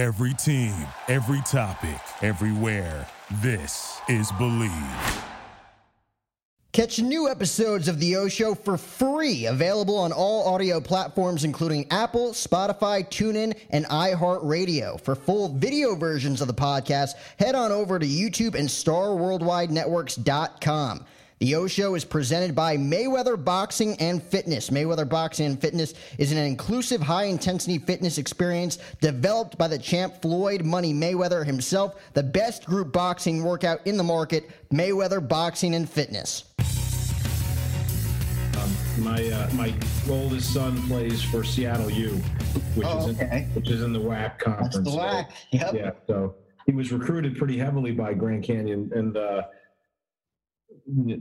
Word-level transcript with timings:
Every 0.00 0.32
team, 0.32 0.74
every 1.08 1.42
topic, 1.42 2.00
everywhere. 2.22 3.06
This 3.42 4.00
is 4.08 4.32
Believe. 4.38 4.72
Catch 6.72 7.00
new 7.00 7.28
episodes 7.28 7.86
of 7.86 8.00
The 8.00 8.16
O 8.16 8.26
Show 8.26 8.54
for 8.54 8.78
free, 8.78 9.44
available 9.44 9.98
on 9.98 10.10
all 10.10 10.54
audio 10.54 10.80
platforms, 10.80 11.44
including 11.44 11.86
Apple, 11.90 12.30
Spotify, 12.30 13.06
TuneIn, 13.06 13.54
and 13.68 13.84
iHeartRadio. 13.88 14.98
For 15.02 15.14
full 15.14 15.50
video 15.50 15.94
versions 15.94 16.40
of 16.40 16.46
the 16.46 16.54
podcast, 16.54 17.10
head 17.38 17.54
on 17.54 17.70
over 17.70 17.98
to 17.98 18.06
YouTube 18.06 18.54
and 18.54 18.70
StarWorldWideNetworks.com. 18.70 21.04
The 21.40 21.54
O 21.54 21.66
Show 21.66 21.94
is 21.94 22.04
presented 22.04 22.54
by 22.54 22.76
Mayweather 22.76 23.42
Boxing 23.42 23.96
and 23.98 24.22
Fitness. 24.22 24.68
Mayweather 24.68 25.08
Boxing 25.08 25.46
and 25.46 25.58
Fitness 25.58 25.94
is 26.18 26.32
an 26.32 26.36
inclusive, 26.38 27.00
high 27.00 27.24
intensity 27.24 27.78
fitness 27.78 28.18
experience 28.18 28.76
developed 29.00 29.56
by 29.56 29.66
the 29.66 29.78
champ 29.78 30.20
Floyd 30.20 30.66
Money 30.66 30.92
Mayweather 30.92 31.46
himself, 31.46 31.94
the 32.12 32.22
best 32.22 32.66
group 32.66 32.92
boxing 32.92 33.42
workout 33.42 33.80
in 33.86 33.96
the 33.96 34.02
market, 34.02 34.50
Mayweather 34.70 35.26
Boxing 35.26 35.74
and 35.74 35.88
Fitness. 35.88 36.44
Um, 38.58 39.02
my 39.02 39.26
uh, 39.30 39.48
my 39.54 39.72
oldest 40.10 40.52
son 40.52 40.76
plays 40.88 41.22
for 41.22 41.42
Seattle 41.42 41.90
U, 41.90 42.10
which 42.74 42.86
Oh, 42.86 43.08
is 43.08 43.16
okay. 43.18 43.44
in, 43.48 43.54
which 43.54 43.70
is 43.70 43.80
in 43.82 43.94
the 43.94 43.98
WAC 44.00 44.38
conference. 44.40 44.74
That's 44.76 44.90
the 44.90 44.94
whack. 44.94 45.30
Yep. 45.52 45.72
Yeah, 45.74 45.90
so 46.06 46.34
he 46.66 46.72
was 46.72 46.92
recruited 46.92 47.38
pretty 47.38 47.56
heavily 47.56 47.92
by 47.92 48.12
Grand 48.12 48.44
Canyon, 48.44 48.90
and 48.94 49.16
uh, 49.16 49.44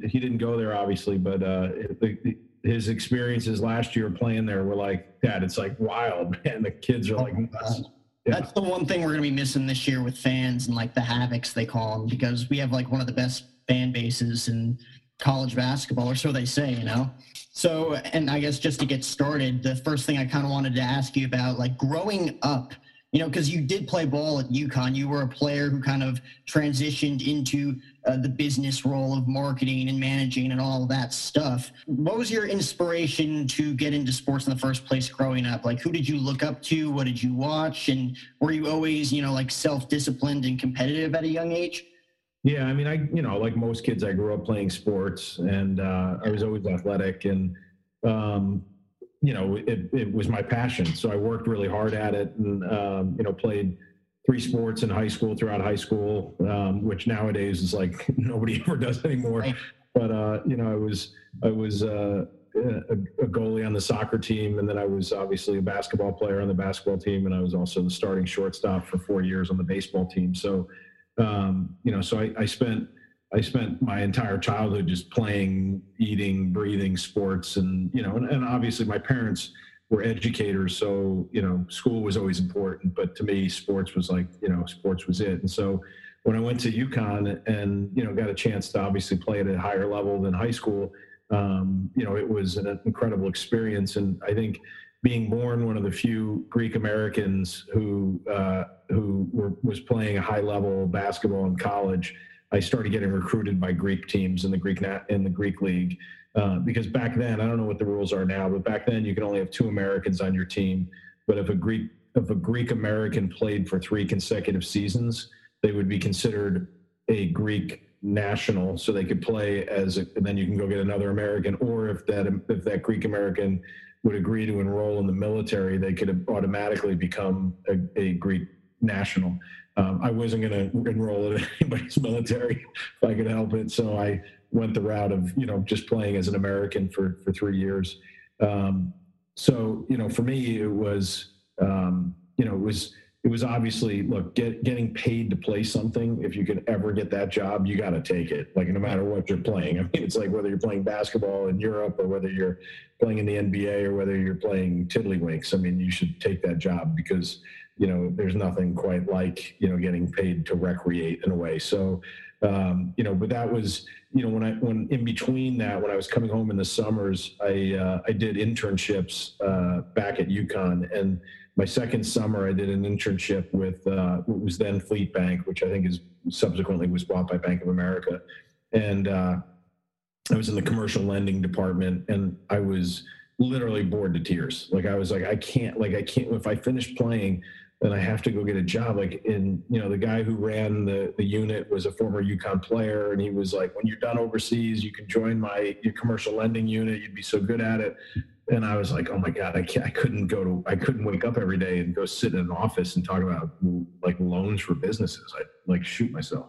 he 0.07 0.19
didn't 0.19 0.37
go 0.37 0.57
there 0.57 0.75
obviously, 0.75 1.17
but 1.17 1.41
uh, 1.43 1.69
the, 2.01 2.37
his 2.63 2.89
experiences 2.89 3.61
last 3.61 3.95
year 3.95 4.09
playing 4.09 4.45
there 4.45 4.63
were 4.63 4.75
like, 4.75 5.19
Dad, 5.21 5.43
it's 5.43 5.57
like 5.57 5.79
wild, 5.79 6.37
man. 6.45 6.63
The 6.63 6.71
kids 6.71 7.09
are 7.09 7.17
like 7.17 7.37
nuts. 7.37 7.81
Yeah. 8.25 8.39
That's 8.39 8.51
the 8.51 8.61
one 8.61 8.85
thing 8.85 9.01
we're 9.01 9.13
going 9.13 9.23
to 9.23 9.29
be 9.29 9.31
missing 9.31 9.65
this 9.65 9.87
year 9.87 10.03
with 10.03 10.17
fans 10.17 10.67
and 10.67 10.75
like 10.75 10.93
the 10.93 11.01
havocs 11.01 11.53
they 11.53 11.65
call 11.65 11.99
them 11.99 12.07
because 12.07 12.49
we 12.49 12.57
have 12.57 12.71
like 12.71 12.91
one 12.91 13.01
of 13.01 13.07
the 13.07 13.13
best 13.13 13.45
fan 13.67 13.91
bases 13.91 14.49
in 14.49 14.77
college 15.19 15.55
basketball, 15.55 16.09
or 16.09 16.15
so 16.15 16.31
they 16.31 16.45
say, 16.45 16.73
you 16.73 16.83
know. 16.83 17.09
So, 17.51 17.95
and 17.95 18.29
I 18.29 18.39
guess 18.39 18.59
just 18.59 18.79
to 18.79 18.85
get 18.85 19.03
started, 19.03 19.63
the 19.63 19.75
first 19.77 20.05
thing 20.05 20.17
I 20.17 20.25
kind 20.25 20.45
of 20.45 20.51
wanted 20.51 20.75
to 20.75 20.81
ask 20.81 21.15
you 21.15 21.25
about, 21.25 21.59
like 21.59 21.77
growing 21.77 22.37
up, 22.41 22.73
you 23.11 23.19
know, 23.19 23.27
because 23.27 23.49
you 23.49 23.61
did 23.61 23.87
play 23.87 24.05
ball 24.05 24.39
at 24.39 24.49
UConn, 24.49 24.95
you 24.95 25.09
were 25.09 25.23
a 25.23 25.27
player 25.27 25.69
who 25.69 25.81
kind 25.81 26.03
of 26.03 26.21
transitioned 26.47 27.27
into 27.27 27.79
uh, 28.09 28.17
the 28.17 28.29
business 28.29 28.85
role 28.85 29.15
of 29.15 29.27
marketing 29.27 29.87
and 29.87 29.99
managing 29.99 30.51
and 30.51 30.59
all 30.59 30.85
that 30.87 31.13
stuff. 31.13 31.71
What 31.85 32.17
was 32.17 32.31
your 32.31 32.47
inspiration 32.47 33.47
to 33.49 33.73
get 33.75 33.93
into 33.93 34.11
sports 34.11 34.47
in 34.47 34.53
the 34.53 34.59
first 34.59 34.85
place 34.85 35.09
growing 35.09 35.45
up? 35.45 35.63
Like, 35.63 35.79
who 35.79 35.91
did 35.91 36.09
you 36.09 36.17
look 36.17 36.41
up 36.41 36.61
to? 36.63 36.89
What 36.89 37.05
did 37.05 37.21
you 37.21 37.33
watch? 37.35 37.89
And 37.89 38.17
were 38.39 38.51
you 38.51 38.67
always, 38.67 39.13
you 39.13 39.21
know, 39.21 39.33
like 39.33 39.51
self 39.51 39.87
disciplined 39.89 40.45
and 40.45 40.59
competitive 40.59 41.13
at 41.13 41.23
a 41.23 41.27
young 41.27 41.51
age? 41.51 41.85
Yeah, 42.43 42.65
I 42.65 42.73
mean, 42.73 42.87
I 42.87 43.07
you 43.13 43.21
know, 43.21 43.37
like 43.37 43.55
most 43.55 43.83
kids, 43.83 44.03
I 44.03 44.13
grew 44.13 44.33
up 44.33 44.45
playing 44.45 44.69
sports, 44.69 45.39
and 45.39 45.79
uh, 45.79 46.17
I 46.25 46.29
was 46.29 46.41
always 46.41 46.65
athletic, 46.65 47.25
and 47.25 47.53
um, 48.05 48.63
you 49.21 49.33
know, 49.33 49.57
it, 49.57 49.89
it 49.91 50.11
was 50.11 50.29
my 50.29 50.41
passion. 50.41 50.85
So 50.85 51.11
I 51.11 51.17
worked 51.17 51.47
really 51.47 51.67
hard 51.67 51.93
at 51.93 52.15
it, 52.15 52.33
and 52.37 52.63
um, 52.71 53.15
you 53.17 53.23
know, 53.25 53.33
played 53.33 53.77
three 54.29 54.39
sports 54.39 54.83
in 54.83 54.89
high 54.91 55.07
school 55.07 55.35
throughout 55.35 55.59
high 55.59 55.75
school, 55.75 56.35
um, 56.41 56.83
which 56.83 57.07
nowadays 57.07 57.63
is 57.63 57.73
like 57.73 58.05
nobody 58.17 58.61
ever 58.61 58.77
does 58.77 59.03
anymore. 59.03 59.39
Right. 59.39 59.55
But 59.95 60.11
uh, 60.11 60.41
you 60.45 60.55
know, 60.55 60.71
I 60.71 60.75
was 60.75 61.15
I 61.43 61.49
was 61.49 61.81
uh, 61.81 62.25
a, 62.55 62.93
a 63.23 63.27
goalie 63.27 63.65
on 63.65 63.73
the 63.73 63.81
soccer 63.81 64.19
team, 64.19 64.59
and 64.59 64.69
then 64.69 64.77
I 64.77 64.85
was 64.85 65.11
obviously 65.11 65.57
a 65.57 65.63
basketball 65.63 66.11
player 66.11 66.41
on 66.41 66.47
the 66.47 66.53
basketball 66.53 66.99
team, 66.99 67.25
and 67.25 67.33
I 67.33 67.39
was 67.39 67.55
also 67.55 67.81
the 67.81 67.89
starting 67.89 68.23
shortstop 68.23 68.85
for 68.85 68.99
four 68.99 69.23
years 69.23 69.49
on 69.49 69.57
the 69.57 69.63
baseball 69.63 70.05
team. 70.05 70.35
So 70.35 70.67
um, 71.17 71.75
you 71.83 71.91
know, 71.91 72.01
so 72.01 72.19
I, 72.19 72.31
I 72.37 72.45
spent 72.45 72.87
I 73.33 73.41
spent 73.41 73.81
my 73.81 74.03
entire 74.03 74.37
childhood 74.37 74.85
just 74.85 75.09
playing, 75.09 75.81
eating, 75.97 76.53
breathing 76.53 76.97
sports, 76.97 77.57
and 77.57 77.89
you 77.95 78.03
know, 78.03 78.15
and, 78.15 78.29
and 78.29 78.45
obviously 78.45 78.85
my 78.85 78.99
parents 78.99 79.53
were 79.89 80.03
educators, 80.03 80.77
so 80.77 81.27
you 81.31 81.41
know, 81.41 81.65
school 81.69 82.01
was 82.01 82.17
always 82.17 82.39
important, 82.39 82.95
but 82.95 83.15
to 83.17 83.23
me, 83.23 83.49
sports 83.49 83.95
was 83.95 84.09
like 84.09 84.27
you 84.41 84.49
know, 84.49 84.65
sports 84.65 85.07
was 85.07 85.21
it, 85.21 85.39
and 85.39 85.49
so. 85.49 85.81
When 86.23 86.35
I 86.35 86.41
went 86.41 86.59
to 86.59 86.71
UConn 86.71 87.41
and 87.47 87.89
you 87.95 88.03
know 88.03 88.13
got 88.13 88.29
a 88.29 88.33
chance 88.33 88.69
to 88.73 88.81
obviously 88.81 89.15
play 89.17 89.39
at 89.39 89.47
a 89.47 89.57
higher 89.57 89.87
level 89.87 90.21
than 90.21 90.33
high 90.33 90.51
school, 90.51 90.91
um, 91.31 91.89
you 91.95 92.03
know 92.03 92.17
it 92.17 92.29
was 92.29 92.57
an 92.57 92.77
incredible 92.85 93.29
experience. 93.29 93.95
And 93.95 94.21
I 94.27 94.33
think 94.33 94.59
being 95.01 95.29
born 95.29 95.65
one 95.65 95.77
of 95.77 95.83
the 95.83 95.91
few 95.91 96.45
Greek 96.49 96.75
Americans 96.75 97.65
who 97.73 98.19
uh, 98.29 98.65
who 98.89 99.29
were, 99.31 99.53
was 99.63 99.79
playing 99.79 100.17
a 100.17 100.21
high 100.21 100.41
level 100.41 100.85
basketball 100.87 101.45
in 101.45 101.55
college, 101.55 102.15
I 102.51 102.59
started 102.59 102.91
getting 102.91 103.11
recruited 103.11 103.59
by 103.59 103.71
Greek 103.71 104.07
teams 104.07 104.43
in 104.43 104.51
the 104.51 104.57
Greek 104.57 104.81
in 105.09 105.23
the 105.23 105.29
Greek 105.29 105.61
league. 105.61 105.97
Uh, 106.39 106.57
because 106.59 106.87
back 106.87 107.15
then, 107.15 107.41
I 107.41 107.47
don't 107.47 107.57
know 107.57 107.65
what 107.65 107.79
the 107.79 107.85
rules 107.85 108.13
are 108.13 108.23
now, 108.23 108.47
but 108.47 108.63
back 108.63 108.85
then 108.85 109.03
you 109.03 109.13
could 109.13 109.23
only 109.23 109.39
have 109.39 109.51
two 109.51 109.67
Americans 109.67 110.21
on 110.21 110.33
your 110.33 110.45
team. 110.45 110.89
But 111.27 111.37
if 111.37 111.49
a 111.49 111.55
Greek 111.55 111.89
if 112.15 112.29
a 112.29 112.35
Greek 112.35 112.71
American 112.71 113.27
played 113.27 113.67
for 113.67 113.77
three 113.77 114.05
consecutive 114.05 114.65
seasons, 114.65 115.29
they 115.61 115.73
would 115.73 115.89
be 115.89 115.99
considered 115.99 116.69
a 117.09 117.27
Greek 117.27 117.83
national, 118.01 118.77
so 118.77 118.93
they 118.93 119.03
could 119.03 119.21
play 119.21 119.67
as. 119.67 119.97
A, 119.97 120.05
and 120.15 120.25
then 120.25 120.37
you 120.37 120.45
can 120.45 120.57
go 120.57 120.65
get 120.65 120.79
another 120.79 121.09
American, 121.09 121.55
or 121.55 121.89
if 121.89 122.05
that 122.05 122.25
if 122.47 122.63
that 122.63 122.83
Greek 122.83 123.03
American 123.03 123.61
would 124.03 124.15
agree 124.15 124.45
to 124.45 124.61
enroll 124.61 124.99
in 124.99 125.07
the 125.07 125.13
military, 125.13 125.77
they 125.77 125.91
could 125.91 126.25
automatically 126.29 126.95
become 126.95 127.53
a, 127.67 127.77
a 127.99 128.13
Greek 128.13 128.47
national. 128.79 129.37
Um, 129.75 129.99
I 130.01 130.09
wasn't 130.09 130.43
going 130.43 130.71
to 130.71 130.89
enroll 130.89 131.33
in 131.33 131.45
anybody's 131.59 131.99
military 132.01 132.65
if 133.01 133.09
I 133.09 133.13
could 133.13 133.27
help 133.27 133.53
it, 133.53 133.71
so 133.71 133.97
I 133.97 134.21
went 134.51 134.73
the 134.73 134.81
route 134.81 135.11
of 135.11 135.31
you 135.37 135.45
know 135.45 135.59
just 135.59 135.87
playing 135.87 136.15
as 136.15 136.27
an 136.27 136.35
American 136.35 136.89
for 136.89 137.19
for 137.23 137.31
three 137.31 137.57
years. 137.57 137.99
Um, 138.39 138.93
so 139.35 139.85
you 139.89 139.97
know, 139.97 140.09
for 140.09 140.23
me, 140.23 140.61
it 140.61 140.71
was 140.71 141.31
um, 141.61 142.15
you 142.37 142.45
know 142.45 142.53
it 142.53 142.61
was 142.61 142.93
it 143.23 143.27
was 143.27 143.43
obviously 143.43 144.01
look 144.03 144.33
get, 144.33 144.63
getting 144.63 144.93
paid 144.93 145.29
to 145.29 145.35
play 145.35 145.61
something. 145.61 146.23
If 146.23 146.35
you 146.35 146.45
could 146.45 146.63
ever 146.67 146.93
get 146.93 147.11
that 147.11 147.29
job, 147.29 147.67
you 147.67 147.77
got 147.77 147.89
to 147.89 148.01
take 148.01 148.31
it. 148.31 148.55
Like 148.55 148.69
no 148.69 148.79
matter 148.79 149.03
what 149.03 149.29
you're 149.29 149.39
playing. 149.39 149.79
I 149.79 149.83
mean, 149.83 149.89
it's 149.93 150.15
like 150.15 150.31
whether 150.31 150.47
you're 150.47 150.57
playing 150.57 150.83
basketball 150.83 151.47
in 151.47 151.59
Europe 151.59 151.99
or 151.99 152.07
whether 152.07 152.29
you're 152.29 152.59
playing 153.01 153.17
in 153.17 153.25
the 153.25 153.35
NBA 153.35 153.83
or 153.83 153.95
whether 153.95 154.15
you're 154.15 154.35
playing 154.35 154.87
tiddlywinks. 154.87 155.53
I 155.53 155.57
mean, 155.57 155.79
you 155.79 155.91
should 155.91 156.19
take 156.21 156.41
that 156.43 156.59
job 156.59 156.95
because 156.95 157.41
you 157.79 157.87
know 157.87 158.11
there's 158.15 158.35
nothing 158.35 158.75
quite 158.75 159.09
like 159.09 159.55
you 159.59 159.69
know 159.69 159.77
getting 159.77 160.11
paid 160.11 160.45
to 160.45 160.55
recreate 160.55 161.23
in 161.25 161.31
a 161.31 161.35
way. 161.35 161.57
So 161.57 162.01
um, 162.41 162.93
you 162.95 163.03
know, 163.03 163.15
but 163.15 163.29
that 163.29 163.51
was 163.51 163.87
you 164.13 164.23
know 164.23 164.29
when 164.29 164.43
I 164.43 164.51
when 164.53 164.87
in 164.91 165.03
between 165.03 165.57
that 165.57 165.81
when 165.81 165.89
I 165.89 165.95
was 165.95 166.07
coming 166.07 166.29
home 166.29 166.51
in 166.51 166.57
the 166.57 166.65
summers, 166.65 167.35
I 167.41 167.73
uh, 167.73 168.01
I 168.07 168.11
did 168.11 168.35
internships 168.35 169.33
uh, 169.41 169.81
back 169.95 170.19
at 170.19 170.27
UConn 170.27 170.95
and 170.95 171.19
my 171.59 171.65
second 171.65 172.05
summer, 172.05 172.47
I 172.47 172.53
did 172.53 172.69
an 172.69 172.83
internship 172.83 173.53
with 173.53 173.85
uh, 173.85 174.19
what 174.27 174.39
was 174.39 174.57
then 174.57 174.79
Fleet 174.79 175.11
Bank, 175.11 175.45
which 175.45 175.61
I 175.61 175.67
think 175.67 175.85
is 175.85 175.99
subsequently 176.29 176.87
was 176.87 177.03
bought 177.03 177.27
by 177.27 177.35
Bank 177.35 177.61
of 177.61 177.67
America, 177.67 178.21
and 178.71 179.09
uh, 179.09 179.35
I 180.31 180.35
was 180.37 180.47
in 180.47 180.55
the 180.55 180.61
commercial 180.61 181.03
lending 181.03 181.41
department, 181.41 182.05
and 182.07 182.37
I 182.49 182.59
was 182.59 183.03
literally 183.39 183.83
bored 183.83 184.13
to 184.13 184.21
tears. 184.21 184.69
Like 184.71 184.85
I 184.85 184.95
was 184.95 185.11
like, 185.11 185.25
I 185.25 185.35
can't, 185.35 185.77
like 185.77 185.95
I 185.95 186.01
can't. 186.01 186.31
If 186.31 186.47
I 186.47 186.55
finish 186.55 186.95
playing, 186.95 187.43
then 187.81 187.93
I 187.93 187.97
have 187.99 188.21
to 188.23 188.31
go 188.31 188.43
get 188.43 188.57
a 188.57 188.61
job. 188.61 188.97
Like 188.97 189.23
in, 189.25 189.63
you 189.69 189.79
know, 189.79 189.89
the 189.89 189.97
guy 189.97 190.23
who 190.23 190.35
ran 190.35 190.85
the 190.85 191.13
the 191.17 191.23
unit 191.23 191.69
was 191.71 191.85
a 191.85 191.91
former 191.91 192.23
UConn 192.23 192.61
player, 192.61 193.13
and 193.13 193.21
he 193.21 193.29
was 193.29 193.53
like, 193.53 193.75
when 193.75 193.87
you're 193.87 193.97
done 193.97 194.17
overseas, 194.17 194.83
you 194.83 194.91
can 194.91 195.07
join 195.07 195.39
my 195.39 195.77
your 195.81 195.93
commercial 195.93 196.33
lending 196.33 196.67
unit. 196.67 197.01
You'd 197.01 197.15
be 197.15 197.21
so 197.21 197.39
good 197.39 197.61
at 197.61 197.79
it 197.79 197.95
and 198.51 198.65
I 198.65 198.75
was 198.77 198.91
like, 198.91 199.09
oh 199.09 199.17
my 199.17 199.29
god, 199.29 199.55
I 199.55 199.61
can't, 199.61 199.85
I 199.85 199.89
couldn't 199.89 200.27
go 200.27 200.43
to, 200.43 200.63
I 200.65 200.75
couldn't 200.75 201.05
wake 201.05 201.23
up 201.23 201.37
every 201.37 201.57
day 201.57 201.79
and 201.79 201.93
go 201.93 202.05
sit 202.05 202.33
in 202.33 202.39
an 202.39 202.51
office 202.51 202.95
and 202.95 203.05
talk 203.05 203.21
about 203.21 203.51
like 204.01 204.19
loans 204.19 204.61
for 204.61 204.73
businesses. 204.73 205.33
I 205.37 205.43
like 205.67 205.85
shoot 205.85 206.11
myself. 206.11 206.47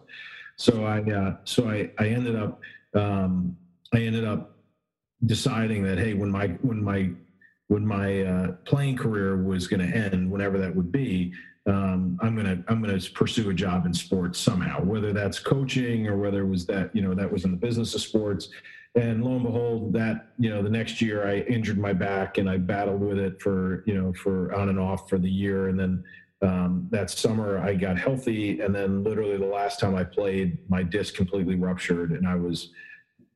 So 0.55 0.85
I, 0.85 1.01
uh, 1.01 1.37
so 1.43 1.69
I, 1.69 1.91
I 1.99 2.07
ended 2.07 2.35
up, 2.35 2.59
um, 2.93 3.55
I 3.93 3.99
ended 3.99 4.25
up 4.25 4.57
deciding 5.25 5.83
that 5.83 5.97
hey, 5.97 6.13
when 6.13 6.29
my, 6.29 6.47
when 6.61 6.83
my, 6.83 7.11
when 7.71 7.87
my 7.87 8.23
uh, 8.23 8.51
playing 8.65 8.97
career 8.97 9.41
was 9.41 9.65
going 9.65 9.79
to 9.79 9.97
end, 9.97 10.29
whenever 10.29 10.57
that 10.57 10.75
would 10.75 10.91
be, 10.91 11.31
um, 11.67 12.19
I'm 12.21 12.35
gonna 12.35 12.61
I'm 12.67 12.81
gonna 12.81 12.99
pursue 13.13 13.49
a 13.49 13.53
job 13.53 13.85
in 13.85 13.93
sports 13.93 14.39
somehow, 14.39 14.83
whether 14.83 15.13
that's 15.13 15.39
coaching 15.39 16.05
or 16.07 16.17
whether 16.17 16.41
it 16.41 16.47
was 16.47 16.65
that 16.65 16.93
you 16.93 17.01
know 17.01 17.13
that 17.13 17.31
was 17.31 17.45
in 17.45 17.51
the 17.51 17.57
business 17.57 17.95
of 17.95 18.01
sports. 18.01 18.49
And 18.95 19.23
lo 19.23 19.35
and 19.35 19.43
behold, 19.43 19.93
that 19.93 20.33
you 20.37 20.49
know 20.49 20.61
the 20.61 20.69
next 20.69 21.01
year 21.01 21.25
I 21.25 21.41
injured 21.41 21.77
my 21.77 21.93
back 21.93 22.39
and 22.39 22.49
I 22.49 22.57
battled 22.57 22.99
with 22.99 23.17
it 23.17 23.41
for 23.41 23.85
you 23.87 23.93
know 23.93 24.11
for 24.13 24.53
on 24.53 24.67
and 24.67 24.79
off 24.79 25.07
for 25.07 25.17
the 25.17 25.29
year, 25.29 25.69
and 25.69 25.79
then 25.79 26.03
um, 26.41 26.87
that 26.89 27.09
summer 27.09 27.59
I 27.59 27.75
got 27.75 27.97
healthy, 27.97 28.59
and 28.59 28.75
then 28.75 29.01
literally 29.01 29.37
the 29.37 29.45
last 29.45 29.79
time 29.79 29.95
I 29.95 30.03
played, 30.03 30.57
my 30.67 30.83
disc 30.83 31.15
completely 31.15 31.55
ruptured, 31.55 32.11
and 32.11 32.27
I 32.27 32.35
was 32.35 32.71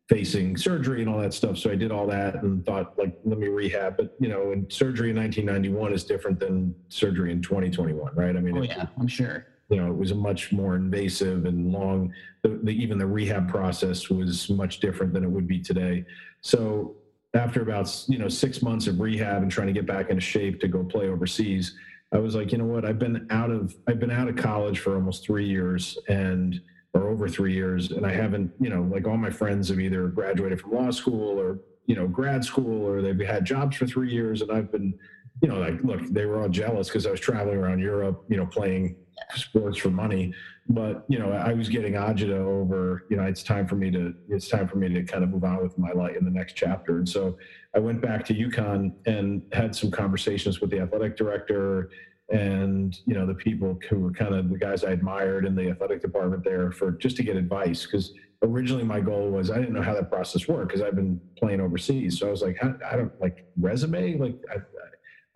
facing 0.08 0.56
surgery 0.56 1.02
and 1.02 1.10
all 1.10 1.20
that 1.20 1.34
stuff. 1.34 1.58
So 1.58 1.72
I 1.72 1.76
did 1.76 1.92
all 1.92 2.06
that 2.08 2.36
and 2.44 2.64
thought, 2.66 2.98
like, 2.98 3.18
let 3.24 3.40
me 3.40 3.48
rehab. 3.48 3.98
But 3.98 4.16
you 4.20 4.30
know, 4.30 4.52
and 4.52 4.72
surgery 4.72 5.10
in 5.10 5.16
1991 5.16 5.94
is 5.94 6.04
different 6.04 6.40
than 6.40 6.76
surgery 6.90 7.32
in 7.32 7.42
2021, 7.42 8.14
right? 8.16 8.36
I 8.36 8.40
mean, 8.40 8.58
oh 8.58 8.62
yeah, 8.62 8.88
I'm 9.00 9.08
sure. 9.08 9.48
You 9.70 9.78
know, 9.78 9.88
it 9.88 9.98
was 9.98 10.12
a 10.12 10.16
much 10.16 10.52
more 10.52 10.76
invasive 10.76 11.46
and 11.46 11.72
long. 11.72 12.14
The, 12.44 12.60
the, 12.64 12.72
even 12.72 13.00
the 13.00 13.08
rehab 13.08 13.50
process 13.50 14.10
was 14.10 14.48
much 14.50 14.80
different 14.80 15.12
than 15.12 15.24
it 15.24 15.30
would 15.30 15.48
be 15.48 15.60
today. 15.60 16.06
So 16.42 16.96
after 17.34 17.64
about 17.64 18.06
you 18.08 18.20
know 18.20 18.30
six 18.30 18.62
months 18.62 18.86
of 18.86 19.00
rehab 19.00 19.42
and 19.42 19.52
trying 19.52 19.68
to 19.68 19.74
get 19.74 19.88
back 19.88 20.10
into 20.10 20.22
shape 20.22 20.60
to 20.62 20.68
go 20.68 20.84
play 20.84 21.10
overseas, 21.10 21.76
I 22.12 22.20
was 22.20 22.36
like, 22.36 22.52
you 22.52 22.60
know 22.60 22.66
what? 22.66 22.86
I've 22.86 23.00
been 23.00 23.26
out 23.32 23.50
of 23.50 23.76
I've 23.88 24.00
been 24.00 24.12
out 24.12 24.28
of 24.28 24.36
college 24.36 24.80
for 24.80 24.94
almost 24.94 25.26
three 25.26 25.48
years 25.48 25.98
and 26.08 26.62
or 26.96 27.10
over 27.10 27.28
three 27.28 27.54
years, 27.54 27.92
and 27.92 28.06
I 28.06 28.12
haven't 28.12 28.52
you 28.60 28.70
know 28.70 28.82
like 28.84 29.06
all 29.06 29.18
my 29.18 29.30
friends 29.30 29.70
have 29.70 29.80
either 29.80 30.08
graduated 30.08 30.62
from 30.62 30.72
law 30.72 30.90
school 30.92 31.38
or 31.40 31.60
you 31.86 31.96
know 31.96 32.08
grad 32.08 32.44
school 32.44 32.88
or 32.88 33.02
they've 33.02 33.20
had 33.20 33.46
jobs 33.46 33.76
for 33.76 33.86
three 33.86 34.12
years, 34.12 34.42
and 34.42 34.52
I've 34.52 34.72
been 34.72 34.98
you 35.42 35.50
know 35.50 35.60
like 35.60 35.84
look 35.84 36.02
they 36.10 36.26
were 36.26 36.42
all 36.42 36.50
jealous 36.50 36.88
because 36.88 37.06
I 37.06 37.12
was 37.12 37.20
traveling 37.20 37.58
around 37.58 37.80
Europe 37.80 38.24
you 38.30 38.38
know 38.38 38.46
playing 38.46 38.96
sports 39.36 39.78
for 39.78 39.90
money. 39.90 40.34
But 40.68 41.06
you 41.08 41.20
know 41.20 41.32
i 41.32 41.54
was 41.54 41.70
getting 41.70 41.94
agita 41.94 42.40
over 42.40 43.06
you 43.12 43.18
know 43.18 43.24
it's 43.24 43.44
time 43.44 43.68
for 43.68 43.76
me 43.76 43.92
to 43.92 44.16
it's 44.30 44.48
time 44.48 44.68
for 44.68 44.78
me 44.78 44.90
to 44.90 45.04
kind 45.04 45.24
of 45.24 45.30
move 45.30 45.44
on 45.44 45.62
with 45.62 45.78
my 45.78 45.92
life 45.92 46.16
in 46.18 46.26
the 46.26 46.32
next 46.32 46.54
chapter. 46.54 46.98
And 46.98 47.08
so 47.08 47.38
i 47.76 47.80
went 47.80 48.02
back 48.02 48.26
to 48.26 48.34
UConn 48.34 48.94
and 49.06 49.44
had 49.52 49.76
some 49.76 49.92
conversations 49.92 50.62
with 50.62 50.72
the 50.72 50.80
athletic 50.80 51.18
director 51.18 51.92
and 52.30 53.00
you 53.06 53.14
know 53.14 53.26
the 53.26 53.36
people 53.36 53.78
who 53.90 54.00
were 54.00 54.12
kind 54.12 54.34
of 54.34 54.50
the 54.50 54.58
guys 54.58 54.84
i 54.84 54.92
admired 54.92 55.46
in 55.46 55.56
the 55.56 55.70
athletic 55.70 56.02
department 56.02 56.44
there 56.44 56.72
for 56.72 56.92
just 56.94 57.16
to 57.16 57.24
get 57.24 57.36
advice 57.36 57.86
because 57.86 58.14
originally 58.42 58.84
my 58.84 59.00
goal 59.00 59.30
was 59.30 59.52
i 59.52 59.60
didn't 59.60 59.74
know 59.74 59.82
how 59.82 59.94
that 59.94 60.10
process 60.10 60.48
worked 60.48 60.70
because 60.70 60.82
i've 60.82 60.96
been 60.96 61.22
playing 61.38 61.62
overseas 61.62 62.18
so 62.18 62.28
i 62.28 62.32
was 62.32 62.42
like 62.42 62.58
i 62.64 62.96
don't 62.96 63.12
like 63.22 63.46
resume 63.58 64.18
like 64.18 64.36
I, 64.52 64.58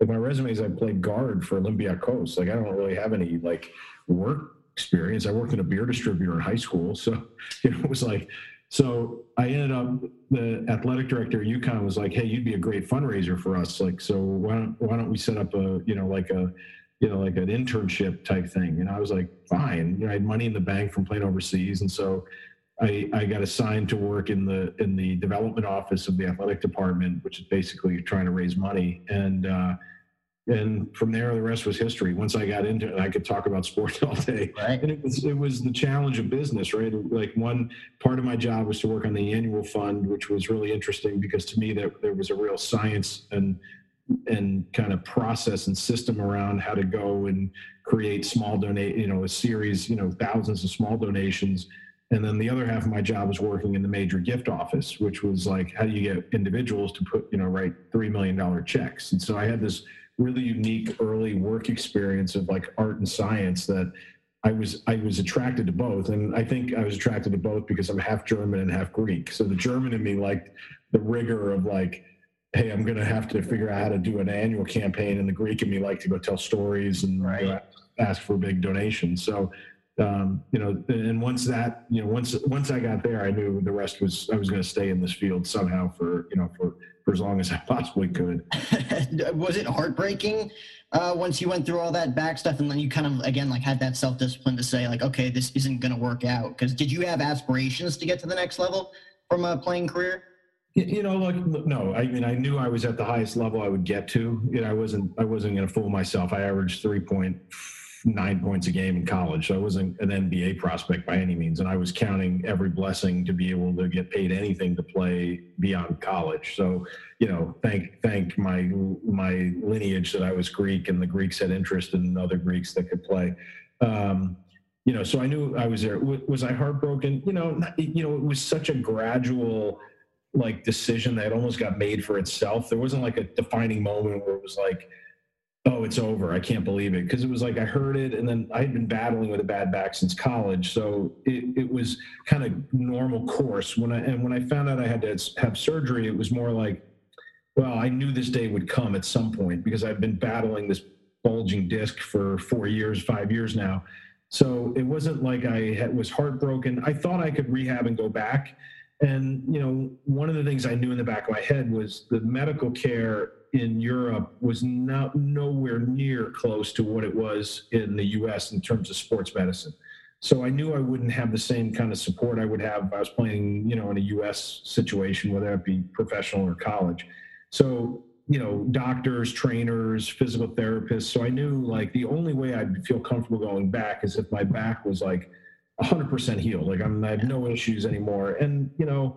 like 0.00 0.08
my 0.08 0.16
resume 0.16 0.50
is 0.50 0.60
I 0.60 0.68
played 0.68 1.02
guard 1.02 1.46
for 1.46 1.60
Olympiacos. 1.60 2.38
Like 2.38 2.48
I 2.48 2.54
don't 2.54 2.74
really 2.74 2.94
have 2.94 3.12
any 3.12 3.36
like 3.38 3.72
work 4.08 4.56
experience. 4.72 5.26
I 5.26 5.32
worked 5.32 5.52
in 5.52 5.60
a 5.60 5.64
beer 5.64 5.84
distributor 5.84 6.34
in 6.34 6.40
high 6.40 6.56
school, 6.56 6.94
so 6.96 7.28
you 7.62 7.70
know 7.70 7.80
it 7.80 7.90
was 7.90 8.02
like. 8.02 8.28
So 8.72 9.24
I 9.36 9.48
ended 9.48 9.72
up 9.72 10.00
the 10.30 10.64
athletic 10.68 11.08
director 11.08 11.40
at 11.40 11.48
UConn 11.48 11.84
was 11.84 11.96
like, 11.96 12.12
"Hey, 12.12 12.24
you'd 12.24 12.44
be 12.44 12.54
a 12.54 12.58
great 12.58 12.88
fundraiser 12.88 13.38
for 13.38 13.56
us. 13.56 13.80
Like, 13.80 14.00
so 14.00 14.16
why 14.16 14.54
don't 14.54 14.76
why 14.78 14.96
don't 14.96 15.10
we 15.10 15.18
set 15.18 15.36
up 15.36 15.54
a 15.54 15.80
you 15.86 15.96
know 15.96 16.06
like 16.06 16.30
a 16.30 16.52
you 17.00 17.08
know 17.08 17.18
like 17.18 17.36
an 17.36 17.48
internship 17.48 18.24
type 18.24 18.48
thing?" 18.48 18.80
And 18.80 18.88
I 18.88 19.00
was 19.00 19.10
like, 19.10 19.28
"Fine." 19.48 19.98
You 19.98 20.06
know, 20.06 20.10
I 20.10 20.14
had 20.14 20.24
money 20.24 20.46
in 20.46 20.52
the 20.52 20.60
bank 20.60 20.92
from 20.92 21.04
playing 21.04 21.22
overseas, 21.22 21.80
and 21.80 21.90
so 21.90 22.24
I, 22.80 23.10
I, 23.12 23.26
got 23.26 23.42
assigned 23.42 23.88
to 23.90 23.96
work 23.96 24.30
in 24.30 24.44
the 24.44 24.74
in 24.78 24.96
the 24.96 25.16
development 25.16 25.66
office 25.66 26.08
of 26.08 26.16
the 26.16 26.26
athletic 26.26 26.60
department, 26.60 27.22
which 27.24 27.40
is 27.40 27.46
basically 27.46 28.00
trying 28.00 28.24
to 28.24 28.30
raise 28.30 28.56
money. 28.56 29.02
And 29.08 29.46
uh, 29.46 29.74
and 30.46 30.94
from 30.96 31.12
there 31.12 31.34
the 31.34 31.42
rest 31.42 31.66
was 31.66 31.78
history 31.78 32.14
once 32.14 32.34
i 32.34 32.46
got 32.46 32.64
into 32.64 32.88
it 32.88 32.98
i 32.98 33.08
could 33.08 33.24
talk 33.24 33.46
about 33.46 33.64
sports 33.66 34.02
all 34.02 34.14
day 34.14 34.52
right. 34.56 34.82
and 34.82 34.90
it 34.90 35.02
was 35.02 35.24
it 35.24 35.36
was 35.36 35.62
the 35.62 35.70
challenge 35.70 36.18
of 36.18 36.30
business 36.30 36.72
right 36.72 36.92
like 37.10 37.32
one 37.34 37.70
part 38.00 38.18
of 38.18 38.24
my 38.24 38.36
job 38.36 38.66
was 38.66 38.80
to 38.80 38.88
work 38.88 39.04
on 39.04 39.12
the 39.12 39.32
annual 39.32 39.62
fund 39.62 40.06
which 40.06 40.28
was 40.28 40.48
really 40.48 40.72
interesting 40.72 41.20
because 41.20 41.44
to 41.44 41.58
me 41.58 41.72
that 41.72 42.00
there 42.00 42.14
was 42.14 42.30
a 42.30 42.34
real 42.34 42.56
science 42.56 43.26
and 43.30 43.58
and 44.26 44.64
kind 44.72 44.92
of 44.92 45.04
process 45.04 45.66
and 45.66 45.76
system 45.76 46.20
around 46.20 46.60
how 46.60 46.74
to 46.74 46.84
go 46.84 47.26
and 47.26 47.50
create 47.84 48.24
small 48.24 48.56
donate 48.56 48.96
you 48.96 49.06
know 49.06 49.24
a 49.24 49.28
series 49.28 49.88
you 49.88 49.96
know 49.96 50.10
thousands 50.10 50.64
of 50.64 50.70
small 50.70 50.96
donations. 50.96 51.68
And 52.12 52.24
then 52.24 52.38
the 52.38 52.50
other 52.50 52.66
half 52.66 52.82
of 52.82 52.88
my 52.88 53.00
job 53.00 53.28
was 53.28 53.38
working 53.38 53.76
in 53.76 53.82
the 53.82 53.88
major 53.88 54.18
gift 54.18 54.48
office 54.48 54.98
which 54.98 55.22
was 55.22 55.46
like 55.46 55.74
how 55.74 55.84
do 55.84 55.92
you 55.92 56.02
get 56.02 56.28
individuals 56.32 56.92
to 56.92 57.04
put 57.04 57.28
you 57.30 57.38
know 57.38 57.46
write 57.46 57.74
three 57.92 58.08
million 58.08 58.36
dollar 58.36 58.62
checks? 58.62 59.12
And 59.12 59.20
so 59.20 59.36
i 59.36 59.44
had 59.44 59.60
this 59.60 59.84
really 60.18 60.42
unique 60.42 60.96
early 61.00 61.34
work 61.34 61.68
experience 61.68 62.34
of 62.34 62.48
like 62.48 62.72
art 62.76 62.98
and 62.98 63.08
science 63.08 63.66
that 63.66 63.90
I 64.42 64.52
was 64.52 64.82
I 64.86 64.96
was 64.96 65.18
attracted 65.18 65.66
to 65.66 65.72
both, 65.72 66.08
and 66.08 66.34
I 66.34 66.44
think 66.44 66.74
I 66.74 66.82
was 66.82 66.96
attracted 66.96 67.32
to 67.32 67.38
both 67.38 67.66
because 67.66 67.90
I'm 67.90 67.98
half 67.98 68.24
German 68.24 68.60
and 68.60 68.70
half 68.70 68.92
Greek. 68.92 69.30
So 69.30 69.44
the 69.44 69.54
German 69.54 69.92
in 69.92 70.02
me 70.02 70.14
liked 70.14 70.50
the 70.92 70.98
rigor 70.98 71.52
of 71.52 71.66
like, 71.66 72.04
hey, 72.52 72.70
I'm 72.70 72.84
going 72.84 72.98
to 72.98 73.04
have 73.04 73.28
to 73.28 73.42
figure 73.42 73.70
out 73.70 73.82
how 73.82 73.88
to 73.90 73.98
do 73.98 74.18
an 74.18 74.28
annual 74.28 74.64
campaign, 74.64 75.18
and 75.18 75.28
the 75.28 75.32
Greek 75.32 75.62
in 75.62 75.70
me 75.70 75.78
like 75.78 76.00
to 76.00 76.08
go 76.08 76.18
tell 76.18 76.36
stories 76.36 77.04
and 77.04 77.24
right. 77.24 77.42
you 77.42 77.48
know, 77.48 77.60
ask 77.98 78.22
for 78.22 78.36
big 78.36 78.60
donations. 78.60 79.22
So 79.22 79.50
um, 80.00 80.42
you 80.50 80.58
know, 80.58 80.82
and 80.88 81.20
once 81.20 81.44
that 81.46 81.84
you 81.90 82.02
know 82.02 82.08
once 82.08 82.34
once 82.46 82.70
I 82.70 82.80
got 82.80 83.02
there, 83.02 83.22
I 83.22 83.30
knew 83.30 83.60
the 83.60 83.72
rest 83.72 84.00
was 84.00 84.30
I 84.32 84.36
was 84.36 84.48
going 84.48 84.62
to 84.62 84.68
stay 84.68 84.88
in 84.88 85.00
this 85.00 85.12
field 85.12 85.46
somehow 85.46 85.92
for 85.92 86.26
you 86.30 86.36
know 86.36 86.50
for 86.56 86.76
for 87.04 87.12
as 87.12 87.20
long 87.20 87.40
as 87.40 87.52
I 87.52 87.58
possibly 87.58 88.08
could. 88.08 88.44
was 89.34 89.56
it 89.56 89.66
heartbreaking 89.66 90.50
uh, 90.92 91.12
once 91.14 91.40
you 91.40 91.48
went 91.48 91.66
through 91.66 91.80
all 91.80 91.92
that 91.92 92.14
back 92.14 92.38
stuff, 92.38 92.60
and 92.60 92.70
then 92.70 92.78
you 92.78 92.88
kind 92.88 93.06
of 93.06 93.20
again 93.26 93.50
like 93.50 93.62
had 93.62 93.78
that 93.80 93.96
self 93.96 94.16
discipline 94.16 94.56
to 94.56 94.62
say 94.62 94.88
like, 94.88 95.02
okay, 95.02 95.28
this 95.28 95.50
isn't 95.54 95.80
going 95.80 95.92
to 95.92 96.00
work 96.00 96.24
out? 96.24 96.56
Because 96.56 96.72
did 96.72 96.90
you 96.90 97.02
have 97.02 97.20
aspirations 97.20 97.96
to 97.98 98.06
get 98.06 98.18
to 98.20 98.26
the 98.26 98.34
next 98.34 98.58
level 98.58 98.92
from 99.28 99.44
a 99.44 99.56
playing 99.56 99.88
career? 99.88 100.24
You 100.74 101.02
know, 101.02 101.16
like 101.16 101.34
no, 101.34 101.94
I 101.94 102.06
mean, 102.06 102.24
I 102.24 102.34
knew 102.34 102.56
I 102.56 102.68
was 102.68 102.84
at 102.84 102.96
the 102.96 103.04
highest 103.04 103.36
level 103.36 103.60
I 103.60 103.68
would 103.68 103.84
get 103.84 104.06
to. 104.08 104.40
You 104.50 104.60
know, 104.60 104.70
I 104.70 104.72
wasn't, 104.72 105.12
I 105.18 105.24
wasn't 105.24 105.56
going 105.56 105.66
to 105.66 105.72
fool 105.72 105.88
myself. 105.88 106.32
I 106.32 106.42
averaged 106.42 106.80
three 106.80 107.00
point 107.00 107.36
nine 108.04 108.40
points 108.40 108.66
a 108.66 108.70
game 108.70 108.96
in 108.96 109.06
college. 109.06 109.48
So 109.48 109.54
I 109.54 109.58
wasn't 109.58 109.98
an 110.00 110.08
NBA 110.08 110.58
prospect 110.58 111.06
by 111.06 111.16
any 111.16 111.34
means. 111.34 111.60
And 111.60 111.68
I 111.68 111.76
was 111.76 111.92
counting 111.92 112.42
every 112.46 112.70
blessing 112.70 113.24
to 113.26 113.32
be 113.32 113.50
able 113.50 113.74
to 113.76 113.88
get 113.88 114.10
paid 114.10 114.32
anything 114.32 114.74
to 114.76 114.82
play 114.82 115.40
beyond 115.58 116.00
college. 116.00 116.56
So, 116.56 116.86
you 117.18 117.28
know, 117.28 117.54
thank 117.62 118.00
thank 118.02 118.38
my 118.38 118.62
my 119.04 119.52
lineage 119.62 120.12
that 120.12 120.22
I 120.22 120.32
was 120.32 120.48
Greek 120.48 120.88
and 120.88 121.00
the 121.00 121.06
Greeks 121.06 121.38
had 121.38 121.50
interest 121.50 121.94
in 121.94 122.16
other 122.16 122.36
Greeks 122.36 122.72
that 122.74 122.88
could 122.88 123.02
play. 123.02 123.34
Um, 123.80 124.36
you 124.84 124.94
know, 124.94 125.02
so 125.02 125.20
I 125.20 125.26
knew 125.26 125.56
I 125.56 125.66
was 125.66 125.82
there. 125.82 125.98
Was 125.98 126.42
I 126.42 126.52
heartbroken? 126.52 127.22
You 127.26 127.34
know, 127.34 127.60
you 127.76 128.02
know, 128.02 128.14
it 128.14 128.22
was 128.22 128.40
such 128.40 128.70
a 128.70 128.74
gradual 128.74 129.78
like 130.32 130.64
decision 130.64 131.16
that 131.16 131.32
almost 131.32 131.58
got 131.58 131.78
made 131.78 132.04
for 132.04 132.18
itself. 132.18 132.68
There 132.68 132.78
wasn't 132.78 133.02
like 133.02 133.16
a 133.16 133.24
defining 133.24 133.82
moment 133.82 134.24
where 134.24 134.36
it 134.36 134.42
was 134.42 134.56
like, 134.56 134.88
oh, 135.66 135.84
it's 135.84 135.98
over. 135.98 136.32
I 136.32 136.40
can't 136.40 136.64
believe 136.64 136.94
it. 136.94 137.04
Because 137.04 137.22
it 137.22 137.28
was 137.30 137.42
like 137.42 137.58
I 137.58 137.64
heard 137.64 137.96
it, 137.96 138.14
and 138.14 138.28
then 138.28 138.48
I 138.52 138.60
had 138.60 138.72
been 138.72 138.86
battling 138.86 139.30
with 139.30 139.40
a 139.40 139.44
bad 139.44 139.70
back 139.70 139.94
since 139.94 140.14
college, 140.14 140.72
so 140.72 141.12
it, 141.26 141.44
it 141.56 141.70
was 141.70 141.98
kind 142.26 142.44
of 142.44 142.52
normal 142.72 143.26
course. 143.26 143.76
When 143.76 143.92
I 143.92 143.98
and 143.98 144.22
when 144.22 144.32
I 144.32 144.40
found 144.40 144.68
out 144.68 144.80
I 144.80 144.86
had 144.86 145.02
to 145.02 145.18
have 145.38 145.58
surgery, 145.58 146.06
it 146.06 146.16
was 146.16 146.30
more 146.30 146.50
like, 146.50 146.82
well, 147.56 147.74
I 147.74 147.88
knew 147.88 148.12
this 148.12 148.30
day 148.30 148.48
would 148.48 148.68
come 148.68 148.94
at 148.94 149.04
some 149.04 149.32
point 149.32 149.64
because 149.64 149.84
I've 149.84 150.00
been 150.00 150.14
battling 150.14 150.68
this 150.68 150.82
bulging 151.22 151.68
disc 151.68 151.98
for 151.98 152.38
four 152.38 152.66
years, 152.66 153.02
five 153.02 153.30
years 153.30 153.54
now. 153.54 153.84
So 154.30 154.72
it 154.76 154.82
wasn't 154.82 155.22
like 155.22 155.44
I 155.44 155.74
had, 155.74 155.94
was 155.94 156.08
heartbroken. 156.08 156.82
I 156.86 156.92
thought 156.92 157.20
I 157.20 157.30
could 157.30 157.52
rehab 157.52 157.86
and 157.86 157.96
go 157.96 158.08
back. 158.08 158.56
And 159.00 159.42
you 159.48 159.60
know, 159.60 159.90
one 160.04 160.28
of 160.28 160.34
the 160.34 160.44
things 160.44 160.66
I 160.66 160.74
knew 160.74 160.92
in 160.92 160.98
the 160.98 161.04
back 161.04 161.28
of 161.28 161.30
my 161.30 161.40
head 161.40 161.70
was 161.70 162.06
the 162.10 162.20
medical 162.20 162.70
care 162.70 163.32
in 163.52 163.80
Europe 163.80 164.36
was 164.40 164.62
not 164.62 165.16
nowhere 165.16 165.78
near 165.80 166.30
close 166.30 166.72
to 166.74 166.84
what 166.84 167.02
it 167.02 167.14
was 167.14 167.64
in 167.72 167.96
the 167.96 168.04
U.S. 168.04 168.52
in 168.52 168.60
terms 168.60 168.90
of 168.90 168.96
sports 168.96 169.34
medicine. 169.34 169.72
So 170.20 170.44
I 170.44 170.50
knew 170.50 170.74
I 170.74 170.78
wouldn't 170.78 171.12
have 171.12 171.32
the 171.32 171.38
same 171.38 171.72
kind 171.72 171.90
of 171.90 171.98
support 171.98 172.38
I 172.38 172.44
would 172.44 172.60
have 172.60 172.84
if 172.84 172.92
I 172.92 172.98
was 172.98 173.08
playing, 173.08 173.68
you 173.68 173.74
know, 173.74 173.90
in 173.90 173.96
a 173.96 174.00
U.S. 174.00 174.60
situation, 174.64 175.32
whether 175.32 175.52
it 175.54 175.64
be 175.64 175.82
professional 175.94 176.46
or 176.46 176.54
college. 176.54 177.06
So 177.48 178.04
you 178.30 178.38
know, 178.38 178.64
doctors, 178.70 179.32
trainers, 179.32 180.08
physical 180.08 180.46
therapists. 180.46 181.10
So 181.10 181.24
I 181.24 181.30
knew 181.30 181.66
like 181.66 181.92
the 181.92 182.04
only 182.04 182.32
way 182.32 182.54
I'd 182.54 182.86
feel 182.86 183.00
comfortable 183.00 183.40
going 183.40 183.72
back 183.72 184.04
is 184.04 184.16
if 184.16 184.30
my 184.30 184.44
back 184.44 184.84
was 184.84 185.02
like 185.02 185.32
100% 185.82 186.38
healed. 186.38 186.66
Like 186.66 186.80
I'm, 186.80 187.04
I 187.04 187.10
have 187.10 187.24
no 187.24 187.46
issues 187.46 187.86
anymore. 187.86 188.32
And 188.32 188.70
you 188.78 188.86
know, 188.86 189.16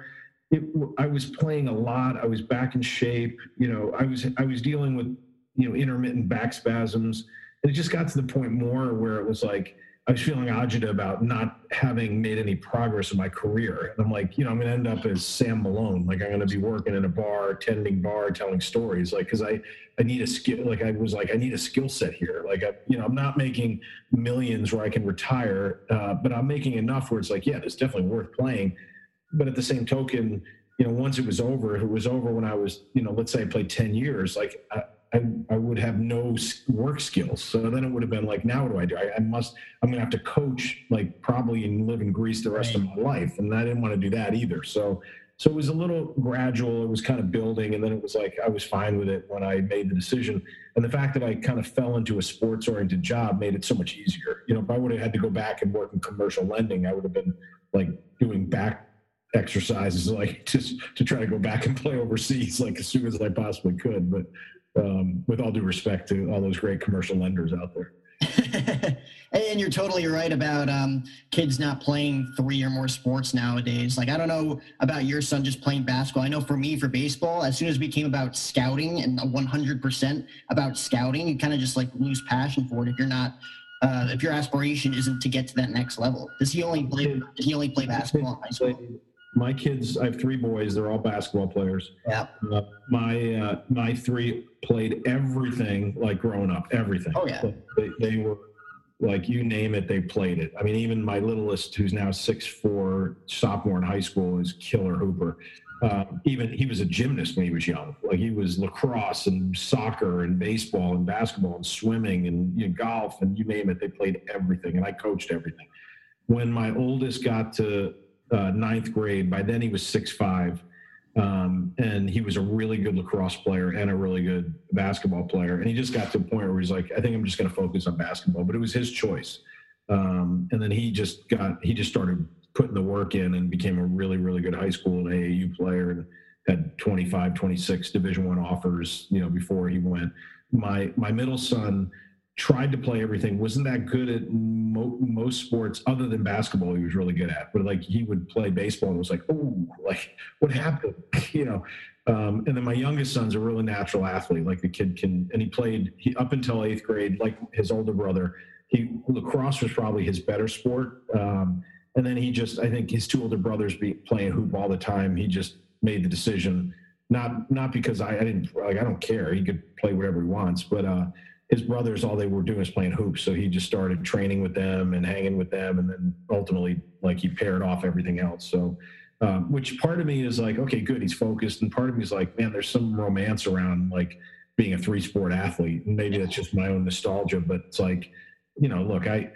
it, 0.51 0.63
I 0.97 1.07
was 1.07 1.25
playing 1.25 1.67
a 1.67 1.71
lot. 1.71 2.17
I 2.21 2.25
was 2.25 2.41
back 2.41 2.75
in 2.75 2.81
shape. 2.81 3.37
You 3.57 3.71
know, 3.71 3.93
I 3.97 4.03
was 4.03 4.27
I 4.37 4.45
was 4.45 4.61
dealing 4.61 4.95
with 4.95 5.07
you 5.55 5.69
know 5.69 5.75
intermittent 5.75 6.29
back 6.29 6.53
spasms, 6.53 7.27
and 7.63 7.71
it 7.71 7.73
just 7.73 7.91
got 7.91 8.07
to 8.07 8.21
the 8.21 8.31
point 8.31 8.51
more 8.51 8.93
where 8.93 9.19
it 9.19 9.27
was 9.27 9.43
like 9.43 9.75
I 10.05 10.11
was 10.11 10.21
feeling 10.21 10.47
agita 10.47 10.89
about 10.89 11.23
not 11.23 11.61
having 11.71 12.21
made 12.21 12.37
any 12.37 12.55
progress 12.55 13.11
in 13.11 13.17
my 13.17 13.29
career. 13.29 13.93
And 13.95 14.05
I'm 14.05 14.11
like, 14.11 14.37
you 14.37 14.43
know, 14.43 14.51
I'm 14.51 14.59
going 14.59 14.67
to 14.67 14.73
end 14.73 14.99
up 14.99 15.05
as 15.05 15.25
Sam 15.25 15.63
Malone. 15.63 16.05
Like 16.05 16.21
I'm 16.21 16.27
going 16.27 16.41
to 16.41 16.45
be 16.45 16.57
working 16.57 16.93
in 16.93 17.05
a 17.05 17.09
bar, 17.09 17.53
tending 17.53 18.01
bar, 18.01 18.29
telling 18.31 18.59
stories. 18.59 19.13
Like, 19.13 19.29
cause 19.29 19.41
I, 19.41 19.61
I 19.97 20.03
need 20.03 20.21
a 20.21 20.27
skill. 20.27 20.65
Like 20.65 20.81
I 20.81 20.91
was 20.91 21.13
like, 21.13 21.31
I 21.33 21.37
need 21.37 21.53
a 21.53 21.57
skill 21.57 21.87
set 21.87 22.13
here. 22.15 22.43
Like, 22.45 22.63
I, 22.63 22.71
you 22.89 22.97
know, 22.97 23.05
I'm 23.05 23.15
not 23.15 23.37
making 23.37 23.79
millions 24.11 24.73
where 24.73 24.83
I 24.83 24.89
can 24.89 25.05
retire, 25.05 25.81
uh, 25.89 26.15
but 26.15 26.33
I'm 26.33 26.47
making 26.47 26.73
enough 26.73 27.09
where 27.09 27.19
it's 27.21 27.29
like, 27.29 27.45
yeah, 27.45 27.61
it's 27.63 27.75
definitely 27.75 28.09
worth 28.09 28.33
playing 28.33 28.75
but 29.33 29.47
at 29.47 29.55
the 29.55 29.61
same 29.61 29.85
token, 29.85 30.41
you 30.79 30.85
know, 30.87 30.93
once 30.93 31.19
it 31.19 31.25
was 31.25 31.39
over, 31.41 31.75
it 31.75 31.89
was 31.89 32.07
over 32.07 32.31
when 32.31 32.45
I 32.45 32.53
was, 32.53 32.83
you 32.93 33.01
know, 33.01 33.11
let's 33.11 33.31
say 33.31 33.41
I 33.41 33.45
played 33.45 33.69
10 33.69 33.93
years, 33.93 34.37
like 34.37 34.65
I, 34.71 34.83
I, 35.13 35.21
I 35.51 35.57
would 35.57 35.77
have 35.77 35.99
no 35.99 36.35
work 36.67 36.99
skills. 36.99 37.43
So 37.43 37.69
then 37.69 37.83
it 37.83 37.89
would 37.89 38.01
have 38.01 38.09
been 38.09 38.25
like, 38.25 38.45
now 38.45 38.63
what 38.63 38.71
do 38.71 38.79
I 38.79 38.85
do? 38.85 38.97
I, 38.97 39.15
I 39.17 39.19
must, 39.19 39.55
I'm 39.81 39.89
going 39.89 39.97
to 39.97 40.01
have 40.01 40.09
to 40.11 40.19
coach, 40.19 40.85
like 40.89 41.21
probably 41.21 41.65
and 41.65 41.87
live 41.87 42.01
in 42.01 42.11
Greece 42.11 42.43
the 42.43 42.49
rest 42.49 42.73
of 42.73 42.83
my 42.83 42.95
life. 42.95 43.37
And 43.37 43.53
I 43.53 43.63
didn't 43.63 43.81
want 43.81 43.93
to 43.93 43.99
do 43.99 44.09
that 44.09 44.33
either. 44.33 44.63
So, 44.63 45.01
so 45.37 45.49
it 45.49 45.55
was 45.55 45.67
a 45.67 45.73
little 45.73 46.13
gradual. 46.19 46.83
It 46.83 46.89
was 46.89 47.01
kind 47.01 47.19
of 47.19 47.31
building, 47.31 47.73
and 47.73 47.83
then 47.83 47.91
it 47.91 48.01
was 48.01 48.15
like 48.15 48.37
I 48.43 48.47
was 48.47 48.63
fine 48.63 48.97
with 48.97 49.09
it 49.09 49.25
when 49.27 49.43
I 49.43 49.61
made 49.61 49.89
the 49.89 49.95
decision. 49.95 50.41
And 50.75 50.85
the 50.85 50.89
fact 50.89 51.13
that 51.15 51.23
I 51.23 51.35
kind 51.35 51.59
of 51.59 51.67
fell 51.67 51.97
into 51.97 52.19
a 52.19 52.21
sports 52.21 52.67
oriented 52.67 53.01
job 53.01 53.39
made 53.39 53.55
it 53.55 53.65
so 53.65 53.75
much 53.75 53.95
easier. 53.95 54.43
You 54.47 54.53
know, 54.53 54.61
if 54.61 54.69
I 54.69 54.77
would 54.77 54.91
have 54.91 55.01
had 55.01 55.11
to 55.13 55.19
go 55.19 55.29
back 55.29 55.61
and 55.61 55.73
work 55.73 55.91
in 55.91 55.99
commercial 55.99 56.45
lending, 56.45 56.85
I 56.85 56.93
would 56.93 57.03
have 57.03 57.13
been 57.13 57.35
like 57.73 57.89
doing 58.19 58.45
back 58.45 58.87
exercises 59.33 60.09
like 60.11 60.45
just 60.45 60.75
to 60.95 61.03
try 61.03 61.19
to 61.19 61.27
go 61.27 61.39
back 61.39 61.65
and 61.65 61.75
play 61.75 61.97
overseas 61.97 62.59
like 62.59 62.79
as 62.79 62.87
soon 62.87 63.07
as 63.07 63.19
I 63.19 63.29
possibly 63.29 63.73
could. 63.73 64.11
But 64.11 64.25
um, 64.75 65.23
with 65.27 65.39
all 65.39 65.51
due 65.51 65.61
respect 65.61 66.07
to 66.09 66.31
all 66.31 66.41
those 66.41 66.57
great 66.57 66.81
commercial 66.81 67.15
lenders 67.17 67.53
out 67.53 67.73
there. 67.73 67.93
and 69.33 69.59
you're 69.59 69.69
totally 69.69 70.07
right 70.07 70.31
about 70.31 70.69
um, 70.69 71.03
kids 71.31 71.59
not 71.59 71.81
playing 71.81 72.31
three 72.37 72.63
or 72.63 72.69
more 72.69 72.87
sports 72.87 73.33
nowadays. 73.33 73.97
Like, 73.97 74.09
I 74.09 74.17
don't 74.17 74.27
know 74.27 74.61
about 74.79 75.05
your 75.05 75.21
son 75.21 75.43
just 75.43 75.61
playing 75.61 75.83
basketball. 75.83 76.23
I 76.23 76.27
know 76.27 76.41
for 76.41 76.57
me, 76.57 76.79
for 76.79 76.87
baseball, 76.87 77.43
as 77.43 77.57
soon 77.57 77.67
as 77.67 77.79
we 77.79 77.87
came 77.87 78.05
about 78.05 78.35
scouting 78.35 79.01
and 79.01 79.19
100% 79.19 80.27
about 80.49 80.77
scouting, 80.77 81.27
you 81.27 81.37
kind 81.37 81.53
of 81.53 81.59
just 81.59 81.75
like 81.75 81.89
lose 81.95 82.21
passion 82.27 82.67
for 82.67 82.85
it 82.85 82.89
if 82.89 82.97
you're 82.97 83.07
not. 83.07 83.35
Uh, 83.81 84.07
if 84.11 84.23
your 84.23 84.31
aspiration 84.31 84.93
isn't 84.93 85.21
to 85.21 85.27
get 85.27 85.45
to 85.49 85.55
that 85.55 85.69
next 85.69 85.99
level, 85.99 86.29
does 86.39 86.53
he 86.53 86.63
only 86.63 86.85
play? 86.85 87.19
Does 87.35 87.45
he 87.45 87.53
only 87.53 87.67
play 87.67 87.85
basketball 87.85 88.35
in 88.35 88.41
high 88.41 88.49
school? 88.49 89.01
My 89.35 89.51
kids, 89.51 89.97
I 89.97 90.05
have 90.05 90.19
three 90.19 90.37
boys. 90.37 90.75
They're 90.75 90.91
all 90.91 90.99
basketball 90.99 91.47
players. 91.47 91.91
Yeah. 92.07 92.27
Uh, 92.51 92.61
my 92.89 93.35
uh, 93.35 93.61
my 93.69 93.95
three 93.95 94.45
played 94.63 95.01
everything 95.07 95.95
like 95.97 96.19
growing 96.19 96.51
up. 96.51 96.67
Everything. 96.71 97.13
Oh 97.15 97.25
yeah. 97.25 97.41
They, 97.75 97.89
they 97.99 98.17
were 98.17 98.37
like 98.99 99.27
you 99.27 99.43
name 99.43 99.75
it, 99.75 99.87
they 99.87 99.99
played 99.99 100.39
it. 100.39 100.53
I 100.57 100.63
mean, 100.63 100.75
even 100.75 101.03
my 101.03 101.19
littlest, 101.19 101.75
who's 101.75 101.93
now 101.93 102.11
six 102.11 102.45
four, 102.47 103.17
sophomore 103.25 103.77
in 103.77 103.83
high 103.83 103.99
school, 103.99 104.39
is 104.39 104.53
killer 104.53 104.95
hooper. 104.95 105.37
Um, 105.81 106.21
even 106.23 106.53
he 106.53 106.65
was 106.65 106.79
a 106.79 106.85
gymnast 106.85 107.35
when 107.35 107.45
he 107.45 107.51
was 107.51 107.67
young. 107.67 107.95
Like 108.03 108.17
he 108.17 108.31
was 108.31 108.57
lacrosse 108.57 109.27
and 109.27 109.55
soccer 109.57 110.23
and 110.23 110.39
baseball 110.39 110.95
and 110.95 111.05
basketball 111.05 111.57
and 111.57 111.65
swimming 111.65 112.27
and 112.27 112.57
you 112.57 112.69
know, 112.69 112.73
golf 112.73 113.21
and 113.21 113.37
you 113.37 113.43
name 113.43 113.69
it, 113.69 113.81
they 113.81 113.89
played 113.89 114.21
everything. 114.33 114.77
And 114.77 114.85
I 114.85 114.93
coached 114.93 115.31
everything. 115.31 115.67
When 116.27 116.49
my 116.49 116.73
oldest 116.73 117.25
got 117.25 117.51
to 117.53 117.95
uh, 118.33 118.51
ninth 118.51 118.91
grade, 118.91 119.29
by 119.29 119.41
then 119.41 119.61
he 119.61 119.69
was 119.69 119.85
six 119.85 120.11
five 120.11 120.63
um, 121.15 121.73
and 121.77 122.09
he 122.09 122.21
was 122.21 122.37
a 122.37 122.41
really 122.41 122.77
good 122.77 122.95
lacrosse 122.95 123.35
player 123.35 123.71
and 123.71 123.91
a 123.91 123.95
really 123.95 124.23
good 124.23 124.53
basketball 124.71 125.23
player. 125.23 125.57
And 125.59 125.67
he 125.67 125.73
just 125.73 125.93
got 125.93 126.11
to 126.11 126.17
a 126.17 126.21
point 126.21 126.47
where 126.49 126.59
he's 126.59 126.71
like, 126.71 126.91
I 126.91 127.01
think 127.01 127.15
I'm 127.15 127.23
just 127.23 127.37
going 127.37 127.49
to 127.49 127.55
focus 127.55 127.85
on 127.85 127.97
basketball. 127.97 128.43
But 128.43 128.55
it 128.55 128.59
was 128.59 128.73
his 128.73 128.91
choice. 128.91 129.39
Um, 129.89 130.47
and 130.51 130.61
then 130.61 130.71
he 130.71 130.91
just 130.91 131.29
got, 131.29 131.63
he 131.63 131.73
just 131.73 131.91
started 131.91 132.27
putting 132.55 132.73
the 132.73 132.81
work 132.81 133.13
in 133.13 133.35
and 133.35 133.49
became 133.49 133.77
a 133.77 133.85
really, 133.85 134.17
really 134.17 134.41
good 134.41 134.55
high 134.55 134.71
school 134.71 135.07
and 135.07 135.07
AAU 135.07 135.55
player 135.55 135.91
and 135.91 136.05
had 136.47 136.77
25, 136.79 137.35
26 137.35 137.91
Division 137.91 138.27
One 138.27 138.39
offers, 138.39 139.07
you 139.09 139.21
know, 139.21 139.29
before 139.29 139.69
he 139.69 139.77
went. 139.77 140.11
My 140.51 140.91
my 140.95 141.11
middle 141.11 141.37
son 141.37 141.91
tried 142.35 142.71
to 142.71 142.77
play 142.77 143.01
everything 143.01 143.37
wasn't 143.37 143.63
that 143.63 143.85
good 143.85 144.09
at 144.09 144.23
mo- 144.31 144.97
most 144.99 145.45
sports 145.45 145.83
other 145.85 146.07
than 146.07 146.23
basketball 146.23 146.73
he 146.73 146.83
was 146.83 146.95
really 146.95 147.13
good 147.13 147.29
at 147.29 147.53
but 147.53 147.63
like 147.63 147.81
he 147.83 148.03
would 148.03 148.27
play 148.27 148.49
baseball 148.49 148.89
and 148.89 148.97
was 148.97 149.11
like 149.11 149.21
oh 149.29 149.55
like 149.85 150.15
what 150.39 150.51
happened? 150.51 150.95
You 151.31 151.45
know 151.45 151.63
um, 152.05 152.43
and 152.47 152.57
then 152.57 152.63
my 152.63 152.73
youngest 152.73 153.13
son's 153.13 153.33
a 153.33 153.39
really 153.39 153.63
natural 153.63 154.05
athlete 154.05 154.45
like 154.45 154.61
the 154.61 154.69
kid 154.69 154.97
can 154.97 155.29
and 155.33 155.41
he 155.41 155.47
played 155.47 155.93
he 155.97 156.15
up 156.15 156.33
until 156.33 156.63
eighth 156.63 156.83
grade 156.83 157.19
like 157.19 157.37
his 157.53 157.71
older 157.71 157.93
brother 157.93 158.35
he 158.67 158.89
lacrosse 159.07 159.61
was 159.61 159.71
probably 159.71 160.03
his 160.03 160.19
better 160.19 160.47
sport 160.47 161.03
um, 161.17 161.63
and 161.95 162.05
then 162.05 162.17
he 162.17 162.31
just 162.31 162.59
i 162.59 162.69
think 162.69 162.89
his 162.89 163.07
two 163.07 163.21
older 163.21 163.37
brothers 163.37 163.75
be 163.75 163.93
playing 163.93 164.31
hoop 164.31 164.53
all 164.53 164.67
the 164.67 164.77
time 164.77 165.15
he 165.15 165.27
just 165.27 165.57
made 165.81 166.03
the 166.03 166.09
decision 166.09 166.73
not 167.09 167.49
not 167.51 167.71
because 167.71 168.01
i, 168.01 168.15
I 168.15 168.23
didn't 168.23 168.55
like 168.55 168.77
i 168.77 168.83
don't 168.83 168.99
care 168.99 169.33
he 169.33 169.43
could 169.43 169.75
play 169.77 169.93
whatever 169.93 170.21
he 170.21 170.27
wants 170.27 170.63
but 170.63 170.85
uh 170.85 171.05
his 171.53 171.61
brothers 171.61 172.03
all 172.03 172.15
they 172.15 172.25
were 172.25 172.41
doing 172.41 172.57
was 172.57 172.71
playing 172.71 172.91
hoops. 172.91 173.21
So 173.21 173.31
he 173.31 173.47
just 173.47 173.67
started 173.67 174.03
training 174.03 174.41
with 174.41 174.55
them 174.55 174.95
and 174.95 175.05
hanging 175.05 175.37
with 175.37 175.51
them. 175.51 175.77
And 175.77 175.87
then 175.87 176.15
ultimately 176.31 176.81
like 177.03 177.19
he 177.19 177.27
paired 177.27 177.61
off 177.61 177.85
everything 177.85 178.19
else. 178.19 178.49
So 178.49 178.75
um, 179.21 179.51
which 179.51 179.77
part 179.77 180.01
of 180.01 180.07
me 180.07 180.25
is 180.25 180.39
like 180.39 180.57
okay 180.57 180.81
good 180.81 181.03
he's 181.03 181.13
focused. 181.13 181.61
And 181.61 181.71
part 181.71 181.89
of 181.89 181.97
me 181.97 182.03
is 182.03 182.11
like 182.11 182.35
man 182.39 182.51
there's 182.51 182.69
some 182.69 182.99
romance 182.99 183.45
around 183.45 183.91
like 183.91 184.17
being 184.55 184.73
a 184.73 184.79
three 184.79 184.99
sport 184.99 185.31
athlete. 185.31 185.85
Maybe 185.85 186.17
that's 186.17 186.33
just 186.33 186.55
my 186.55 186.69
own 186.69 186.85
nostalgia 186.85 187.39
but 187.39 187.61
it's 187.67 187.79
like 187.79 188.09
you 188.59 188.69
know 188.69 188.81
look 188.83 189.07
i 189.07 189.31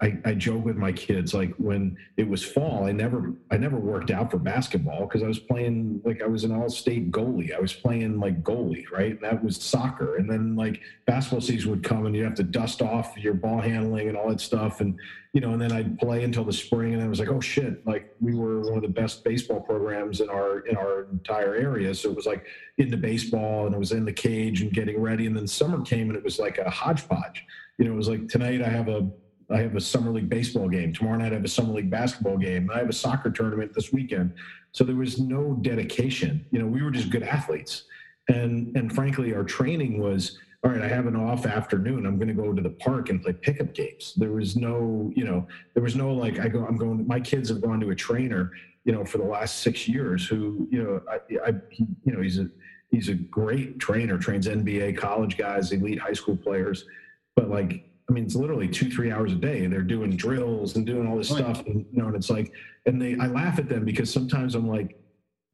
I, 0.00 0.18
I 0.24 0.34
joke 0.34 0.64
with 0.64 0.76
my 0.76 0.92
kids 0.92 1.34
like 1.34 1.54
when 1.56 1.96
it 2.16 2.28
was 2.28 2.44
fall, 2.44 2.84
I 2.84 2.92
never 2.92 3.32
I 3.50 3.56
never 3.56 3.76
worked 3.76 4.10
out 4.10 4.30
for 4.30 4.38
basketball 4.38 5.06
because 5.06 5.22
I 5.22 5.26
was 5.26 5.38
playing 5.38 6.00
like 6.04 6.22
I 6.22 6.26
was 6.26 6.44
an 6.44 6.52
all 6.52 6.68
state 6.68 7.10
goalie. 7.10 7.54
I 7.54 7.60
was 7.60 7.72
playing 7.72 8.20
like 8.20 8.42
goalie, 8.42 8.90
right? 8.90 9.20
That 9.20 9.42
was 9.42 9.56
soccer. 9.56 10.16
And 10.16 10.30
then 10.30 10.56
like 10.56 10.80
basketball 11.06 11.40
season 11.40 11.70
would 11.70 11.82
come 11.82 12.06
and 12.06 12.14
you 12.14 12.24
have 12.24 12.34
to 12.34 12.42
dust 12.42 12.82
off 12.82 13.16
your 13.16 13.34
ball 13.34 13.60
handling 13.60 14.08
and 14.08 14.16
all 14.16 14.28
that 14.28 14.40
stuff. 14.40 14.80
And 14.80 14.98
you 15.32 15.40
know, 15.40 15.52
and 15.52 15.60
then 15.60 15.72
I'd 15.72 15.98
play 15.98 16.24
until 16.24 16.44
the 16.44 16.52
spring 16.52 16.94
and 16.94 17.02
I 17.02 17.08
was 17.08 17.18
like, 17.18 17.28
oh 17.28 17.40
shit, 17.40 17.86
like 17.86 18.14
we 18.20 18.34
were 18.34 18.60
one 18.60 18.76
of 18.76 18.82
the 18.82 18.88
best 18.88 19.24
baseball 19.24 19.60
programs 19.60 20.20
in 20.20 20.30
our 20.30 20.60
in 20.60 20.76
our 20.76 21.04
entire 21.12 21.54
area. 21.54 21.94
So 21.94 22.10
it 22.10 22.16
was 22.16 22.26
like 22.26 22.46
into 22.78 22.96
baseball 22.96 23.66
and 23.66 23.74
it 23.74 23.78
was 23.78 23.92
in 23.92 24.04
the 24.04 24.12
cage 24.12 24.62
and 24.62 24.72
getting 24.72 25.00
ready. 25.00 25.26
And 25.26 25.36
then 25.36 25.46
summer 25.46 25.82
came 25.82 26.08
and 26.08 26.16
it 26.16 26.24
was 26.24 26.38
like 26.38 26.58
a 26.58 26.70
hodgepodge. 26.70 27.44
You 27.78 27.86
know, 27.86 27.92
it 27.92 27.96
was 27.96 28.08
like 28.08 28.28
tonight 28.28 28.62
I 28.62 28.68
have 28.68 28.88
a 28.88 29.10
I 29.50 29.58
have 29.58 29.76
a 29.76 29.80
summer 29.80 30.10
league 30.10 30.28
baseball 30.28 30.68
game. 30.68 30.92
Tomorrow 30.92 31.18
night 31.18 31.32
I 31.32 31.36
have 31.36 31.44
a 31.44 31.48
summer 31.48 31.74
league 31.74 31.90
basketball 31.90 32.36
game. 32.36 32.70
I 32.72 32.78
have 32.78 32.88
a 32.88 32.92
soccer 32.92 33.30
tournament 33.30 33.72
this 33.74 33.92
weekend. 33.92 34.34
So 34.72 34.82
there 34.82 34.96
was 34.96 35.20
no 35.20 35.56
dedication. 35.62 36.44
You 36.50 36.58
know, 36.58 36.66
we 36.66 36.82
were 36.82 36.90
just 36.90 37.10
good 37.10 37.22
athletes. 37.22 37.84
And 38.28 38.76
and 38.76 38.92
frankly, 38.92 39.34
our 39.34 39.44
training 39.44 40.00
was 40.00 40.38
all 40.66 40.72
right, 40.72 40.82
I 40.82 40.88
have 40.88 41.06
an 41.06 41.14
off 41.14 41.46
afternoon. 41.46 42.06
I'm 42.06 42.16
going 42.16 42.26
to 42.28 42.34
go 42.34 42.52
to 42.52 42.60
the 42.60 42.70
park 42.70 43.08
and 43.08 43.22
play 43.22 43.34
pickup 43.34 43.72
games. 43.72 44.14
There 44.16 44.32
was 44.32 44.56
no, 44.56 45.12
you 45.14 45.22
know, 45.24 45.46
there 45.74 45.82
was 45.82 45.94
no 45.94 46.12
like 46.12 46.40
I 46.40 46.48
go. 46.48 46.66
I'm 46.66 46.76
going. 46.76 47.06
My 47.06 47.20
kids 47.20 47.50
have 47.50 47.60
gone 47.60 47.78
to 47.80 47.90
a 47.90 47.94
trainer, 47.94 48.50
you 48.84 48.92
know, 48.92 49.04
for 49.04 49.18
the 49.18 49.24
last 49.24 49.60
six 49.60 49.86
years. 49.86 50.26
Who, 50.26 50.66
you 50.70 50.82
know, 50.82 51.00
I, 51.08 51.50
I 51.50 51.54
he, 51.70 51.86
you 52.04 52.12
know, 52.12 52.20
he's 52.20 52.40
a 52.40 52.48
he's 52.90 53.08
a 53.08 53.14
great 53.14 53.78
trainer. 53.78 54.18
Trains 54.18 54.48
NBA 54.48 54.96
college 54.96 55.36
guys, 55.36 55.70
elite 55.70 56.00
high 56.00 56.14
school 56.14 56.36
players. 56.36 56.84
But 57.36 57.48
like 57.48 57.86
I 58.08 58.12
mean, 58.12 58.24
it's 58.24 58.36
literally 58.36 58.68
two, 58.68 58.88
three 58.90 59.10
hours 59.10 59.32
a 59.32 59.36
day. 59.36 59.66
They're 59.66 59.82
doing 59.82 60.16
drills 60.16 60.76
and 60.76 60.86
doing 60.86 61.06
all 61.08 61.16
this 61.16 61.28
stuff, 61.28 61.66
and 61.66 61.84
you 61.92 62.00
know, 62.00 62.06
and 62.06 62.16
it's 62.16 62.30
like, 62.30 62.52
and 62.86 63.02
they, 63.02 63.16
I 63.18 63.26
laugh 63.26 63.58
at 63.58 63.68
them 63.68 63.84
because 63.84 64.12
sometimes 64.12 64.54
I'm 64.54 64.68
like, 64.68 64.96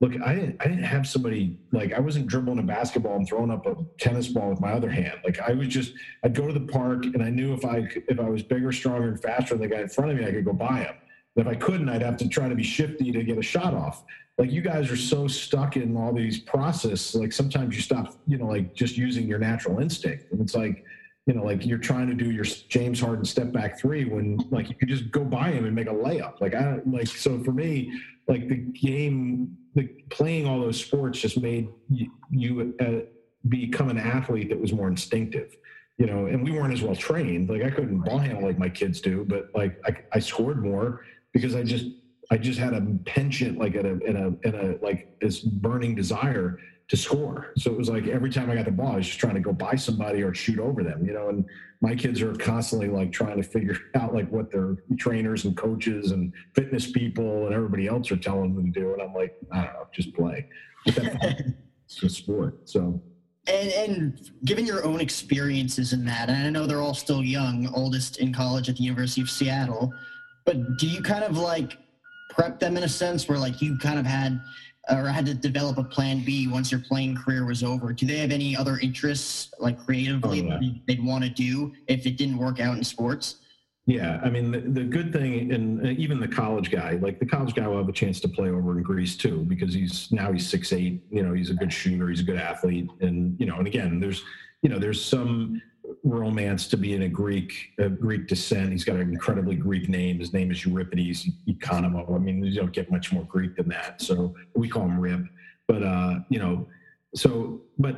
look, 0.02 0.12
I 0.20 0.34
didn't, 0.34 0.56
I 0.60 0.64
didn't 0.64 0.84
have 0.84 1.06
somebody 1.06 1.58
like 1.72 1.94
I 1.94 2.00
wasn't 2.00 2.26
dribbling 2.26 2.58
a 2.58 2.62
basketball 2.62 3.16
and 3.16 3.26
throwing 3.26 3.50
up 3.50 3.64
a 3.66 3.76
tennis 3.98 4.28
ball 4.28 4.50
with 4.50 4.60
my 4.60 4.72
other 4.72 4.90
hand. 4.90 5.20
Like 5.24 5.40
I 5.40 5.52
was 5.52 5.68
just, 5.68 5.94
I'd 6.24 6.34
go 6.34 6.46
to 6.46 6.52
the 6.52 6.60
park, 6.60 7.06
and 7.06 7.22
I 7.22 7.30
knew 7.30 7.54
if 7.54 7.64
I 7.64 7.88
if 8.08 8.20
I 8.20 8.28
was 8.28 8.42
bigger, 8.42 8.70
stronger, 8.70 9.08
and 9.08 9.20
faster 9.20 9.54
than 9.54 9.62
the 9.62 9.74
guy 9.74 9.80
in 9.80 9.88
front 9.88 10.10
of 10.10 10.18
me, 10.18 10.26
I 10.26 10.32
could 10.32 10.44
go 10.44 10.52
by 10.52 10.80
him. 10.80 10.94
And 11.36 11.46
if 11.46 11.50
I 11.50 11.54
couldn't, 11.54 11.88
I'd 11.88 12.02
have 12.02 12.18
to 12.18 12.28
try 12.28 12.50
to 12.50 12.54
be 12.54 12.62
shifty 12.62 13.10
to 13.12 13.24
get 13.24 13.38
a 13.38 13.42
shot 13.42 13.72
off. 13.72 14.04
Like 14.36 14.50
you 14.50 14.60
guys 14.60 14.90
are 14.90 14.96
so 14.96 15.26
stuck 15.26 15.76
in 15.76 15.96
all 15.96 16.12
these 16.12 16.38
process, 16.38 17.14
like 17.14 17.32
sometimes 17.32 17.74
you 17.74 17.80
stop, 17.80 18.14
you 18.26 18.36
know, 18.36 18.46
like 18.46 18.74
just 18.74 18.98
using 18.98 19.26
your 19.26 19.38
natural 19.38 19.78
instinct, 19.78 20.32
and 20.32 20.40
it's 20.42 20.54
like 20.54 20.84
you 21.26 21.34
know, 21.34 21.44
like 21.44 21.64
you're 21.64 21.78
trying 21.78 22.08
to 22.08 22.14
do 22.14 22.30
your 22.30 22.44
James 22.44 23.00
Harden 23.00 23.24
step 23.24 23.52
back 23.52 23.78
three 23.78 24.04
when 24.04 24.38
like 24.50 24.68
you 24.68 24.74
could 24.74 24.88
just 24.88 25.10
go 25.10 25.24
by 25.24 25.50
him 25.50 25.64
and 25.64 25.74
make 25.74 25.86
a 25.86 25.92
layup. 25.92 26.40
Like 26.40 26.54
I 26.54 26.80
like 26.84 27.06
so 27.06 27.42
for 27.44 27.52
me, 27.52 27.92
like 28.26 28.48
the 28.48 28.56
game, 28.56 29.56
the 29.74 29.88
playing 30.10 30.46
all 30.46 30.60
those 30.60 30.80
sports 30.80 31.20
just 31.20 31.40
made 31.40 31.68
you, 31.88 32.10
you 32.30 32.74
uh, 32.80 33.06
become 33.48 33.88
an 33.88 33.98
athlete 33.98 34.48
that 34.48 34.60
was 34.60 34.72
more 34.72 34.88
instinctive. 34.88 35.56
You 35.98 36.06
know, 36.06 36.26
and 36.26 36.42
we 36.42 36.50
weren't 36.50 36.72
as 36.72 36.82
well 36.82 36.96
trained. 36.96 37.48
Like 37.48 37.62
I 37.62 37.70
couldn't 37.70 38.00
ball 38.00 38.18
handle 38.18 38.42
like 38.42 38.58
my 38.58 38.68
kids 38.68 39.00
do, 39.00 39.24
but 39.28 39.50
like 39.54 39.80
I, 39.86 39.96
I 40.12 40.18
scored 40.18 40.64
more 40.64 41.04
because 41.32 41.54
I 41.54 41.62
just 41.62 41.86
I 42.32 42.38
just 42.38 42.58
had 42.58 42.72
a 42.72 42.80
penchant 43.04 43.58
like 43.58 43.76
at 43.76 43.84
a 43.84 43.98
in 44.00 44.16
a 44.16 44.48
in 44.48 44.54
a 44.54 44.84
like 44.84 45.20
this 45.20 45.38
burning 45.38 45.94
desire 45.94 46.58
to 46.92 46.96
score. 46.98 47.54
So 47.56 47.70
it 47.70 47.78
was 47.78 47.88
like 47.88 48.06
every 48.06 48.28
time 48.28 48.50
I 48.50 48.54
got 48.54 48.66
the 48.66 48.70
ball, 48.70 48.92
I 48.92 48.96
was 48.96 49.06
just 49.06 49.18
trying 49.18 49.32
to 49.32 49.40
go 49.40 49.54
by 49.54 49.76
somebody 49.76 50.22
or 50.22 50.34
shoot 50.34 50.58
over 50.58 50.84
them, 50.84 51.06
you 51.06 51.14
know. 51.14 51.30
And 51.30 51.42
my 51.80 51.94
kids 51.94 52.20
are 52.20 52.34
constantly 52.34 52.88
like 52.88 53.10
trying 53.10 53.38
to 53.38 53.42
figure 53.42 53.78
out 53.94 54.12
like 54.12 54.28
what 54.28 54.52
their 54.52 54.76
trainers 54.98 55.46
and 55.46 55.56
coaches 55.56 56.10
and 56.10 56.34
fitness 56.54 56.90
people 56.90 57.46
and 57.46 57.54
everybody 57.54 57.86
else 57.86 58.12
are 58.12 58.18
telling 58.18 58.54
them 58.54 58.70
to 58.70 58.78
do. 58.78 58.92
And 58.92 59.00
I'm 59.00 59.14
like, 59.14 59.34
I 59.50 59.64
don't 59.64 59.72
know, 59.72 59.86
just 59.90 60.14
play. 60.14 60.46
it's 60.84 62.02
a 62.02 62.10
sport. 62.10 62.68
So. 62.68 63.00
And, 63.46 63.70
and 63.70 64.30
given 64.44 64.66
your 64.66 64.84
own 64.84 65.00
experiences 65.00 65.94
in 65.94 66.04
that, 66.04 66.28
and 66.28 66.46
I 66.46 66.50
know 66.50 66.66
they're 66.66 66.82
all 66.82 66.92
still 66.92 67.24
young, 67.24 67.72
oldest 67.74 68.18
in 68.18 68.34
college 68.34 68.68
at 68.68 68.76
the 68.76 68.82
University 68.82 69.22
of 69.22 69.30
Seattle, 69.30 69.94
but 70.44 70.76
do 70.76 70.86
you 70.86 71.00
kind 71.00 71.24
of 71.24 71.38
like 71.38 71.78
prep 72.28 72.60
them 72.60 72.76
in 72.76 72.82
a 72.82 72.88
sense 72.88 73.28
where 73.28 73.38
like 73.38 73.62
you 73.62 73.78
kind 73.78 73.98
of 73.98 74.04
had 74.04 74.38
or 74.90 75.06
had 75.06 75.26
to 75.26 75.34
develop 75.34 75.78
a 75.78 75.84
plan 75.84 76.24
B 76.24 76.48
once 76.48 76.72
your 76.72 76.80
playing 76.80 77.16
career 77.16 77.46
was 77.46 77.62
over? 77.62 77.92
Do 77.92 78.06
they 78.06 78.18
have 78.18 78.32
any 78.32 78.56
other 78.56 78.78
interests, 78.78 79.52
like 79.58 79.78
creatively, 79.84 80.42
oh, 80.50 80.58
yeah. 80.60 80.72
they'd 80.86 81.04
want 81.04 81.24
to 81.24 81.30
do 81.30 81.72
if 81.86 82.06
it 82.06 82.16
didn't 82.16 82.38
work 82.38 82.60
out 82.60 82.76
in 82.76 82.84
sports? 82.84 83.36
Yeah, 83.86 84.20
I 84.22 84.30
mean 84.30 84.52
the, 84.52 84.60
the 84.60 84.84
good 84.84 85.12
thing, 85.12 85.52
and 85.52 85.84
uh, 85.84 85.90
even 85.90 86.20
the 86.20 86.28
college 86.28 86.70
guy, 86.70 86.92
like 87.02 87.18
the 87.18 87.26
college 87.26 87.54
guy 87.54 87.66
will 87.66 87.78
have 87.78 87.88
a 87.88 87.92
chance 87.92 88.20
to 88.20 88.28
play 88.28 88.48
over 88.48 88.76
in 88.76 88.82
Greece 88.82 89.16
too, 89.16 89.44
because 89.48 89.74
he's 89.74 90.10
now 90.12 90.30
he's 90.30 90.48
six 90.48 90.72
eight. 90.72 91.02
You 91.10 91.24
know, 91.24 91.32
he's 91.32 91.50
a 91.50 91.54
good 91.54 91.72
shooter, 91.72 92.08
he's 92.08 92.20
a 92.20 92.24
good 92.24 92.38
athlete, 92.38 92.88
and 93.00 93.38
you 93.40 93.46
know, 93.46 93.56
and 93.56 93.66
again, 93.66 93.98
there's 93.98 94.22
you 94.62 94.68
know, 94.68 94.78
there's 94.78 95.04
some 95.04 95.60
romance 96.04 96.66
to 96.68 96.76
being 96.76 97.02
a 97.02 97.08
Greek, 97.08 97.72
a 97.78 97.88
Greek 97.88 98.26
descent. 98.26 98.72
He's 98.72 98.84
got 98.84 98.96
an 98.96 99.02
incredibly 99.02 99.54
Greek 99.54 99.88
name. 99.88 100.18
His 100.18 100.32
name 100.32 100.50
is 100.50 100.64
Euripides 100.66 101.28
Economou. 101.48 102.14
I 102.14 102.18
mean, 102.18 102.44
you 102.44 102.60
don't 102.60 102.72
get 102.72 102.90
much 102.90 103.12
more 103.12 103.24
Greek 103.24 103.56
than 103.56 103.68
that. 103.68 104.02
So 104.02 104.34
we 104.54 104.68
call 104.68 104.84
him 104.84 104.98
Rip. 104.98 105.24
But 105.68 105.82
uh, 105.82 106.20
you 106.28 106.38
know, 106.38 106.66
so 107.14 107.60
but 107.78 107.96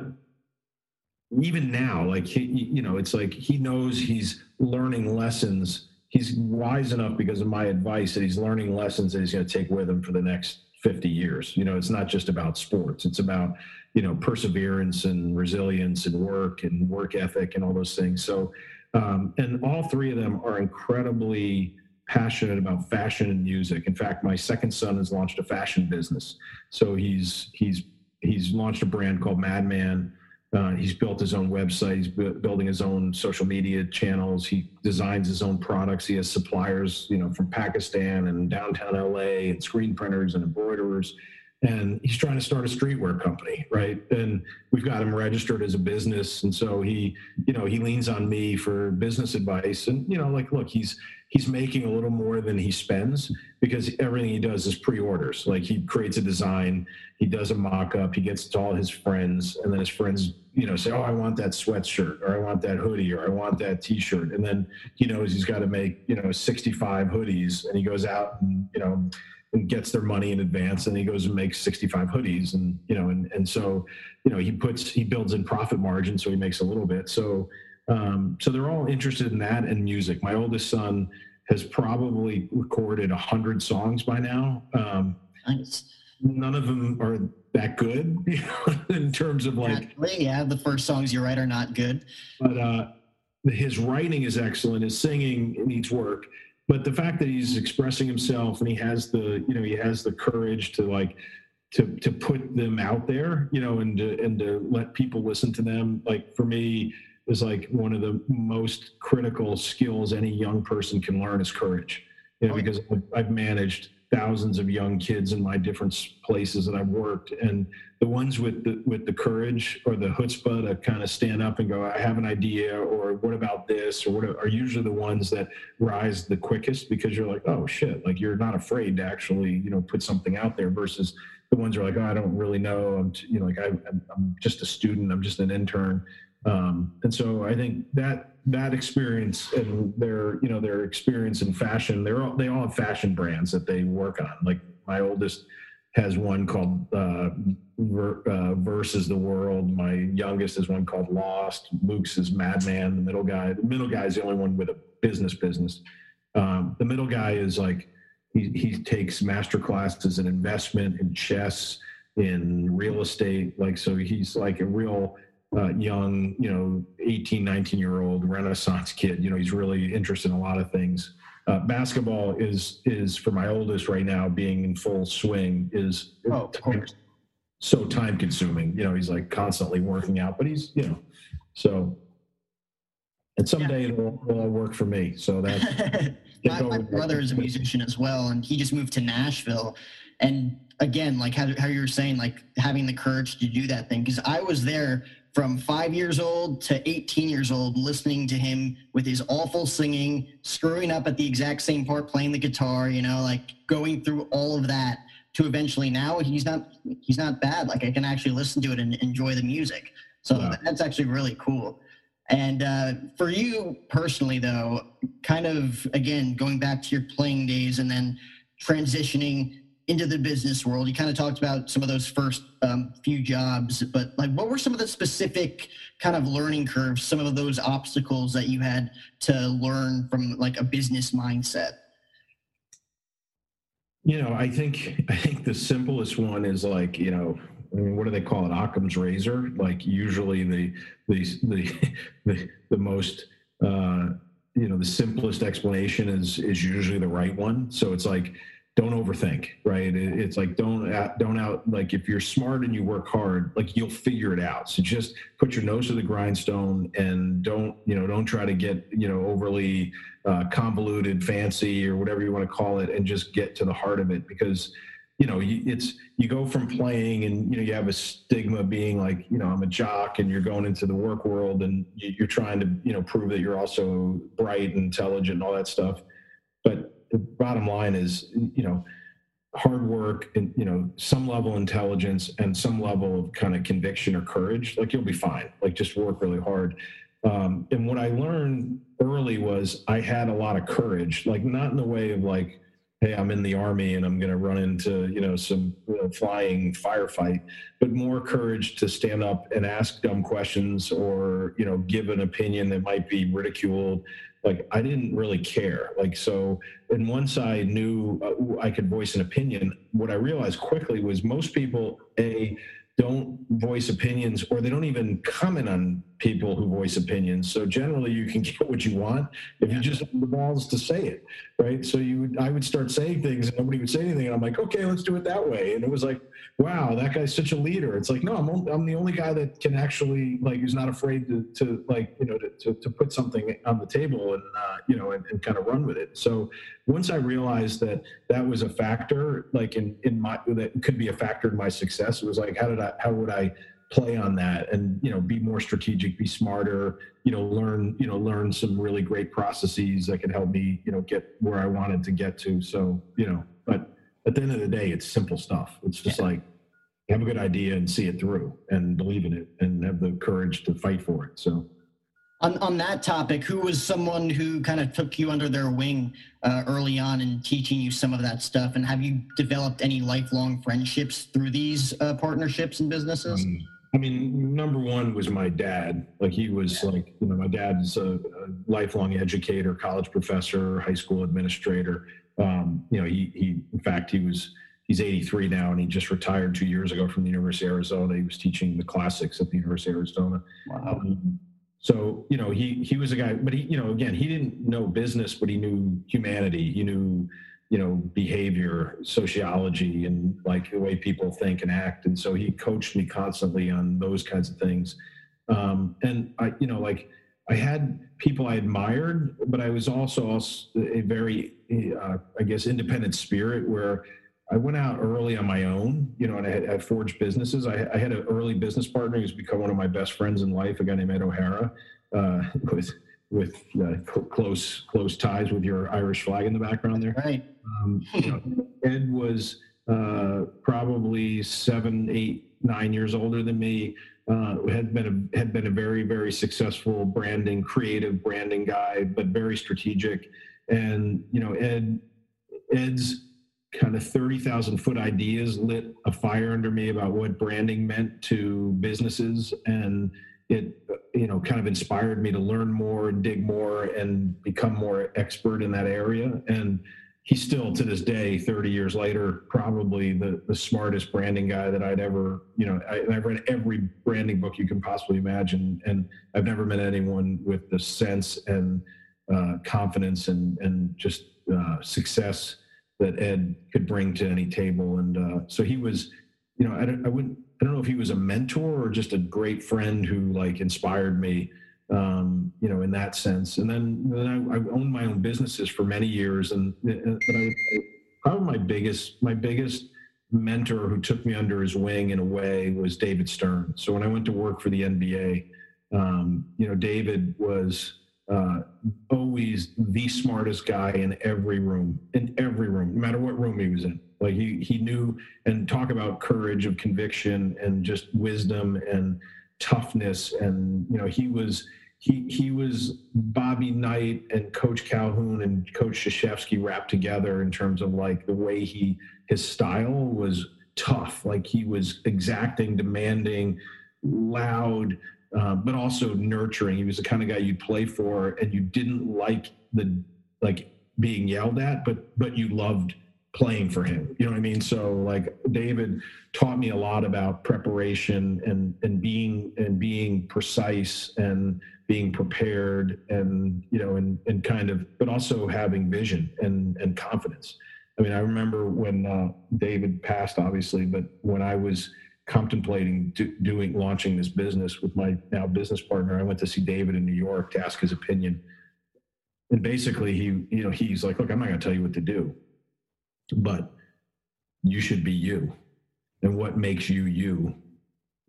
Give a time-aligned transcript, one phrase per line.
[1.41, 5.89] even now, like he, you know, it's like he knows he's learning lessons.
[6.09, 9.51] He's wise enough because of my advice that he's learning lessons that he's going to
[9.51, 11.57] take with him for the next 50 years.
[11.57, 13.05] You know, it's not just about sports.
[13.05, 13.55] It's about,
[13.95, 18.23] you know, perseverance and resilience and work and work ethic and all those things.
[18.23, 18.53] So,
[18.93, 21.75] um, and all three of them are incredibly
[22.07, 23.87] passionate about fashion and music.
[23.87, 26.37] In fact, my second son has launched a fashion business.
[26.69, 27.81] So he's, he's,
[28.21, 30.13] he's launched a brand called Madman
[30.55, 31.97] uh, he's built his own website.
[31.97, 34.45] He's bu- building his own social media channels.
[34.45, 36.05] He designs his own products.
[36.05, 41.15] He has suppliers, you know, from Pakistan and downtown LA, and screen printers and embroiderers.
[41.61, 43.99] And he's trying to start a streetwear company, right?
[44.11, 47.15] And we've got him registered as a business, and so he,
[47.47, 49.87] you know, he leans on me for business advice.
[49.87, 53.91] And you know, like, look, he's he's making a little more than he spends because
[53.99, 55.47] everything he does is pre-orders.
[55.47, 56.85] Like he creates a design,
[57.17, 60.67] he does a mock-up, he gets to all his friends, and then his friends, you
[60.67, 63.57] know, say, "Oh, I want that sweatshirt, or I want that hoodie, or I want
[63.59, 67.77] that T-shirt," and then he knows he's got to make, you know, 65 hoodies, and
[67.77, 69.09] he goes out and you know
[69.53, 72.95] and gets their money in advance and he goes and makes 65 hoodies and you
[72.95, 73.85] know and and so
[74.25, 77.07] you know he puts he builds in profit margin so he makes a little bit
[77.07, 77.47] so
[77.87, 80.23] um, so they're all interested in that and music.
[80.23, 81.09] My oldest son
[81.49, 84.63] has probably recorded a hundred songs by now.
[84.73, 85.15] Um,
[85.47, 85.91] nice.
[86.21, 87.19] None of them are
[87.53, 89.95] that good you know, in terms of like.
[90.17, 92.05] Yeah, the first songs you write are not good.
[92.39, 92.87] But uh,
[93.43, 94.83] his writing is excellent.
[94.83, 96.25] His singing needs work.
[96.67, 100.03] But the fact that he's expressing himself and he has the, you know, he has
[100.03, 101.15] the courage to like
[101.71, 105.53] to to put them out there, you know, and to, and to let people listen
[105.53, 106.01] to them.
[106.05, 106.93] Like for me,
[107.27, 112.03] is like one of the most critical skills any young person can learn is courage.
[112.39, 112.79] You know, oh, because
[113.15, 117.67] I've managed thousands of young kids in my different places that I've worked, and
[117.99, 121.59] the ones with the with the courage or the chutzpah to kind of stand up
[121.59, 124.91] and go, "I have an idea," or "What about this?" or what are usually the
[124.91, 129.03] ones that rise the quickest because you're like, "Oh shit!" Like you're not afraid to
[129.03, 131.13] actually you know put something out there versus
[131.49, 133.67] the ones who are like, "Oh, I don't really know." I'm you know like I,
[134.15, 135.11] I'm just a student.
[135.11, 136.05] I'm just an intern
[136.45, 141.53] um, and so I think that that experience and their you know their experience in
[141.53, 144.33] fashion, they're all, they all have fashion brands that they work on.
[144.43, 145.45] Like my oldest
[145.95, 147.29] has one called uh,
[147.79, 149.75] Ver, uh, Versus the World.
[149.75, 151.69] My youngest is one called Lost.
[151.81, 152.95] Luke's is Madman.
[152.97, 155.81] The middle guy, the middle guy is the only one with a business business.
[156.35, 157.87] Um, the middle guy is like
[158.33, 161.79] he, he takes master classes in investment, in chess,
[162.17, 163.57] in real estate.
[163.57, 165.15] Like so, he's like a real
[165.55, 169.23] uh, young, you know, 18, 19 year old Renaissance kid.
[169.23, 171.13] You know, he's really interested in a lot of things.
[171.47, 176.47] Uh, basketball is is for my oldest right now, being in full swing, is oh,
[176.47, 176.85] time,
[177.59, 178.75] so time consuming.
[178.75, 180.99] You know, he's like constantly working out, but he's you know,
[181.53, 181.97] so.
[183.37, 183.89] And someday yeah.
[183.89, 185.17] it'll, it'll all work for me.
[185.17, 189.01] So that my, my brother is a musician as well, and he just moved to
[189.01, 189.75] Nashville.
[190.21, 193.89] And again, like how, how you were saying, like having the courage to do that
[193.89, 194.03] thing.
[194.03, 195.03] Because I was there
[195.35, 200.25] from five years old to 18 years old, listening to him with his awful singing,
[200.43, 204.29] screwing up at the exact same part, playing the guitar, you know, like going through
[204.31, 204.99] all of that
[205.33, 206.69] to eventually now he's not
[207.01, 207.67] he's not bad.
[207.67, 209.91] Like I can actually listen to it and enjoy the music.
[210.21, 210.53] So wow.
[210.63, 211.81] that's actually really cool.
[212.29, 214.87] And uh, for you personally, though,
[215.21, 218.17] kind of again going back to your playing days and then
[218.63, 220.87] transitioning into the business world.
[220.87, 224.49] You kind of talked about some of those first um, few jobs, but like, what
[224.49, 225.69] were some of the specific
[225.99, 230.59] kind of learning curves, some of those obstacles that you had to learn from like
[230.59, 231.73] a business mindset?
[234.03, 237.39] You know, I think I think the simplest one is like you know,
[237.73, 238.51] I mean, what do they call it?
[238.51, 239.51] Occam's razor.
[239.55, 240.73] Like usually the
[241.07, 241.91] the the
[242.25, 243.25] the, the most
[243.63, 244.09] uh,
[244.55, 247.69] you know the simplest explanation is is usually the right one.
[247.71, 248.33] So it's like
[248.75, 253.07] don't overthink right it's like don't don't out like if you're smart and you work
[253.07, 257.41] hard like you'll figure it out so just put your nose to the grindstone and
[257.41, 259.93] don't you know don't try to get you know overly
[260.25, 263.73] uh, convoluted fancy or whatever you want to call it and just get to the
[263.73, 264.73] heart of it because
[265.17, 268.99] you know, it's you go from playing and you know you have a stigma being
[268.99, 272.27] like you know I'm a jock and you're going into the work world and you're
[272.27, 276.03] trying to you know prove that you're also bright and intelligent and all that stuff.
[276.65, 278.83] But the bottom line is you know
[279.55, 283.63] hard work and you know some level of intelligence and some level of kind of
[283.63, 286.75] conviction or courage like you'll be fine like just work really hard
[287.23, 291.71] um, and what i learned early was i had a lot of courage like not
[291.71, 292.59] in the way of like
[293.01, 295.97] hey, I'm in the army and I'm going to run into you know some you
[295.97, 297.41] know, flying firefight,
[297.79, 302.21] but more courage to stand up and ask dumb questions or you know give an
[302.21, 304.03] opinion that might be ridiculed.
[304.45, 305.91] Like I didn't really care.
[305.97, 306.59] Like so,
[306.91, 311.23] and once I knew uh, I could voice an opinion, what I realized quickly was
[311.23, 312.55] most people a
[312.97, 317.51] don't voice opinions or they don't even comment on people who voice opinions.
[317.51, 319.27] So generally you can get what you want
[319.59, 321.25] if you just have the balls to say it.
[321.59, 321.85] Right.
[321.85, 324.27] So you would I would start saying things and nobody would say anything.
[324.27, 325.73] And I'm like, okay, let's do it that way.
[325.73, 326.21] And it was like,
[326.57, 327.97] wow, that guy's such a leader.
[327.97, 330.87] It's like, no, I'm, only, I'm the only guy that can actually like who's not
[330.87, 334.43] afraid to, to like, you know, to, to, to put something on the table and
[334.57, 336.17] uh, you know, and, and kind of run with it.
[336.17, 336.49] So
[336.87, 341.09] once I realized that that was a factor, like in, in my that could be
[341.09, 343.53] a factor in my success, it was like, how did I how would I
[343.91, 348.07] play on that and you know be more strategic be smarter you know learn you
[348.07, 351.67] know learn some really great processes that can help me you know get where i
[351.67, 353.43] wanted to get to so you know
[354.27, 356.25] at the end of the day it's simple stuff it's just yeah.
[356.25, 356.41] like
[357.09, 360.11] have a good idea and see it through and believe in it and have the
[360.21, 361.65] courage to fight for it so
[362.41, 366.13] on, on that topic who was someone who kind of took you under their wing
[366.43, 370.01] uh, early on in teaching you some of that stuff and have you developed any
[370.01, 373.59] lifelong friendships through these uh, partnerships and businesses um,
[373.95, 376.05] I mean, number one was my dad.
[376.19, 376.89] Like he was yeah.
[376.89, 378.19] like, you know, my dad's a, a,
[378.67, 382.05] lifelong educator, college professor, high school administrator.
[382.37, 386.11] Um, you know, he he in fact he was he's 83 now and he just
[386.11, 388.15] retired two years ago from the University of Arizona.
[388.15, 390.43] He was teaching the classics at the University of Arizona.
[390.67, 390.99] Wow.
[391.01, 391.39] Um,
[391.79, 394.67] so you know he he was a guy, but he you know again he didn't
[394.67, 396.71] know business, but he knew humanity.
[396.71, 397.29] He knew
[397.69, 402.51] you know behavior sociology and like the way people think and act and so he
[402.51, 404.97] coached me constantly on those kinds of things
[405.49, 407.09] um, and i you know like
[407.49, 410.39] i had people i admired but i was also,
[410.75, 411.53] a very
[412.01, 414.03] uh, i guess independent spirit where
[414.51, 417.67] i went out early on my own you know and i had, had forged businesses
[417.67, 420.51] I, I, had an early business partner who's become one of my best friends in
[420.51, 421.71] life a guy named ed o'hara
[422.15, 422.91] uh, with
[423.31, 423.95] with uh,
[424.29, 427.15] close close ties with your Irish flag in the background there.
[427.25, 427.43] Right.
[427.81, 428.41] Um, you know,
[428.83, 433.95] Ed was uh, probably seven, eight, nine years older than me.
[434.27, 439.27] Uh, had been a, had been a very very successful branding, creative branding guy, but
[439.27, 440.29] very strategic.
[440.67, 441.99] And you know, Ed
[442.73, 443.25] Ed's
[443.79, 448.71] kind of 30,000 foot ideas lit a fire under me about what branding meant to
[448.79, 450.11] businesses and
[450.49, 450.77] it
[451.13, 455.63] you know kind of inspired me to learn more dig more and become more expert
[455.63, 456.79] in that area and
[457.25, 461.83] he's still to this day 30 years later probably the, the smartest branding guy that
[461.83, 466.07] i'd ever you know I, have read every branding book you can possibly imagine and
[466.35, 468.81] i've never met anyone with the sense and
[469.33, 472.57] uh, confidence and and just uh, success
[472.99, 474.99] that ed could bring to any table.
[474.99, 476.11] And uh, so he was
[476.57, 479.13] you know I, I wouldn't I don't know if he was a mentor or just
[479.13, 481.51] a great friend who like inspired me,
[481.91, 483.57] um, you know, in that sense.
[483.57, 487.53] And then, then I, I, owned my own businesses for many years, and but I,
[488.23, 489.89] probably my biggest my biggest
[490.31, 493.73] mentor who took me under his wing in a way was David Stern.
[493.77, 495.47] So when I went to work for the NBA,
[495.93, 497.99] um, you know, David was
[498.33, 498.61] uh,
[499.11, 503.67] always the smartest guy in every room, in every room, no matter what room he
[503.67, 503.99] was in.
[504.19, 509.19] Like he he knew and talk about courage of conviction and just wisdom and
[509.59, 515.71] toughness and you know he was he he was Bobby Knight and Coach Calhoun and
[515.73, 521.25] Coach Krzyzewski wrapped together in terms of like the way he his style was tough.
[521.25, 523.59] Like he was exacting, demanding,
[524.03, 524.97] loud,
[525.37, 526.77] uh, but also nurturing.
[526.77, 529.97] He was the kind of guy you'd play for and you didn't like the
[530.41, 532.95] like being yelled at, but but you loved
[533.35, 534.15] playing for him.
[534.17, 534.61] You know what I mean?
[534.61, 536.01] So like David
[536.33, 543.01] taught me a lot about preparation and and being and being precise and being prepared
[543.09, 547.57] and you know and and kind of but also having vision and and confidence.
[547.99, 551.91] I mean, I remember when uh, David passed, obviously, but when I was
[552.27, 556.61] contemplating do, doing launching this business with my now business partner, I went to see
[556.61, 558.41] David in New York to ask his opinion.
[559.51, 561.93] And basically, he, you know, he's like, "Look, I'm not going to tell you what
[561.93, 562.35] to do
[563.33, 563.71] but
[564.63, 565.53] you should be you.
[566.21, 567.53] And what makes you you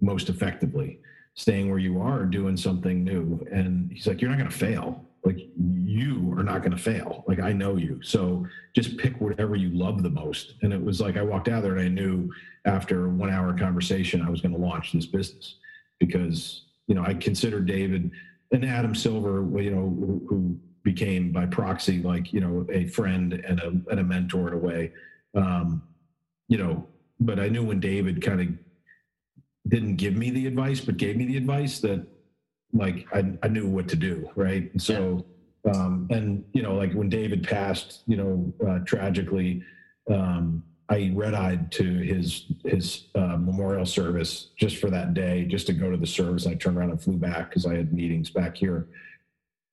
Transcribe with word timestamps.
most 0.01 0.29
effectively? 0.29 1.01
Staying 1.35 1.69
where 1.69 1.79
you 1.79 2.01
are 2.01 2.25
doing 2.25 2.57
something 2.57 3.05
new? 3.05 3.47
And 3.51 3.91
he's 3.93 4.07
like 4.07 4.21
you're 4.21 4.31
not 4.31 4.39
going 4.39 4.51
to 4.51 4.57
fail. 4.57 5.05
Like 5.25 5.39
you 5.59 6.33
are 6.37 6.43
not 6.43 6.61
going 6.61 6.73
to 6.73 6.83
fail. 6.83 7.25
Like 7.27 7.41
i 7.41 7.53
know 7.53 7.77
you. 7.77 8.01
So 8.03 8.47
just 8.75 8.97
pick 8.97 9.21
whatever 9.21 9.57
you 9.57 9.71
love 9.71 10.03
the 10.03 10.11
most. 10.11 10.55
And 10.63 10.73
it 10.73 10.83
was 10.83 11.01
like 11.01 11.17
i 11.17 11.23
walked 11.23 11.49
out 11.49 11.63
there 11.63 11.77
and 11.77 11.81
i 11.81 11.89
knew 11.89 12.31
after 12.65 13.09
one 13.09 13.31
hour 13.31 13.57
conversation 13.57 14.23
i 14.23 14.31
was 14.31 14.41
going 14.41 14.55
to 14.55 14.61
launch 14.61 14.93
this 14.93 15.07
business. 15.07 15.57
Because 15.99 16.67
you 16.87 16.95
know 16.95 17.03
i 17.03 17.15
considered 17.15 17.67
david 17.67 18.11
and 18.53 18.65
adam 18.65 18.95
silver 18.95 19.43
you 19.61 19.71
know 19.71 20.23
who 20.29 20.59
became 20.91 21.33
by 21.33 21.45
proxy 21.45 22.01
like 22.03 22.33
you 22.33 22.41
know 22.41 22.65
a 22.71 22.87
friend 22.87 23.33
and 23.33 23.59
a, 23.61 23.69
and 23.91 24.01
a 24.01 24.05
mentor 24.05 24.49
in 24.49 24.55
a 24.55 24.59
way 24.59 24.93
um, 25.35 25.83
you 26.49 26.57
know 26.57 26.87
but 27.19 27.41
i 27.41 27.49
knew 27.49 27.65
when 27.65 27.81
david 27.81 28.23
kind 28.23 28.41
of 28.41 28.49
didn't 29.69 29.97
give 29.97 30.15
me 30.15 30.31
the 30.31 30.47
advice 30.47 30.81
but 30.81 30.97
gave 30.97 31.17
me 31.17 31.25
the 31.27 31.37
advice 31.37 31.81
that 31.81 32.07
like 32.73 33.07
I, 33.13 33.33
I 33.43 33.49
knew 33.49 33.67
what 33.67 33.89
to 33.89 33.97
do, 33.97 34.31
right? 34.35 34.71
And 34.73 34.81
so, 34.81 35.25
yeah. 35.65 35.73
um, 35.73 36.07
and 36.11 36.45
you 36.53 36.63
know, 36.63 36.75
like 36.75 36.93
when 36.93 37.09
David 37.09 37.43
passed, 37.43 38.03
you 38.07 38.17
know, 38.17 38.53
uh, 38.67 38.79
tragically, 38.81 39.63
um, 40.11 40.63
I 40.89 41.11
red-eyed 41.15 41.73
to 41.73 41.85
his 41.85 42.47
his 42.65 43.09
uh, 43.15 43.37
memorial 43.37 43.87
service 43.87 44.51
just 44.57 44.77
for 44.77 44.89
that 44.91 45.15
day, 45.15 45.45
just 45.45 45.67
to 45.67 45.73
go 45.73 45.91
to 45.91 45.97
the 45.97 46.07
service. 46.07 46.47
I 46.47 46.55
turned 46.55 46.77
around 46.77 46.91
and 46.91 47.03
flew 47.03 47.17
back 47.17 47.51
because 47.51 47.67
I 47.67 47.75
had 47.75 47.93
meetings 47.93 48.31
back 48.31 48.57
here. 48.57 48.87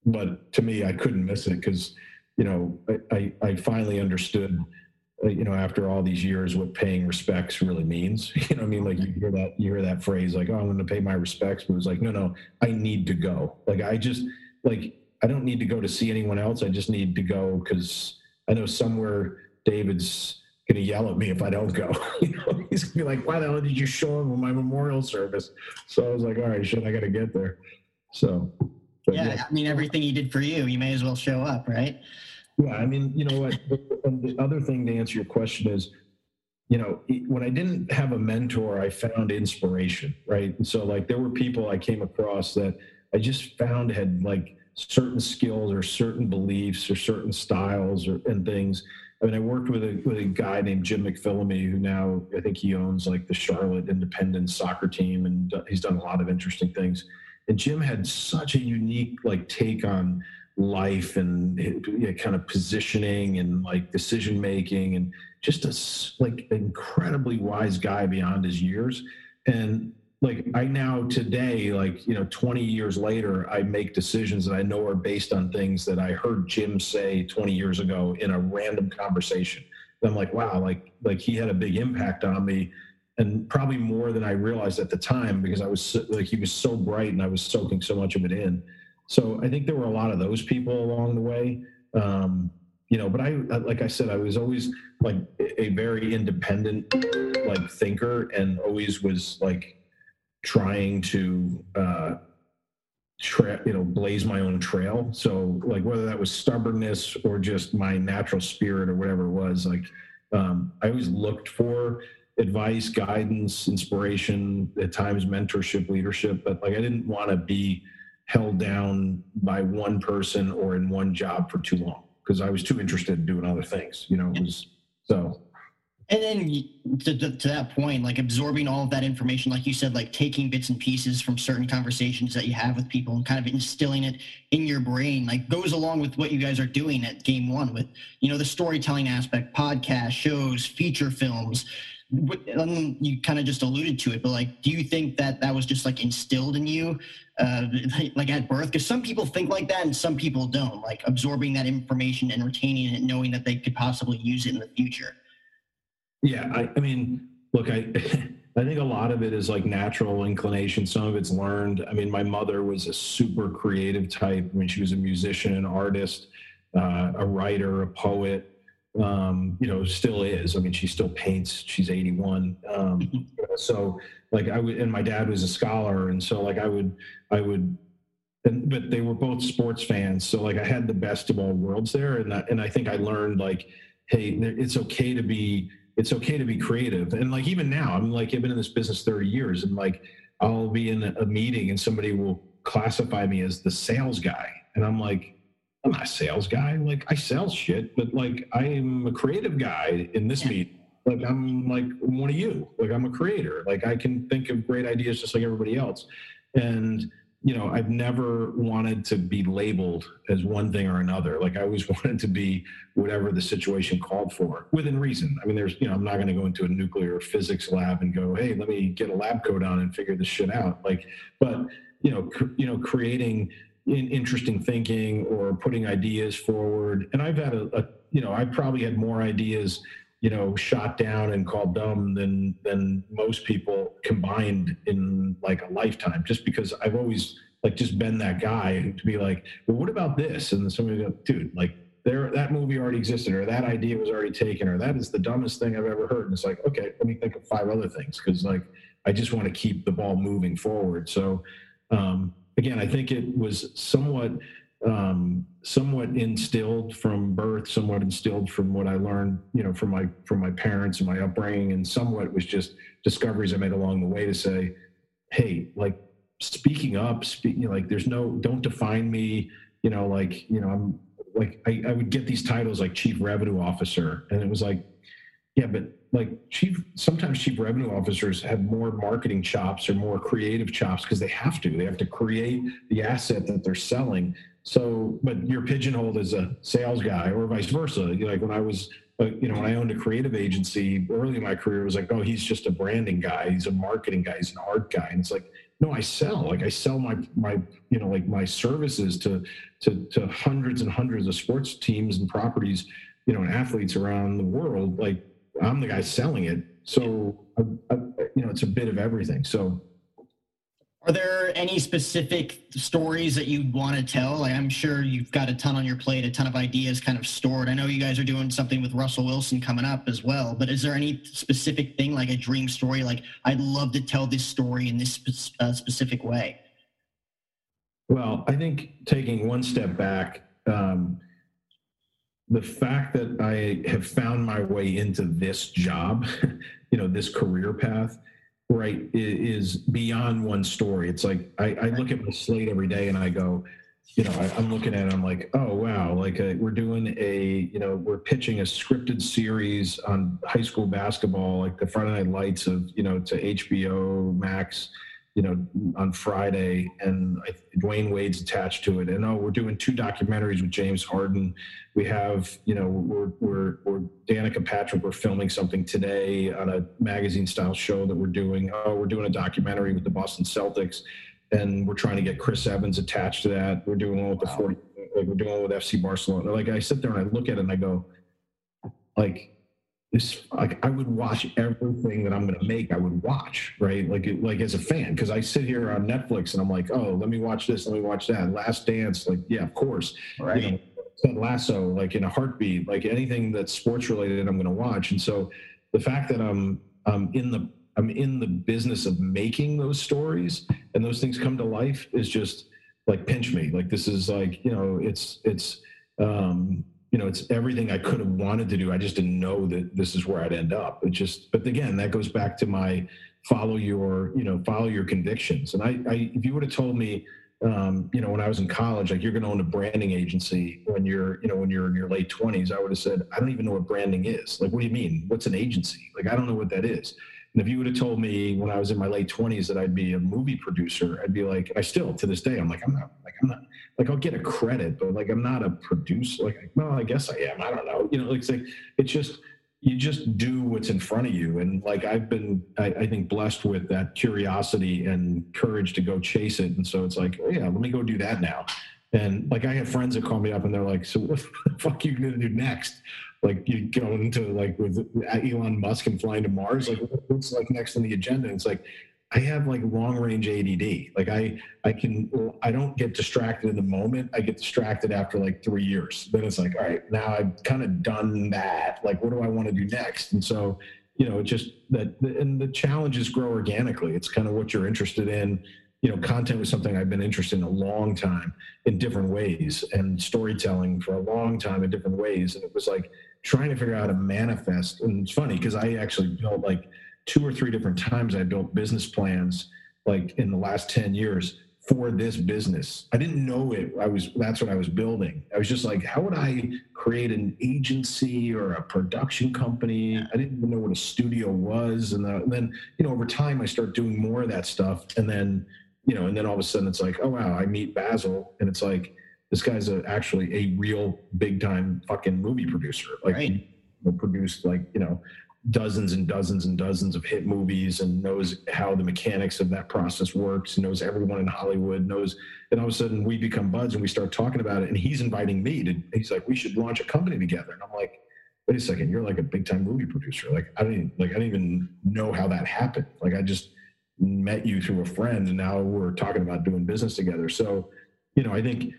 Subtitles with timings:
[0.06, 1.96] But to me, I couldn't miss it because,
[2.38, 4.64] you know, I, I, I finally understood
[5.24, 8.34] uh, you know, after all these years, what paying respects really means.
[8.50, 10.66] You know, I mean, like you hear that, you hear that phrase, like, "Oh, I'm
[10.66, 13.56] going to pay my respects," but it was like, no, no, I need to go.
[13.66, 14.24] Like, I just,
[14.64, 16.62] like, I don't need to go to see anyone else.
[16.62, 21.30] I just need to go because I know somewhere David's going to yell at me
[21.30, 21.92] if I don't go.
[22.22, 24.38] you know, he's going to be like, "Why the hell did you show up for
[24.38, 25.52] my memorial service?"
[25.88, 27.60] So I was like, "All right, shit, I got to get there."
[28.12, 28.52] So,
[29.12, 31.68] yeah, yeah, I mean, everything he did for you, you may as well show up,
[31.68, 32.00] right?
[32.58, 33.60] Yeah, I mean, you know what?
[34.06, 35.92] And the other thing to answer your question is,
[36.70, 40.58] you know, when I didn't have a mentor, I found inspiration, right?
[40.58, 42.78] And so, like, there were people I came across that
[43.14, 48.46] I just found had like certain skills or certain beliefs or certain styles or and
[48.46, 48.84] things.
[49.22, 52.42] I mean, I worked with a with a guy named Jim McPhillamy, who now I
[52.42, 56.22] think he owns like the Charlotte Independence soccer team, and uh, he's done a lot
[56.22, 57.06] of interesting things.
[57.48, 60.24] And Jim had such a unique like take on
[60.56, 66.48] life and you know, kind of positioning and like decision making and just a like
[66.52, 69.04] incredibly wise guy beyond his years.
[69.48, 74.56] And like i now today like you know 20 years later i make decisions that
[74.56, 78.32] i know are based on things that i heard jim say 20 years ago in
[78.32, 79.64] a random conversation.
[80.02, 82.72] And i'm like wow like like he had a big impact on me
[83.18, 86.52] and probably more than i realized at the time because i was like he was
[86.52, 88.64] so bright and i was soaking so much of it in
[89.08, 91.62] so I think there were a lot of those people along the way.
[91.94, 92.52] Um,
[92.90, 94.72] you know, but I, like I said, I was always
[95.02, 96.94] like a very independent,
[97.46, 99.78] like thinker, and always was like
[100.44, 102.16] trying to, uh,
[103.20, 105.10] tra- you know, blaze my own trail.
[105.12, 109.66] So like whether that was stubbornness or just my natural spirit or whatever it was,
[109.66, 109.86] like
[110.34, 112.02] um, I always looked for
[112.38, 117.84] advice, guidance, inspiration, at times mentorship, leadership, but like I didn't want to be
[118.26, 122.64] held down by one person or in one job for too long because I was
[122.64, 124.06] too interested in doing other things.
[124.10, 124.68] You know, it was
[125.04, 125.42] so.
[126.10, 129.74] And then to, to, to, that point, like absorbing all of that information, like you
[129.74, 133.26] said, like taking bits and pieces from certain conversations that you have with people and
[133.26, 136.66] kind of instilling it in your brain, like goes along with what you guys are
[136.66, 137.88] doing at Game One with,
[138.20, 141.66] you know, the storytelling aspect, podcast, shows, feature films,
[142.14, 145.66] you kind of just alluded to it, but like, do you think that that was
[145.66, 147.00] just like instilled in you,
[147.40, 147.66] uh,
[148.16, 148.68] like at birth?
[148.68, 150.82] Because some people think like that, and some people don't.
[150.82, 154.60] Like absorbing that information and retaining it, knowing that they could possibly use it in
[154.60, 155.16] the future.
[156.22, 157.92] Yeah, I, I mean, look, I.
[158.56, 160.86] I think a lot of it is like natural inclination.
[160.86, 161.84] Some of it's learned.
[161.90, 164.48] I mean, my mother was a super creative type.
[164.54, 166.28] I mean, she was a musician, an artist,
[166.78, 168.53] uh, a writer, a poet
[169.02, 170.56] um, you know, still is.
[170.56, 171.64] I mean, she still paints.
[171.66, 172.58] She's 81.
[172.70, 174.00] Um, so
[174.32, 176.10] like I would, and my dad was a scholar.
[176.10, 176.96] And so like I would,
[177.32, 177.78] I would,
[178.46, 180.28] and, but they were both sports fans.
[180.28, 182.18] So like I had the best of all worlds there.
[182.18, 183.68] And I, and I think I learned like,
[184.08, 187.14] Hey, it's okay to be, it's okay to be creative.
[187.14, 190.04] And like, even now I'm like, I've been in this business 30 years and like,
[190.42, 194.52] I'll be in a meeting and somebody will classify me as the sales guy.
[194.76, 195.33] And I'm like,
[195.84, 196.78] I'm not a sales guy.
[196.78, 200.50] Like I sell shit, but like I am a creative guy in this yeah.
[200.50, 200.80] meeting.
[201.06, 202.70] Like I'm like one of you.
[202.78, 203.64] Like I'm a creator.
[203.68, 206.06] Like I can think of great ideas just like everybody else.
[206.56, 207.12] And
[207.46, 211.42] you know, I've never wanted to be labeled as one thing or another.
[211.42, 215.38] Like I always wanted to be whatever the situation called for, within reason.
[215.44, 218.02] I mean, there's, you know, I'm not going to go into a nuclear physics lab
[218.02, 220.80] and go, hey, let me get a lab coat on and figure this shit out.
[220.86, 221.06] Like,
[221.42, 221.66] but
[222.02, 223.50] you know, cr- you know, creating
[223.86, 227.10] in interesting thinking or putting ideas forward.
[227.14, 229.82] And I've had a, a, you know, I probably had more ideas,
[230.22, 235.74] you know, shot down and called dumb than than most people combined in like a
[235.74, 236.24] lifetime.
[236.26, 240.18] Just because I've always like just been that guy to be like, well, what about
[240.18, 240.52] this?
[240.54, 244.32] And somebody go, dude, like there that movie already existed or that idea was already
[244.32, 246.26] taken or that is the dumbest thing I've ever heard.
[246.26, 248.64] And it's like, okay, let me think of five other things because like
[249.06, 251.10] I just want to keep the ball moving forward.
[251.10, 251.44] So
[251.92, 254.32] um, again, I think it was somewhat
[254.86, 260.08] um, somewhat instilled from birth, somewhat instilled from what I learned, you know, from my
[260.26, 264.08] from my parents and my upbringing, and somewhat was just discoveries I made along the
[264.08, 264.76] way to say,
[265.32, 265.98] hey, like
[266.42, 269.50] speaking up, you know, like there's no don't define me,
[269.84, 271.00] you know, like you know I'm
[271.34, 274.86] like I, I would get these titles like chief revenue officer, and it was like,
[275.56, 280.72] yeah, but like chief sometimes chief revenue officers have more marketing chops or more creative
[280.72, 281.72] chops because they have to.
[281.72, 284.36] They have to create the asset that they're selling.
[284.62, 288.02] So, but you're pigeonholed as a sales guy or vice versa.
[288.02, 291.44] Like when I was, uh, you know, when I owned a creative agency early in
[291.44, 293.50] my career, it was like, oh, he's just a branding guy.
[293.50, 294.38] He's a marketing guy.
[294.38, 295.08] He's an art guy.
[295.10, 296.48] And it's like, no, I sell.
[296.48, 299.44] Like I sell my my you know like my services to
[299.82, 302.86] to to hundreds and hundreds of sports teams and properties,
[303.26, 305.00] you know, and athletes around the world.
[305.00, 305.26] Like
[305.62, 306.64] I'm the guy selling it.
[306.84, 307.62] So I,
[307.94, 307.96] I,
[308.36, 309.44] you know, it's a bit of everything.
[309.44, 309.82] So
[311.06, 314.38] are there any specific stories that you'd want to tell?
[314.38, 317.18] Like, I'm sure you've got a ton on your plate, a ton of ideas kind
[317.18, 317.68] of stored.
[317.68, 320.70] I know you guys are doing something with Russell Wilson coming up as well, but
[320.70, 323.04] is there any specific thing, like a dream story?
[323.04, 326.62] Like, I'd love to tell this story in this spe- uh, specific way.
[328.08, 331.20] Well, I think taking one step back, um,
[332.50, 336.26] the fact that I have found my way into this job,
[336.92, 338.20] you know, this career path,
[338.70, 341.10] right is beyond one story.
[341.10, 343.64] It's like I, I, look at my slate every day and i go
[344.16, 347.16] you know I, am looking at it i'm like oh wow like uh, we're doing
[347.18, 352.12] a you know we're pitching a scripted series on high school basketball like the friday
[352.12, 354.90] night lights of you know to hbo max
[355.36, 355.66] you know,
[355.96, 359.10] on Friday, and I, Dwyane Wade's attached to it.
[359.10, 361.56] And oh, we're doing two documentaries with James Harden.
[361.96, 365.04] We have, you know, we're we're, we're Danica Patrick.
[365.04, 368.72] We're filming something today on a magazine style show that we're doing.
[368.74, 371.02] Oh, we're doing a documentary with the Boston Celtics,
[371.52, 373.88] and we're trying to get Chris Evans attached to that.
[373.88, 374.58] We're doing one with the wow.
[374.58, 374.76] 40.
[375.16, 376.52] Like we're doing one with FC Barcelona.
[376.52, 378.06] Like I sit there and I look at it and I go,
[379.18, 379.53] like
[380.14, 382.94] this like I would watch everything that I'm going to make.
[382.94, 386.54] I would watch right, like like as a fan, because I sit here on Netflix
[386.54, 388.54] and I'm like, oh, let me watch this, let me watch that.
[388.54, 390.62] Last Dance, like yeah, of course, right.
[390.62, 390.80] You know,
[391.26, 395.12] Ted Lasso, like in a heartbeat, like anything that's sports related, I'm going to watch.
[395.12, 395.50] And so
[395.94, 400.68] the fact that I'm I'm in the I'm in the business of making those stories
[400.94, 402.68] and those things come to life is just
[403.08, 403.72] like pinch me.
[403.72, 405.82] Like this is like you know it's it's
[406.20, 408.92] um you know, it's everything I could have wanted to do.
[408.92, 411.06] I just didn't know that this is where I'd end up.
[411.06, 413.08] It just, but again, that goes back to my
[413.44, 415.76] follow your, you know, follow your convictions.
[415.76, 417.28] And I, I if you would have told me,
[417.64, 420.12] um, you know, when I was in college, like you're going to own a branding
[420.12, 423.22] agency when you're, you know, when you're in your late 20s, I would have said,
[423.32, 424.60] I don't even know what branding is.
[424.60, 425.26] Like, what do you mean?
[425.28, 426.12] What's an agency?
[426.16, 427.14] Like, I don't know what that is.
[427.54, 429.78] And if you would have told me when I was in my late 20s that
[429.78, 432.82] I'd be a movie producer, I'd be like, I still to this day, I'm like,
[432.86, 433.62] I'm not, like, I'm not,
[434.00, 436.46] like, I'll get a credit, but like, I'm not a producer.
[436.46, 437.62] Like, well, I guess I am.
[437.62, 438.10] I don't know.
[438.12, 438.64] You know, like, it's like,
[438.98, 439.40] it's just,
[439.82, 441.60] you just do what's in front of you.
[441.60, 446.20] And like, I've been, I, I think, blessed with that curiosity and courage to go
[446.20, 446.76] chase it.
[446.78, 448.66] And so it's like, oh, yeah, let me go do that now.
[449.14, 451.76] And like I have friends that call me up and they're like, "So what the
[451.80, 453.02] fuck are you gonna do next?"
[453.44, 457.52] Like you go into like with uh, Elon Musk and flying to Mars, like what's
[457.52, 458.50] like next on the agenda?
[458.50, 458.86] It's like
[459.34, 461.12] I have like long range ADD.
[461.18, 462.32] Like I I can
[462.64, 464.32] I don't get distracted in the moment.
[464.34, 466.30] I get distracted after like three years.
[466.32, 469.02] Then it's like all right, now I've kind of done that.
[469.04, 470.32] Like what do I want to do next?
[470.32, 470.80] And so
[471.18, 474.16] you know, just that and the challenges grow organically.
[474.16, 475.64] It's kind of what you're interested in
[476.04, 478.54] you know, content was something I've been interested in a long time
[478.86, 482.56] in different ways and storytelling for a long time in different ways.
[482.56, 483.10] And it was like
[483.44, 485.02] trying to figure out how to manifest.
[485.02, 486.90] And it's funny because I actually built like
[487.26, 489.70] two or three different times I built business plans
[490.06, 493.08] like in the last 10 years for this business.
[493.12, 493.94] I didn't know it.
[494.00, 495.44] I was that's what I was building.
[495.54, 500.18] I was just like, how would I create an agency or a production company?
[500.18, 502.14] I didn't even know what a studio was.
[502.14, 505.06] And, the, and then, you know, over time I start doing more of that stuff.
[505.18, 505.66] And then,
[506.06, 508.54] you know, and then all of a sudden it's like, oh wow, I meet Basil
[508.62, 509.14] and it's like,
[509.54, 513.10] this guy's a, actually a real big time fucking movie producer.
[513.24, 513.52] Like right.
[513.52, 515.22] he produced like, you know,
[515.70, 519.90] dozens and dozens and dozens of hit movies and knows how the mechanics of that
[519.90, 522.36] process works, knows everyone in Hollywood, knows
[522.72, 524.98] and all of a sudden we become buds and we start talking about it and
[524.98, 527.74] he's inviting me to he's like, we should launch a company together.
[527.74, 528.22] And I'm like,
[528.68, 530.50] wait a second, you're like a big time movie producer.
[530.52, 533.06] Like I didn't like I didn't even know how that happened.
[533.22, 533.70] Like I just
[534.18, 537.50] met you through a friend and now we're talking about doing business together.
[537.50, 537.92] So,
[538.36, 538.96] you know, I think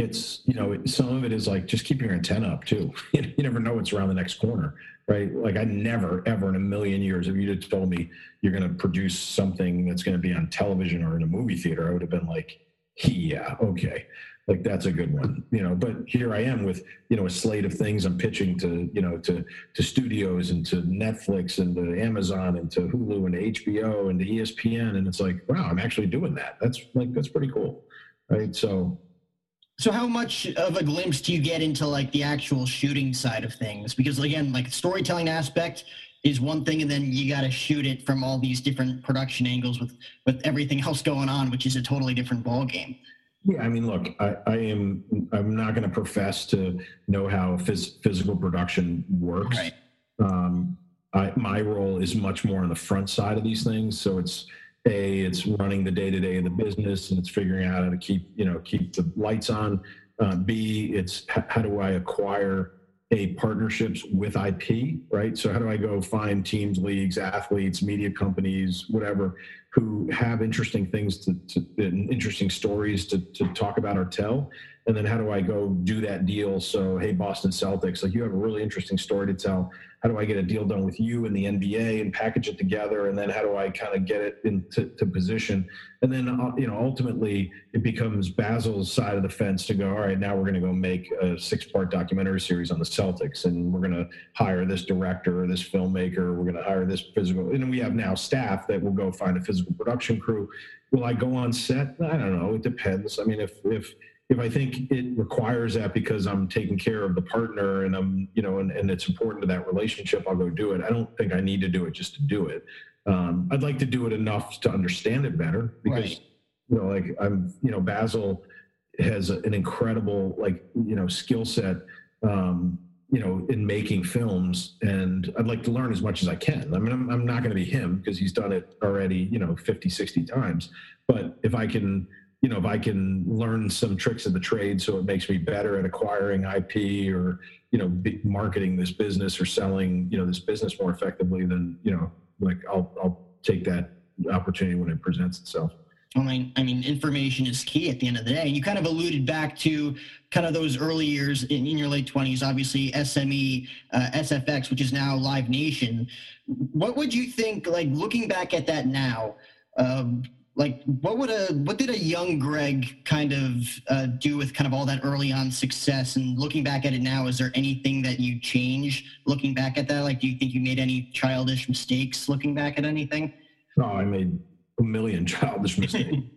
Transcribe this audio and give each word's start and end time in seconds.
it's 0.00 0.40
you 0.46 0.54
know 0.54 0.76
some 0.86 1.14
of 1.16 1.24
it 1.24 1.32
is 1.32 1.46
like 1.46 1.66
just 1.66 1.84
keep 1.84 2.00
your 2.00 2.12
antenna 2.12 2.48
up 2.48 2.64
too. 2.64 2.92
You 3.12 3.32
never 3.38 3.60
know 3.60 3.74
what's 3.74 3.92
around 3.92 4.08
the 4.08 4.14
next 4.14 4.34
corner 4.34 4.74
right? 5.10 5.34
Like 5.34 5.56
i 5.56 5.64
never 5.64 6.22
ever 6.26 6.48
in 6.48 6.56
a 6.56 6.60
million 6.60 7.02
years 7.02 7.28
if 7.28 7.34
you'd 7.34 7.48
have 7.48 7.68
told 7.68 7.90
me 7.90 8.10
you're 8.40 8.52
going 8.52 8.66
to 8.68 8.74
produce 8.74 9.18
something 9.18 9.86
that's 9.86 10.02
going 10.02 10.16
to 10.16 10.22
be 10.22 10.32
on 10.32 10.48
television 10.48 11.02
or 11.04 11.16
in 11.16 11.22
a 11.22 11.26
movie 11.26 11.56
theater 11.56 11.88
i 11.88 11.92
would 11.92 12.00
have 12.00 12.10
been 12.10 12.26
like 12.26 12.60
yeah 13.04 13.56
okay. 13.62 14.06
Like 14.46 14.64
that's 14.64 14.86
a 14.86 14.92
good 14.92 15.12
one 15.12 15.44
you 15.50 15.62
know? 15.62 15.74
But 15.74 15.96
here 16.06 16.34
i 16.34 16.40
am 16.40 16.64
with 16.64 16.84
you 17.08 17.16
know 17.16 17.26
a 17.26 17.30
slate 17.30 17.64
of 17.64 17.74
things 17.74 18.04
i'm 18.04 18.18
pitching 18.18 18.58
to 18.60 18.90
you 18.92 19.02
know 19.02 19.18
to 19.18 19.44
to 19.74 19.82
studios 19.82 20.50
and 20.50 20.64
to 20.66 20.76
netflix 20.82 21.58
and 21.58 21.74
to 21.76 22.00
amazon 22.00 22.56
and 22.56 22.70
to 22.72 22.80
hulu 22.80 23.26
and 23.26 23.34
to 23.34 23.70
hbo 23.70 24.10
and 24.10 24.18
to 24.18 24.26
espn 24.26 24.96
and 24.96 25.06
it's 25.06 25.20
like 25.20 25.42
wow 25.48 25.68
i'm 25.70 25.78
actually 25.78 26.06
doing 26.06 26.34
that. 26.34 26.56
That's 26.60 26.80
like 26.94 27.12
that's 27.12 27.28
pretty 27.28 27.52
cool 27.52 27.84
right? 28.28 28.54
So 28.54 28.98
so 29.80 29.90
how 29.90 30.06
much 30.06 30.46
of 30.56 30.76
a 30.76 30.84
glimpse 30.84 31.22
do 31.22 31.32
you 31.32 31.40
get 31.40 31.62
into 31.62 31.86
like 31.86 32.12
the 32.12 32.22
actual 32.22 32.66
shooting 32.66 33.14
side 33.14 33.44
of 33.44 33.54
things? 33.54 33.94
Because 33.94 34.18
again, 34.18 34.52
like 34.52 34.70
storytelling 34.70 35.26
aspect 35.30 35.84
is 36.22 36.38
one 36.38 36.66
thing, 36.66 36.82
and 36.82 36.90
then 36.90 37.10
you 37.10 37.32
got 37.32 37.40
to 37.40 37.50
shoot 37.50 37.86
it 37.86 38.04
from 38.04 38.22
all 38.22 38.38
these 38.38 38.60
different 38.60 39.02
production 39.02 39.46
angles 39.46 39.80
with 39.80 39.96
with 40.26 40.38
everything 40.44 40.80
else 40.86 41.00
going 41.00 41.30
on, 41.30 41.50
which 41.50 41.64
is 41.64 41.76
a 41.76 41.82
totally 41.82 42.12
different 42.12 42.44
ball 42.44 42.66
game. 42.66 42.96
Yeah, 43.46 43.62
I 43.62 43.68
mean, 43.70 43.86
look, 43.86 44.06
I, 44.20 44.36
I 44.46 44.56
am 44.58 45.02
I'm 45.32 45.56
not 45.56 45.74
going 45.74 45.84
to 45.84 45.94
profess 45.94 46.44
to 46.46 46.78
know 47.08 47.26
how 47.26 47.56
phys- 47.56 48.02
physical 48.02 48.36
production 48.36 49.02
works. 49.08 49.56
Right. 49.56 49.72
Um, 50.18 50.76
I, 51.14 51.32
my 51.36 51.62
role 51.62 52.02
is 52.02 52.14
much 52.14 52.44
more 52.44 52.60
on 52.60 52.68
the 52.68 52.74
front 52.74 53.08
side 53.08 53.38
of 53.38 53.44
these 53.44 53.64
things, 53.64 53.98
so 53.98 54.18
it's 54.18 54.44
a 54.86 55.20
it's 55.20 55.46
running 55.46 55.84
the 55.84 55.90
day 55.90 56.10
to 56.10 56.20
day 56.20 56.38
of 56.38 56.44
the 56.44 56.50
business 56.50 57.10
and 57.10 57.18
it's 57.18 57.28
figuring 57.28 57.66
out 57.66 57.84
how 57.84 57.90
to 57.90 57.98
keep 57.98 58.30
you 58.34 58.44
know 58.44 58.58
keep 58.60 58.92
the 58.92 59.10
lights 59.16 59.50
on. 59.50 59.82
Uh, 60.18 60.36
B 60.36 60.92
it's 60.94 61.24
how 61.28 61.62
do 61.62 61.80
I 61.80 61.90
acquire 61.90 62.72
a 63.12 63.28
partnerships 63.34 64.04
with 64.04 64.36
IP, 64.36 65.00
right? 65.10 65.36
So 65.36 65.52
how 65.52 65.58
do 65.58 65.68
I 65.68 65.76
go 65.76 66.00
find 66.00 66.46
teams, 66.46 66.78
leagues, 66.78 67.18
athletes, 67.18 67.82
media 67.82 68.08
companies, 68.10 68.84
whatever, 68.88 69.36
who 69.72 70.08
have 70.12 70.42
interesting 70.42 70.86
things 70.86 71.18
to, 71.24 71.34
to 71.48 71.66
interesting 71.76 72.48
stories 72.50 73.06
to, 73.06 73.18
to 73.18 73.48
talk 73.48 73.78
about 73.78 73.98
or 73.98 74.04
tell, 74.04 74.50
and 74.86 74.96
then 74.96 75.04
how 75.04 75.18
do 75.18 75.30
I 75.30 75.40
go 75.40 75.68
do 75.68 76.00
that 76.02 76.24
deal? 76.24 76.60
So 76.60 76.98
hey, 76.98 77.12
Boston 77.12 77.50
Celtics, 77.50 78.02
like 78.02 78.14
you 78.14 78.22
have 78.22 78.32
a 78.32 78.36
really 78.36 78.62
interesting 78.62 78.98
story 78.98 79.26
to 79.26 79.34
tell 79.34 79.70
how 80.02 80.08
do 80.08 80.18
I 80.18 80.24
get 80.24 80.38
a 80.38 80.42
deal 80.42 80.64
done 80.64 80.84
with 80.84 80.98
you 80.98 81.26
and 81.26 81.36
the 81.36 81.44
NBA 81.44 82.00
and 82.00 82.12
package 82.12 82.48
it 82.48 82.56
together? 82.56 83.08
And 83.08 83.18
then 83.18 83.28
how 83.28 83.42
do 83.42 83.56
I 83.56 83.68
kind 83.68 83.94
of 83.94 84.06
get 84.06 84.22
it 84.22 84.38
into 84.44 84.86
to 84.86 85.04
position? 85.04 85.68
And 86.00 86.10
then, 86.10 86.26
uh, 86.26 86.52
you 86.56 86.66
know, 86.66 86.78
ultimately 86.80 87.52
it 87.74 87.82
becomes 87.82 88.30
Basil's 88.30 88.90
side 88.90 89.16
of 89.16 89.22
the 89.22 89.28
fence 89.28 89.66
to 89.66 89.74
go, 89.74 89.90
all 89.90 90.00
right, 90.00 90.18
now 90.18 90.34
we're 90.34 90.44
going 90.44 90.54
to 90.54 90.60
go 90.60 90.72
make 90.72 91.12
a 91.20 91.38
six 91.38 91.66
part 91.66 91.90
documentary 91.90 92.40
series 92.40 92.70
on 92.70 92.78
the 92.78 92.84
Celtics 92.84 93.44
and 93.44 93.70
we're 93.70 93.80
going 93.80 93.92
to 93.92 94.08
hire 94.32 94.64
this 94.64 94.86
director 94.86 95.44
or 95.44 95.46
this 95.46 95.62
filmmaker. 95.62 96.34
We're 96.34 96.50
going 96.50 96.54
to 96.54 96.62
hire 96.62 96.86
this 96.86 97.02
physical. 97.14 97.50
And 97.50 97.70
we 97.70 97.78
have 97.80 97.94
now 97.94 98.14
staff 98.14 98.66
that 98.68 98.80
will 98.82 98.92
go 98.92 99.12
find 99.12 99.36
a 99.36 99.42
physical 99.42 99.74
production 99.74 100.18
crew. 100.18 100.48
Will 100.92 101.04
I 101.04 101.12
go 101.12 101.34
on 101.34 101.52
set? 101.52 101.96
I 102.02 102.16
don't 102.16 102.38
know. 102.38 102.54
It 102.54 102.62
depends. 102.62 103.18
I 103.18 103.24
mean, 103.24 103.40
if, 103.40 103.52
if, 103.66 103.94
if 104.30 104.38
I 104.38 104.48
think 104.48 104.90
it 104.92 105.18
requires 105.18 105.74
that 105.74 105.92
because 105.92 106.26
I'm 106.26 106.46
taking 106.46 106.78
care 106.78 107.02
of 107.02 107.16
the 107.16 107.22
partner 107.22 107.84
and 107.84 107.96
I'm, 107.96 108.28
you 108.34 108.42
know, 108.42 108.60
and, 108.60 108.70
and 108.70 108.88
it's 108.88 109.08
important 109.08 109.42
to 109.42 109.48
that 109.48 109.66
relationship, 109.66 110.24
I'll 110.28 110.36
go 110.36 110.48
do 110.48 110.70
it. 110.72 110.82
I 110.82 110.88
don't 110.88 111.14
think 111.18 111.34
I 111.34 111.40
need 111.40 111.60
to 111.62 111.68
do 111.68 111.84
it 111.86 111.92
just 111.92 112.14
to 112.14 112.22
do 112.22 112.46
it. 112.46 112.64
Um, 113.06 113.48
I'd 113.50 113.64
like 113.64 113.78
to 113.80 113.86
do 113.86 114.06
it 114.06 114.12
enough 114.12 114.60
to 114.60 114.70
understand 114.70 115.26
it 115.26 115.36
better 115.36 115.74
because, 115.82 116.04
right. 116.04 116.20
you 116.68 116.78
know, 116.78 116.86
like 116.86 117.16
I'm, 117.20 117.52
you 117.60 117.72
know, 117.72 117.80
Basil 117.80 118.44
has 119.00 119.30
an 119.30 119.52
incredible, 119.52 120.36
like, 120.38 120.64
you 120.74 120.94
know, 120.94 121.08
skill 121.08 121.44
set, 121.44 121.78
um, 122.22 122.78
you 123.10 123.18
know, 123.18 123.44
in 123.48 123.66
making 123.66 124.04
films. 124.04 124.76
And 124.82 125.34
I'd 125.36 125.48
like 125.48 125.64
to 125.64 125.72
learn 125.72 125.90
as 125.90 126.02
much 126.02 126.22
as 126.22 126.28
I 126.28 126.36
can. 126.36 126.72
I 126.72 126.78
mean, 126.78 126.92
I'm, 126.92 127.10
I'm 127.10 127.26
not 127.26 127.42
going 127.42 127.50
to 127.50 127.56
be 127.56 127.64
him 127.64 127.96
because 127.96 128.16
he's 128.16 128.32
done 128.32 128.52
it 128.52 128.76
already, 128.80 129.28
you 129.32 129.40
know, 129.40 129.56
50, 129.56 129.88
60 129.88 130.22
times. 130.24 130.70
But 131.08 131.36
if 131.42 131.56
I 131.56 131.66
can, 131.66 132.06
you 132.42 132.48
know, 132.48 132.58
if 132.58 132.64
I 132.64 132.78
can 132.78 133.24
learn 133.26 133.68
some 133.68 133.96
tricks 133.96 134.24
of 134.24 134.32
the 134.32 134.40
trade 134.40 134.80
so 134.80 134.98
it 134.98 135.04
makes 135.04 135.28
me 135.28 135.36
better 135.36 135.78
at 135.78 135.84
acquiring 135.84 136.44
IP 136.44 137.12
or, 137.14 137.40
you 137.70 137.78
know, 137.78 137.92
marketing 138.24 138.76
this 138.76 138.90
business 138.90 139.38
or 139.40 139.44
selling, 139.44 140.08
you 140.10 140.16
know, 140.16 140.24
this 140.24 140.38
business 140.38 140.80
more 140.80 140.90
effectively, 140.90 141.44
then, 141.44 141.78
you 141.82 141.90
know, 141.90 142.10
like 142.40 142.56
I'll, 142.68 142.90
I'll 143.02 143.20
take 143.42 143.64
that 143.64 143.90
opportunity 144.32 144.74
when 144.76 144.90
it 144.90 145.02
presents 145.02 145.38
itself. 145.38 145.72
I 146.16 146.20
mean, 146.20 146.52
I 146.56 146.64
mean, 146.64 146.82
information 146.82 147.46
is 147.46 147.62
key 147.62 147.88
at 147.88 148.00
the 148.00 148.08
end 148.08 148.16
of 148.16 148.24
the 148.24 148.32
day. 148.32 148.42
And 148.42 148.50
you 148.50 148.62
kind 148.62 148.78
of 148.78 148.84
alluded 148.84 149.26
back 149.26 149.56
to 149.58 149.94
kind 150.30 150.44
of 150.44 150.54
those 150.54 150.76
early 150.76 151.06
years 151.06 151.44
in, 151.44 151.66
in 151.66 151.78
your 151.78 151.86
late 151.86 152.06
twenties. 152.06 152.42
Obviously, 152.42 152.90
SME, 152.90 153.68
uh, 153.92 154.08
SFX, 154.14 154.70
which 154.70 154.80
is 154.80 154.92
now 154.92 155.14
Live 155.16 155.48
Nation. 155.48 156.08
What 156.46 156.96
would 156.96 157.14
you 157.14 157.26
think? 157.28 157.68
Like 157.68 157.88
looking 157.92 158.26
back 158.26 158.54
at 158.54 158.66
that 158.66 158.88
now, 158.88 159.36
um, 159.76 160.24
like 160.60 160.82
what 161.00 161.16
would 161.16 161.30
a 161.30 161.46
what 161.64 161.78
did 161.78 161.88
a 161.88 161.98
young 161.98 162.38
greg 162.38 163.02
kind 163.06 163.32
of 163.32 163.66
uh, 163.88 164.06
do 164.18 164.36
with 164.36 164.52
kind 164.52 164.66
of 164.68 164.74
all 164.74 164.84
that 164.84 165.00
early 165.02 165.32
on 165.32 165.50
success? 165.50 166.16
And 166.16 166.38
looking 166.38 166.62
back 166.62 166.84
at 166.84 166.92
it 166.92 167.00
now 167.00 167.26
is 167.28 167.38
there 167.38 167.50
anything 167.54 168.02
that 168.02 168.20
you 168.20 168.38
change 168.38 169.06
looking 169.24 169.54
back 169.54 169.78
at 169.78 169.88
that? 169.88 170.02
Like 170.02 170.20
do 170.20 170.28
you 170.28 170.38
think 170.38 170.52
you 170.52 170.60
made 170.60 170.78
any 170.78 171.08
childish 171.14 171.66
mistakes 171.66 172.28
looking 172.28 172.54
back 172.54 172.78
at 172.78 172.84
anything? 172.84 173.32
No 173.78 173.86
i 173.86 174.04
made 174.04 174.38
a 174.78 174.82
million 174.82 175.26
childish 175.34 175.78
mistakes. 175.78 176.16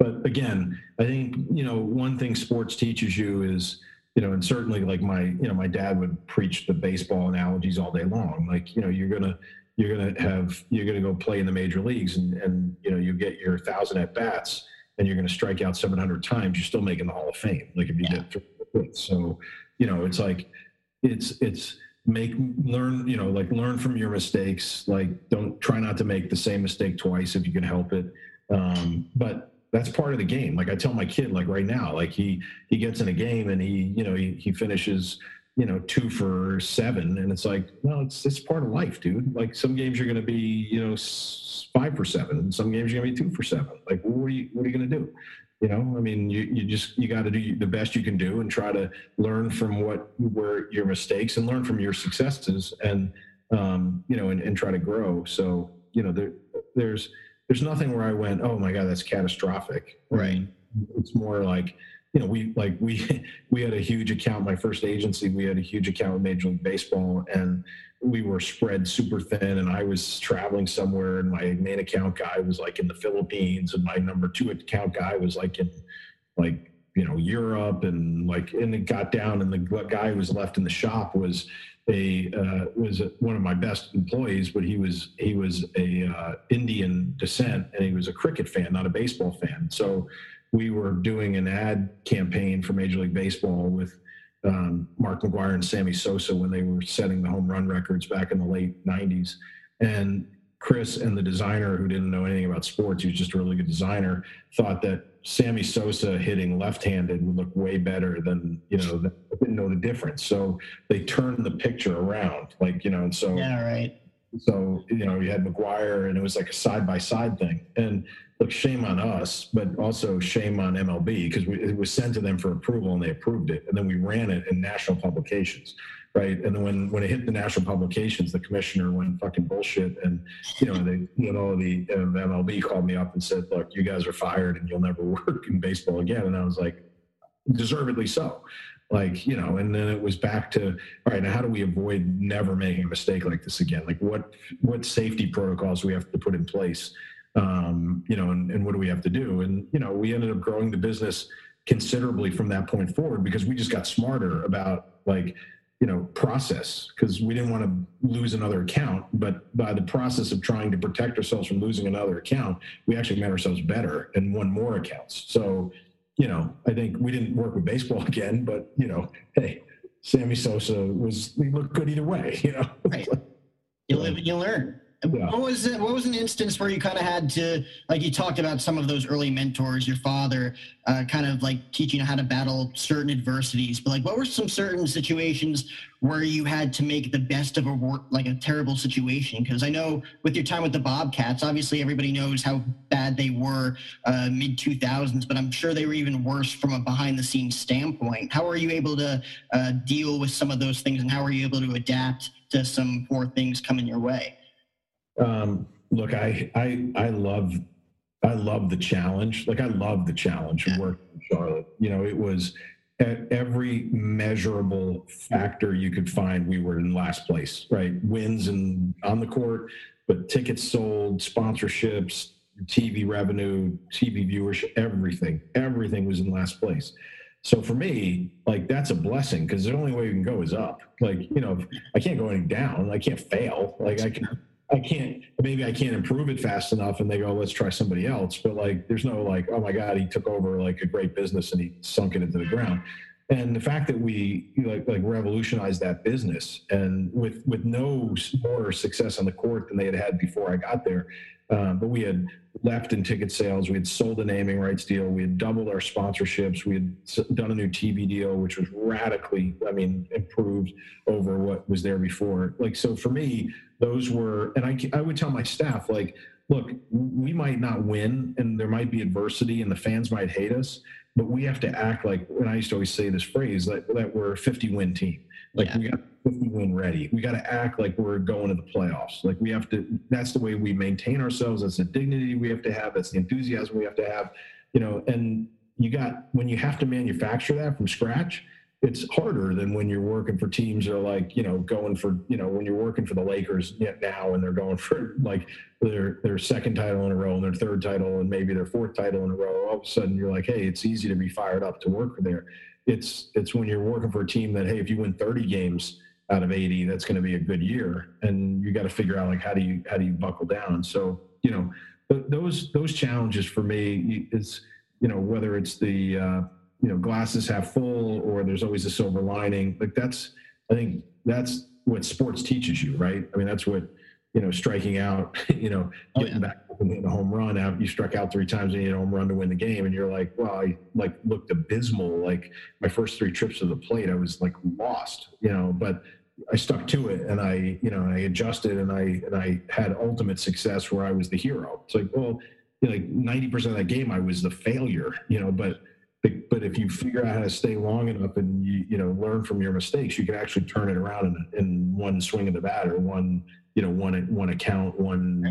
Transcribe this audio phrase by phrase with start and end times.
[0.00, 3.80] But, but again i think you know one thing sports teaches you is
[4.14, 7.78] you know and certainly like my you know my dad would preach the baseball analogies
[7.78, 8.48] all day long.
[8.50, 9.38] Like you know you're gonna
[9.78, 12.98] you're to have you're to go play in the major leagues and and you know
[12.98, 14.66] you get your thousand at bats
[14.98, 17.88] and you're to strike out 700 times you're still making the hall of fame like
[17.88, 18.24] if you yeah.
[18.74, 19.38] get so
[19.78, 20.50] you know it's like
[21.02, 21.76] it's it's
[22.06, 22.32] make
[22.64, 26.36] learn you know like learn from your mistakes like don't try not to make the
[26.36, 28.12] same mistake twice if you can help it
[28.52, 31.94] um, but that's part of the game like i tell my kid like right now
[31.94, 35.18] like he he gets in a game and he you know he, he finishes
[35.58, 37.18] you know, two for seven.
[37.18, 39.34] And it's like, well, it's it's part of life, dude.
[39.34, 40.32] Like some games you're going to be,
[40.70, 40.96] you know,
[41.74, 43.80] five for seven, and some games you're going to be two for seven.
[43.90, 45.12] Like, what are you what are you going to do?
[45.60, 48.16] You know, I mean, you, you just you got to do the best you can
[48.16, 52.72] do and try to learn from what were your mistakes and learn from your successes,
[52.84, 53.12] and
[53.50, 55.24] um, you know, and, and try to grow.
[55.24, 56.34] So you know, there
[56.76, 57.08] there's
[57.48, 60.00] there's nothing where I went, oh my god, that's catastrophic.
[60.08, 60.46] Right.
[60.96, 61.74] It's more like
[62.18, 64.44] you know, we like we we had a huge account.
[64.44, 67.62] My first agency, we had a huge account with Major League Baseball, and
[68.02, 69.58] we were spread super thin.
[69.58, 73.74] And I was traveling somewhere, and my main account guy was like in the Philippines,
[73.74, 75.70] and my number two account guy was like in
[76.36, 80.32] like you know Europe, and like and it got down, and the guy who was
[80.32, 81.46] left in the shop was
[81.88, 86.32] a uh, was one of my best employees, but he was he was a uh,
[86.50, 89.68] Indian descent, and he was a cricket fan, not a baseball fan.
[89.70, 90.08] So
[90.52, 93.98] we were doing an ad campaign for Major League Baseball with
[94.44, 98.30] um, Mark McGwire and Sammy Sosa when they were setting the home run records back
[98.30, 99.34] in the late 90s.
[99.80, 100.26] And
[100.60, 103.56] Chris and the designer, who didn't know anything about sports, he was just a really
[103.56, 104.24] good designer,
[104.56, 109.10] thought that Sammy Sosa hitting left-handed would look way better than you know.
[109.38, 113.02] Didn't know the difference, so they turned the picture around, like you know.
[113.02, 114.00] And so yeah, right.
[114.36, 117.66] So you know you had McGwire and it was like a side by side thing.
[117.76, 118.04] And
[118.40, 122.38] look, shame on us, but also shame on MLB because it was sent to them
[122.38, 125.74] for approval and they approved it, and then we ran it in national publications
[126.14, 126.42] right?
[126.44, 130.24] And then when when it hit the national publications, the commissioner went fucking bullshit, and
[130.60, 133.82] you know they you know the um, MLB called me up and said, "Look, you
[133.82, 136.82] guys are fired, and you'll never work in baseball again." And I was like,
[137.52, 138.42] deservedly so.
[138.90, 141.22] Like you know, and then it was back to all right.
[141.22, 143.82] Now, how do we avoid never making a mistake like this again?
[143.86, 144.32] Like what
[144.62, 146.92] what safety protocols do we have to put in place?
[147.36, 149.42] Um, you know, and, and what do we have to do?
[149.42, 151.28] And you know, we ended up growing the business
[151.66, 155.36] considerably from that point forward because we just got smarter about like
[155.80, 160.32] you know process because we didn't want to lose another account but by the process
[160.32, 164.34] of trying to protect ourselves from losing another account we actually made ourselves better and
[164.34, 165.70] won more accounts so
[166.18, 169.62] you know i think we didn't work with baseball again but you know hey
[170.02, 173.08] sammy sosa was he looked good either way you know right.
[173.88, 175.30] you live and you learn yeah.
[175.30, 178.10] What was it, what was an instance where you kind of had to like you
[178.10, 180.56] talked about some of those early mentors, your father,
[180.88, 183.78] uh, kind of like teaching how to battle certain adversities.
[183.78, 185.70] But like, what were some certain situations
[186.00, 189.44] where you had to make the best of a like a terrible situation?
[189.44, 193.30] Because I know with your time with the Bobcats, obviously everybody knows how bad they
[193.30, 197.16] were uh, mid two thousands, but I'm sure they were even worse from a behind
[197.16, 198.32] the scenes standpoint.
[198.32, 199.22] How are you able to
[199.52, 202.64] uh, deal with some of those things, and how are you able to adapt to
[202.64, 204.37] some poor things coming your way?
[205.18, 207.52] Um, look, I I I love
[208.22, 209.46] I love the challenge.
[209.46, 211.66] Like I love the challenge of working in Charlotte.
[211.78, 212.54] You know, it was
[213.00, 217.92] at every measurable factor you could find, we were in last place, right?
[218.02, 219.70] Wins and on the court,
[220.08, 222.32] but tickets sold, sponsorships,
[222.64, 226.92] TV revenue, TV viewership, everything, everything was in last place.
[227.42, 230.52] So for me, like that's a blessing because the only way you can go is
[230.52, 230.80] up.
[231.00, 231.56] Like, you know,
[231.94, 232.90] I can't go any down.
[232.90, 233.76] I can't fail.
[233.78, 234.26] Like I can
[234.70, 238.06] I can't, maybe I can't improve it fast enough and they go, let's try somebody
[238.06, 238.36] else.
[238.36, 241.52] But like, there's no like, oh my God, he took over like a great business
[241.52, 242.82] and he sunk it into the ground.
[243.30, 248.72] And the fact that we like, like revolutionized that business and with, with no more
[248.72, 251.06] success on the court than they had had before I got there.
[251.50, 252.26] Um, but we had
[252.62, 253.68] left in ticket sales.
[253.68, 255.06] We had sold a naming rights deal.
[255.06, 256.66] We had doubled our sponsorships.
[256.66, 260.72] We had done a new TV deal, which was radically, I mean, improved
[261.06, 262.54] over what was there before.
[262.58, 266.16] Like, so for me, those were, and I, I would tell my staff, like,
[266.48, 270.52] look, we might not win and there might be adversity and the fans might hate
[270.52, 270.80] us,
[271.16, 273.92] but we have to act like, and I used to always say this phrase, that,
[273.94, 275.24] that we're a 50 win team.
[275.54, 275.78] Like yeah.
[275.78, 277.08] we got 50 win ready.
[277.12, 279.24] We got to act like we're going to the playoffs.
[279.24, 281.62] Like we have to, that's the way we maintain ourselves.
[281.62, 282.94] That's the dignity we have to have.
[282.94, 284.30] That's the enthusiasm we have to have,
[284.72, 288.44] you know, and you got, when you have to manufacture that from scratch,
[288.80, 292.16] it's harder than when you're working for teams that are like you know going for
[292.28, 295.48] you know when you're working for the Lakers now and they're going for like
[295.80, 298.94] their their second title in a row and their third title and maybe their fourth
[298.94, 299.68] title in a row.
[299.68, 302.16] All of a sudden you're like, hey, it's easy to be fired up to work
[302.16, 302.46] for there.
[302.88, 306.00] It's it's when you're working for a team that hey, if you win 30 games
[306.30, 309.16] out of 80, that's going to be a good year, and you got to figure
[309.18, 310.82] out like how do you how do you buckle down.
[310.82, 311.70] So you know
[312.08, 314.62] those those challenges for me is
[315.00, 316.40] you know whether it's the uh,
[316.80, 320.30] you know glasses half full or there's always a silver lining like that's
[320.70, 323.82] i think that's what sports teaches you right i mean that's what
[324.34, 326.48] you know striking out you know oh, getting yeah.
[326.48, 328.94] back and hitting a home run out you struck out three times and you hit
[328.94, 332.18] a home run to win the game and you're like well i like looked abysmal
[332.18, 332.50] like
[332.80, 336.02] my first three trips to the plate i was like lost you know but
[336.52, 339.96] I stuck to it and I, you know, I adjusted and I and I had
[340.00, 341.82] ultimate success where I was the hero.
[341.84, 342.38] It's like, well,
[342.80, 345.80] you know, like ninety percent of that game I was the failure, you know, but
[346.28, 349.44] but if you figure out how to stay long enough and you you know learn
[349.44, 352.60] from your mistakes, you can actually turn it around in, in one swing of the
[352.60, 353.42] bat or one
[353.74, 355.42] you know one one account, one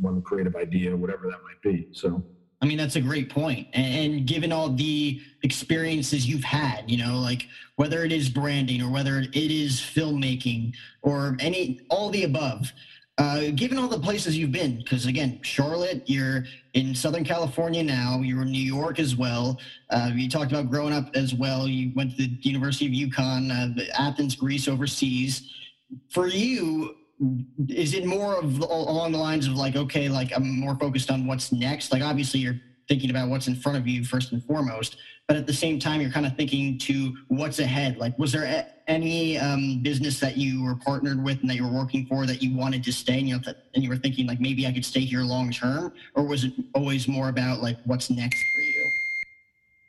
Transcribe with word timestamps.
one 0.00 0.22
creative 0.22 0.56
idea, 0.56 0.96
whatever 0.96 1.28
that 1.28 1.42
might 1.42 1.60
be. 1.62 1.88
So. 1.92 2.22
I 2.60 2.64
mean, 2.64 2.78
that's 2.78 2.94
a 2.94 3.00
great 3.00 3.28
point. 3.28 3.66
And 3.72 4.24
given 4.24 4.52
all 4.52 4.68
the 4.68 5.20
experiences 5.42 6.28
you've 6.28 6.44
had, 6.44 6.88
you 6.88 6.96
know, 6.96 7.18
like 7.18 7.48
whether 7.74 8.04
it 8.04 8.12
is 8.12 8.28
branding 8.28 8.80
or 8.80 8.88
whether 8.88 9.18
it 9.18 9.34
is 9.34 9.80
filmmaking 9.80 10.72
or 11.02 11.36
any, 11.40 11.80
all 11.90 12.08
the 12.10 12.22
above, 12.22 12.72
uh, 13.18 13.50
given 13.54 13.76
all 13.78 13.88
the 13.88 13.98
places 13.98 14.38
you've 14.38 14.52
been, 14.52 14.78
because 14.78 15.06
again, 15.06 15.38
Charlotte, 15.42 16.02
you're 16.06 16.44
in 16.72 16.94
Southern 16.94 17.24
California 17.24 17.82
now, 17.82 18.20
you're 18.22 18.42
in 18.42 18.50
New 18.50 18.62
York 18.62 18.98
as 18.98 19.16
well. 19.16 19.60
Uh, 19.90 20.10
you 20.14 20.30
talked 20.30 20.50
about 20.50 20.70
growing 20.70 20.94
up 20.94 21.10
as 21.14 21.34
well. 21.34 21.68
You 21.68 21.92
went 21.94 22.12
to 22.12 22.16
the 22.16 22.38
University 22.40 22.86
of 22.86 23.10
UConn, 23.10 23.50
uh, 23.50 23.82
Athens, 23.98 24.34
Greece, 24.34 24.66
overseas. 24.66 25.52
For 26.08 26.26
you, 26.26 26.96
is 27.68 27.92
it 27.92 28.06
more 28.06 28.36
of 28.36 28.58
along 28.60 29.12
the 29.12 29.18
lines 29.18 29.46
of 29.46 29.54
like, 29.54 29.76
okay, 29.76 30.08
like 30.08 30.32
I'm 30.34 30.58
more 30.58 30.76
focused 30.76 31.10
on 31.10 31.26
what's 31.26 31.52
next? 31.52 31.92
Like, 31.92 32.02
obviously, 32.02 32.40
you're 32.40 32.60
thinking 32.88 33.10
about 33.10 33.28
what's 33.28 33.48
in 33.48 33.54
front 33.54 33.78
of 33.78 33.86
you 33.86 34.04
first 34.04 34.32
and 34.32 34.42
foremost 34.44 34.96
but 35.28 35.36
at 35.36 35.46
the 35.46 35.52
same 35.52 35.78
time 35.78 36.00
you're 36.00 36.10
kind 36.10 36.26
of 36.26 36.36
thinking 36.36 36.78
to 36.78 37.14
what's 37.28 37.58
ahead 37.58 37.96
like 37.98 38.18
was 38.18 38.32
there 38.32 38.44
a- 38.44 38.66
any 38.90 39.38
um, 39.38 39.80
business 39.82 40.18
that 40.18 40.36
you 40.36 40.62
were 40.64 40.74
partnered 40.74 41.22
with 41.22 41.40
and 41.40 41.48
that 41.48 41.56
you 41.56 41.64
were 41.64 41.72
working 41.72 42.04
for 42.06 42.26
that 42.26 42.42
you 42.42 42.56
wanted 42.56 42.82
to 42.82 42.92
stay 42.92 43.18
and 43.18 43.28
you, 43.28 43.36
know, 43.36 43.52
and 43.74 43.82
you 43.82 43.88
were 43.88 43.96
thinking 43.96 44.26
like 44.26 44.40
maybe 44.40 44.66
i 44.66 44.72
could 44.72 44.84
stay 44.84 45.00
here 45.00 45.20
long 45.20 45.50
term 45.50 45.92
or 46.14 46.24
was 46.24 46.44
it 46.44 46.52
always 46.74 47.06
more 47.08 47.28
about 47.28 47.62
like 47.62 47.78
what's 47.84 48.10
next 48.10 48.42
for 48.54 48.60
you 48.60 48.90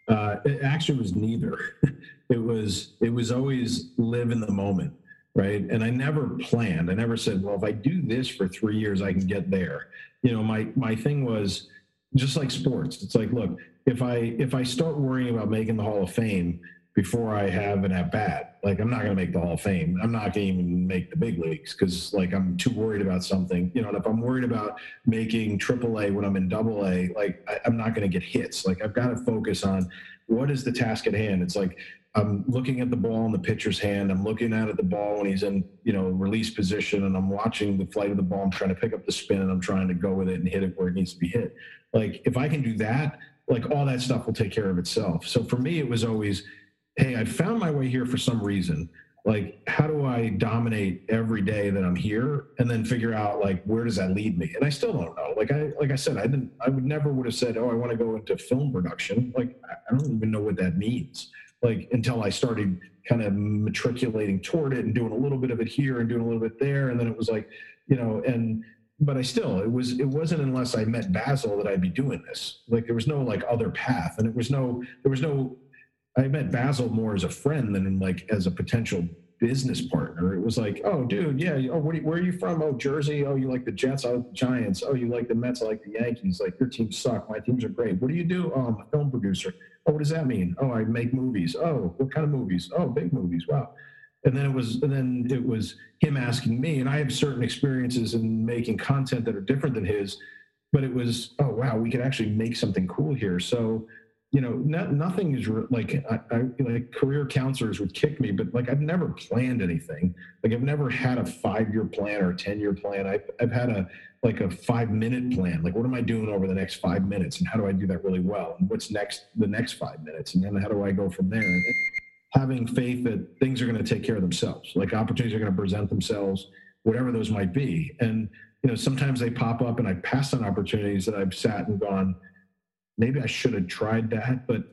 uh, 0.10 0.36
it 0.46 0.62
actually 0.64 0.98
was 0.98 1.16
neither 1.16 1.58
it 2.30 2.38
was 2.42 2.94
it 3.02 3.10
was 3.10 3.32
always 3.32 3.92
live 3.98 4.32
in 4.32 4.40
the 4.40 4.52
moment 4.52 4.94
right? 5.36 5.62
And 5.70 5.84
I 5.84 5.90
never 5.90 6.30
planned. 6.42 6.92
I 6.92 6.94
never 6.94 7.18
said, 7.18 7.44
well, 7.44 7.56
if 7.56 7.64
I 7.64 7.72
do 7.72 8.02
this 8.02 8.28
for 8.28 8.48
three 8.48 8.78
years, 8.78 9.02
I 9.02 9.14
can 9.14 9.26
get 9.26 9.50
there. 9.50 9.88
You 10.22 10.32
know, 10.32 10.44
my 10.44 10.68
my 10.76 10.96
thing 10.96 11.26
was 11.26 11.70
just 12.16 12.38
like 12.38 12.52
sports. 12.52 13.04
It's 13.04 13.16
like, 13.16 13.32
look, 13.32 13.58
if 13.86 14.02
I 14.02 14.16
if 14.40 14.54
I 14.54 14.64
start 14.64 14.98
worrying 14.98 15.36
about 15.36 15.50
making 15.50 15.78
the 15.78 15.84
Hall 15.84 16.04
of 16.04 16.12
Fame 16.12 16.60
before 16.96 17.36
I 17.36 17.50
have 17.50 17.84
an 17.84 17.92
at 17.92 18.12
bat, 18.12 18.60
like 18.64 18.80
I'm 18.80 18.90
not 18.90 19.00
going 19.00 19.10
to 19.10 19.16
make 19.16 19.34
the 19.34 19.40
Hall 19.40 19.54
of 19.54 19.62
Fame. 19.62 20.00
I'm 20.02 20.12
not 20.12 20.22
going 20.22 20.34
to 20.34 20.42
even 20.42 20.88
make 20.88 21.10
the 21.10 21.18
big 21.18 21.40
leagues 21.40 21.74
because 21.74 22.14
like 22.14 22.34
I'm 22.34 22.56
too 22.58 22.70
worried 22.72 23.02
about 23.02 23.24
something. 23.24 23.72
You 23.74 23.82
know, 23.82 23.90
and 23.90 23.98
if 23.98 24.06
I'm 24.06 24.22
worried 24.22 24.44
about 24.44 24.80
making 25.06 25.60
AAA 25.60 26.14
when 26.14 26.24
I'm 26.24 26.36
in 26.36 26.48
Double 26.48 26.86
A, 26.88 27.10
like 27.16 27.44
I, 27.48 27.60
I'm 27.66 27.78
not 27.78 27.96
going 27.96 28.10
to 28.10 28.20
get 28.20 28.24
hits. 28.24 28.66
Like 28.66 28.84
I've 28.84 28.94
got 28.94 29.08
to 29.08 29.18
focus 29.18 29.64
on 29.64 29.90
what 30.28 30.50
is 30.50 30.64
the 30.64 30.72
task 30.72 31.08
at 31.08 31.14
hand. 31.14 31.42
It's 31.42 31.56
like 31.56 31.78
I'm 32.16 32.46
looking 32.48 32.80
at 32.80 32.92
the 32.92 32.96
ball 32.96 33.26
in 33.26 33.32
the 33.32 33.40
pitcher's 33.40 33.80
hand. 33.80 34.12
I'm 34.12 34.24
looking 34.24 34.54
at 34.54 34.76
the 34.78 34.84
ball 34.84 35.18
when 35.18 35.26
he's 35.26 35.42
in, 35.42 35.64
you 35.84 35.94
know, 35.94 36.10
release 36.10 36.52
position, 36.52 37.06
and 37.06 37.18
I'm 37.18 37.30
watching 37.30 37.78
the 37.78 37.88
flight 37.88 38.12
of 38.12 38.18
the 38.18 38.24
ball. 38.24 38.44
I'm 38.44 38.52
trying 38.52 38.70
to 38.70 38.76
pick 38.76 38.94
up 38.94 39.06
the 39.06 39.12
spin, 39.12 39.42
and 39.42 39.52
I'm 39.52 39.60
trying 39.60 39.88
to 39.88 39.96
go 39.96 40.14
with 40.14 40.30
it 40.30 40.40
and 40.40 40.48
hit 40.48 40.62
it 40.62 40.78
where 40.78 40.90
it 40.90 40.94
needs 40.94 41.14
to 41.14 41.20
be 41.20 41.28
hit. 41.28 41.56
Like 41.94 42.22
if 42.26 42.38
I 42.38 42.50
can 42.50 42.62
do 42.62 42.76
that, 42.78 43.20
like 43.48 43.70
all 43.72 43.86
that 43.86 44.02
stuff 44.02 44.26
will 44.26 44.34
take 44.34 44.52
care 44.52 44.70
of 44.70 44.78
itself. 44.78 45.28
So 45.28 45.44
for 45.44 45.58
me, 45.58 45.80
it 45.80 45.88
was 45.88 46.04
always, 46.04 46.44
hey, 46.96 47.16
I 47.16 47.26
found 47.26 47.60
my 47.60 47.72
way 47.72 47.88
here 47.88 48.06
for 48.06 48.18
some 48.18 48.42
reason. 48.42 48.90
Like, 49.26 49.62
how 49.68 49.88
do 49.88 50.06
I 50.06 50.30
dominate 50.30 51.06
every 51.08 51.42
day 51.42 51.70
that 51.70 51.82
I'm 51.82 51.96
here, 51.96 52.48
and 52.60 52.70
then 52.70 52.84
figure 52.84 53.14
out 53.14 53.40
like 53.40 53.64
where 53.64 53.86
does 53.86 53.96
that 53.96 54.14
lead 54.14 54.38
me? 54.38 54.52
And 54.54 54.66
I 54.66 54.70
still 54.70 54.92
don't 54.92 55.16
know. 55.16 55.34
Like 55.38 55.50
I, 55.50 55.72
like 55.80 55.92
I 55.92 55.96
said, 55.96 56.18
I 56.18 56.24
didn't, 56.24 56.52
I 56.60 56.70
would 56.70 56.84
never 56.84 57.14
would 57.14 57.26
have 57.26 57.36
said, 57.36 57.56
oh, 57.56 57.70
I 57.70 57.74
want 57.74 57.92
to 57.92 57.98
go 57.98 58.18
into 58.18 58.38
film 58.38 58.74
production. 58.74 59.34
Like 59.38 59.58
I 59.70 59.96
don't 59.96 60.14
even 60.14 60.30
know 60.30 60.42
what 60.42 60.58
that 60.58 60.78
means 60.78 61.32
like 61.64 61.88
until 61.94 62.22
I 62.22 62.30
started 62.30 62.80
kind 63.08 63.24
of 63.24 63.34
matriculating 63.34 64.40
toward 64.42 64.74
it 64.74 64.86
and 64.86 64.94
doing 64.94 65.12
a 65.12 65.16
little 65.16 65.38
bit 65.38 65.50
of 65.50 65.60
it 65.60 65.68
here 65.68 66.00
and 66.00 66.10
doing 66.10 66.22
a 66.22 66.26
little 66.26 66.40
bit 66.40 66.60
there. 66.60 66.90
And 66.90 67.00
then 67.00 67.08
it 67.08 67.18
was 67.18 67.30
like, 67.30 67.50
you 67.88 67.96
know, 67.96 68.22
and 68.28 68.64
but 69.06 69.18
I 69.18 69.22
still 69.22 69.60
it 69.60 69.72
was 69.72 70.00
it 70.00 70.08
wasn't 70.08 70.42
unless 70.42 70.76
I 70.76 70.86
met 70.86 71.12
Basil 71.12 71.58
that 71.58 71.68
I'd 71.68 71.82
be 71.82 71.90
doing 71.90 72.24
this. 72.28 72.62
Like 72.68 72.86
there 72.86 72.96
was 72.96 73.08
no 73.08 73.22
like 73.22 73.44
other 73.50 73.70
path. 73.70 74.16
And 74.18 74.28
it 74.28 74.36
was 74.36 74.50
no 74.50 74.84
there 75.04 75.10
was 75.10 75.22
no 75.22 75.58
I 76.18 76.28
met 76.28 76.52
Basil 76.52 76.90
more 76.90 77.16
as 77.16 77.24
a 77.24 77.30
friend 77.30 77.74
than 77.74 78.00
like 78.00 78.28
as 78.30 78.46
a 78.48 78.52
potential 78.52 79.08
business 79.40 79.82
partner. 79.82 80.36
It 80.36 80.42
was 80.42 80.58
like, 80.58 80.80
oh, 80.86 81.04
dude, 81.04 81.38
yeah, 81.38 81.60
oh, 81.70 81.80
where, 81.80 81.98
where, 81.98 82.18
are 82.18 82.22
you 82.22 82.32
from? 82.32 82.62
Oh, 82.62 82.72
Jersey. 82.72 83.26
Oh, 83.26 83.36
you 83.36 83.52
like 83.52 83.66
the 83.66 83.74
Jets? 83.74 84.06
Oh, 84.06 84.26
the 84.26 84.32
Giants. 84.32 84.84
Oh, 84.88 84.94
you 84.94 85.10
like 85.10 85.28
the 85.28 85.36
Mets? 85.36 85.62
I 85.62 85.66
like 85.66 85.84
the 85.84 85.92
Yankees. 85.92 86.40
Like 86.42 86.58
your 86.60 86.70
teams 86.70 86.98
suck. 86.98 87.30
My 87.30 87.40
teams 87.40 87.66
are 87.66 87.70
great. 87.70 88.02
What 88.02 88.10
do 88.10 88.14
you 88.16 88.24
do? 88.24 88.54
Oh, 88.56 88.62
I'm 88.62 88.78
a 88.80 88.86
film 88.90 89.12
producer. 89.12 89.54
Oh, 89.86 89.92
what 89.92 90.00
does 90.00 90.10
that 90.12 90.28
mean? 90.28 90.56
Oh, 90.62 90.72
I 90.72 90.86
make 90.86 91.14
movies. 91.14 91.58
Oh, 91.58 91.94
what 91.98 92.14
kind 92.14 92.24
of 92.24 92.32
movies? 92.32 92.72
Oh, 92.78 92.88
big 92.88 93.12
movies. 93.12 93.46
Wow. 93.48 93.74
And 94.26 94.36
then 94.36 94.46
it 94.46 94.54
was, 94.54 94.82
and 94.82 94.92
then 94.92 95.28
it 95.30 95.46
was 95.46 95.76
him 96.00 96.18
asking 96.18 96.60
me, 96.60 96.80
and 96.80 96.90
I 96.90 96.98
have 96.98 97.14
certain 97.14 97.44
experiences 97.44 98.14
in 98.14 98.46
making 98.46 98.78
content 98.78 99.26
that 99.26 99.36
are 99.36 99.42
different 99.42 99.76
than 99.76 99.86
his, 99.86 100.18
but 100.72 100.84
it 100.84 100.94
was, 100.94 101.36
oh 101.40 101.50
wow, 101.50 101.78
we 101.78 101.92
could 101.92 102.02
actually 102.02 102.30
make 102.30 102.56
something 102.56 102.88
cool 102.88 103.14
here. 103.14 103.40
So, 103.40 103.88
you 104.32 104.42
know, 104.42 104.54
nothing 104.54 105.38
is 105.38 105.48
re- 105.48 105.68
like 105.70 106.04
I, 106.10 106.20
I, 106.32 106.42
like 106.60 106.92
career 106.92 107.28
counselors 107.28 107.80
would 107.80 107.94
kick 107.94 108.20
me, 108.20 108.32
but 108.32 108.52
like 108.54 108.68
I've 108.68 108.82
never 108.82 109.10
planned 109.10 109.62
anything. 109.62 110.16
Like 110.44 110.54
I've 110.54 110.64
never 110.64 110.90
had 110.90 111.20
a 111.20 111.26
five 111.26 111.72
year 111.72 111.86
plan 111.86 112.22
or 112.22 112.32
a 112.32 112.36
ten 112.36 112.60
year 112.60 112.74
plan. 112.74 113.06
I've 113.06 113.30
I've 113.40 113.52
had 113.52 113.70
a 113.70 113.88
like 114.24 114.42
a 114.42 114.50
five 114.50 114.90
minute 114.90 115.32
plan. 115.34 115.62
Like, 115.62 115.76
what 115.76 115.86
am 115.86 115.94
I 115.94 116.02
doing 116.02 116.30
over 116.30 116.48
the 116.48 116.56
next 116.56 116.76
five 116.76 117.08
minutes, 117.08 117.40
and 117.40 117.48
how 117.48 117.60
do 117.60 117.68
I 117.68 117.74
do 117.74 117.86
that 117.86 118.04
really 118.04 118.22
well? 118.22 118.56
And 118.60 118.68
what's 118.70 118.90
next 118.90 119.26
the 119.36 119.48
next 119.48 119.74
five 119.74 120.02
minutes, 120.04 120.34
and 120.34 120.44
then 120.44 120.56
how 120.56 120.70
do 120.70 120.84
I 120.84 120.92
go 120.92 121.10
from 121.10 121.30
there? 121.30 121.62
Having 122.34 122.68
faith 122.68 123.04
that 123.04 123.40
things 123.40 123.62
are 123.62 123.66
going 123.66 123.84
to 123.84 123.84
take 123.84 124.04
care 124.04 124.16
of 124.16 124.22
themselves, 124.22 124.72
like 124.76 124.94
opportunities 124.94 125.36
are 125.36 125.40
going 125.40 125.52
to 125.52 125.58
present 125.58 125.90
themselves, 125.90 126.48
whatever 126.84 127.12
those 127.12 127.30
might 127.30 127.54
be. 127.54 127.96
And 128.00 128.30
you 128.64 128.70
know, 128.70 128.76
sometimes 128.76 129.20
they 129.20 129.30
pop 129.30 129.62
up, 129.62 129.80
and 129.80 129.88
I 129.88 129.96
pass 129.96 130.34
on 130.34 130.44
opportunities 130.44 131.06
that 131.06 131.16
I've 131.16 131.34
sat 131.34 131.68
and 131.68 131.80
gone, 131.80 132.16
maybe 132.98 133.20
I 133.20 133.26
should 133.26 133.54
have 133.54 133.68
tried 133.68 134.10
that, 134.12 134.48
but 134.48 134.64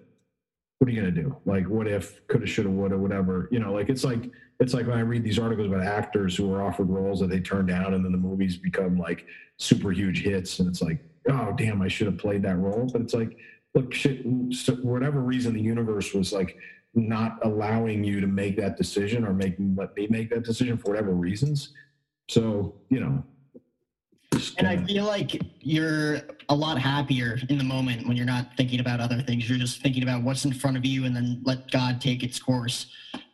what 0.78 0.88
are 0.88 0.92
you 0.92 1.02
going 1.02 1.14
to 1.14 1.20
do? 1.22 1.36
Like, 1.44 1.68
what 1.68 1.86
if, 1.86 2.26
coulda, 2.28 2.46
shoulda, 2.46 2.70
woulda, 2.70 2.96
whatever. 2.96 3.48
You 3.50 3.58
know, 3.58 3.72
like 3.72 3.90
it's 3.90 4.04
like 4.04 4.30
it's 4.60 4.72
like 4.74 4.86
when 4.86 4.96
I 4.96 5.02
read 5.02 5.24
these 5.24 5.38
articles 5.38 5.66
about 5.66 5.82
actors 5.82 6.36
who 6.36 6.52
are 6.54 6.62
offered 6.62 6.88
roles 6.88 7.20
that 7.20 7.28
they 7.28 7.40
turn 7.40 7.66
down, 7.66 7.94
and 7.94 8.04
then 8.04 8.12
the 8.12 8.18
movies 8.18 8.56
become 8.56 8.98
like 8.98 9.26
super 9.58 9.90
huge 9.90 10.22
hits, 10.22 10.58
and 10.58 10.68
it's 10.68 10.80
like, 10.80 10.98
oh 11.28 11.52
damn, 11.56 11.82
I 11.82 11.88
should 11.88 12.06
have 12.06 12.18
played 12.18 12.42
that 12.44 12.56
role. 12.56 12.88
But 12.90 13.02
it's 13.02 13.14
like, 13.14 13.36
look, 13.74 13.92
shit, 13.92 14.24
whatever 14.82 15.20
reason 15.20 15.52
the 15.52 15.60
universe 15.60 16.14
was 16.14 16.32
like 16.32 16.56
not 16.94 17.38
allowing 17.44 18.02
you 18.02 18.20
to 18.20 18.26
make 18.26 18.56
that 18.56 18.76
decision 18.76 19.24
or 19.24 19.32
make 19.32 19.54
let 19.76 19.94
me 19.96 20.06
make 20.08 20.30
that 20.30 20.44
decision 20.44 20.76
for 20.76 20.90
whatever 20.90 21.12
reasons. 21.12 21.74
So 22.28 22.74
you 22.88 23.00
know. 23.00 23.24
And 24.58 24.66
I 24.66 24.76
feel 24.84 25.04
like 25.04 25.42
you're 25.60 26.20
a 26.48 26.54
lot 26.54 26.78
happier 26.78 27.38
in 27.48 27.58
the 27.58 27.64
moment 27.64 28.06
when 28.06 28.16
you're 28.16 28.26
not 28.26 28.56
thinking 28.56 28.80
about 28.80 29.00
other 29.00 29.20
things. 29.20 29.48
You're 29.48 29.58
just 29.58 29.82
thinking 29.82 30.02
about 30.02 30.22
what's 30.22 30.44
in 30.44 30.52
front 30.52 30.76
of 30.76 30.84
you 30.84 31.04
and 31.04 31.14
then 31.14 31.42
let 31.44 31.70
God 31.70 32.00
take 32.00 32.22
its 32.22 32.38
course 32.38 32.86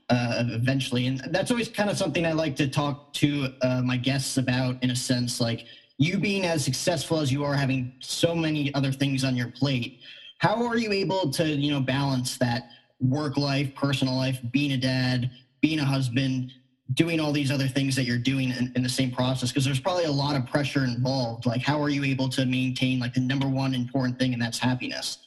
uh, 0.09 0.44
eventually. 0.48 1.07
And 1.07 1.20
that's 1.30 1.50
always 1.50 1.68
kind 1.68 1.90
of 1.90 1.98
something 1.98 2.24
I 2.24 2.32
like 2.32 2.57
to 2.57 2.68
talk 2.68 3.12
to 3.14 3.52
uh, 3.62 3.82
my 3.82 3.96
guests 3.96 4.38
about 4.38 4.82
in 4.82 4.90
a 4.90 4.96
sense, 4.96 5.40
like 5.40 5.66
you 5.98 6.18
being 6.18 6.44
as 6.44 6.64
successful 6.64 7.18
as 7.18 7.32
you 7.32 7.44
are, 7.44 7.54
having 7.54 7.94
so 8.00 8.34
many 8.34 8.72
other 8.74 8.92
things 8.92 9.24
on 9.24 9.36
your 9.36 9.48
plate. 9.48 10.00
How 10.38 10.64
are 10.66 10.76
you 10.76 10.92
able 10.92 11.30
to, 11.30 11.44
you 11.46 11.72
know, 11.72 11.80
balance 11.80 12.36
that 12.38 12.68
work 13.01 13.36
life, 13.36 13.74
personal 13.74 14.14
life, 14.14 14.40
being 14.51 14.72
a 14.72 14.76
dad, 14.76 15.30
being 15.61 15.80
a 15.80 15.84
husband, 15.84 16.53
doing 16.94 17.18
all 17.20 17.32
these 17.32 17.51
other 17.51 17.68
things 17.68 17.97
that 17.97 18.05
you're 18.05 18.18
doing 18.18 18.51
in, 18.51 18.72
in 18.76 18.82
the 18.82 18.88
same 18.88 19.11
process? 19.11 19.51
Because 19.51 19.64
there's 19.64 19.80
probably 19.80 20.05
a 20.05 20.12
lot 20.12 20.36
of 20.36 20.47
pressure 20.47 20.84
involved. 20.84 21.47
Like, 21.47 21.62
how 21.62 21.82
are 21.82 21.88
you 21.88 22.05
able 22.05 22.28
to 22.30 22.47
maintain 22.47 22.99
like 22.99 23.14
the 23.14 23.20
number 23.20 23.49
one 23.49 23.74
important 23.74 24.18
thing, 24.18 24.32
and 24.32 24.40
that's 24.40 24.59
happiness? 24.59 25.18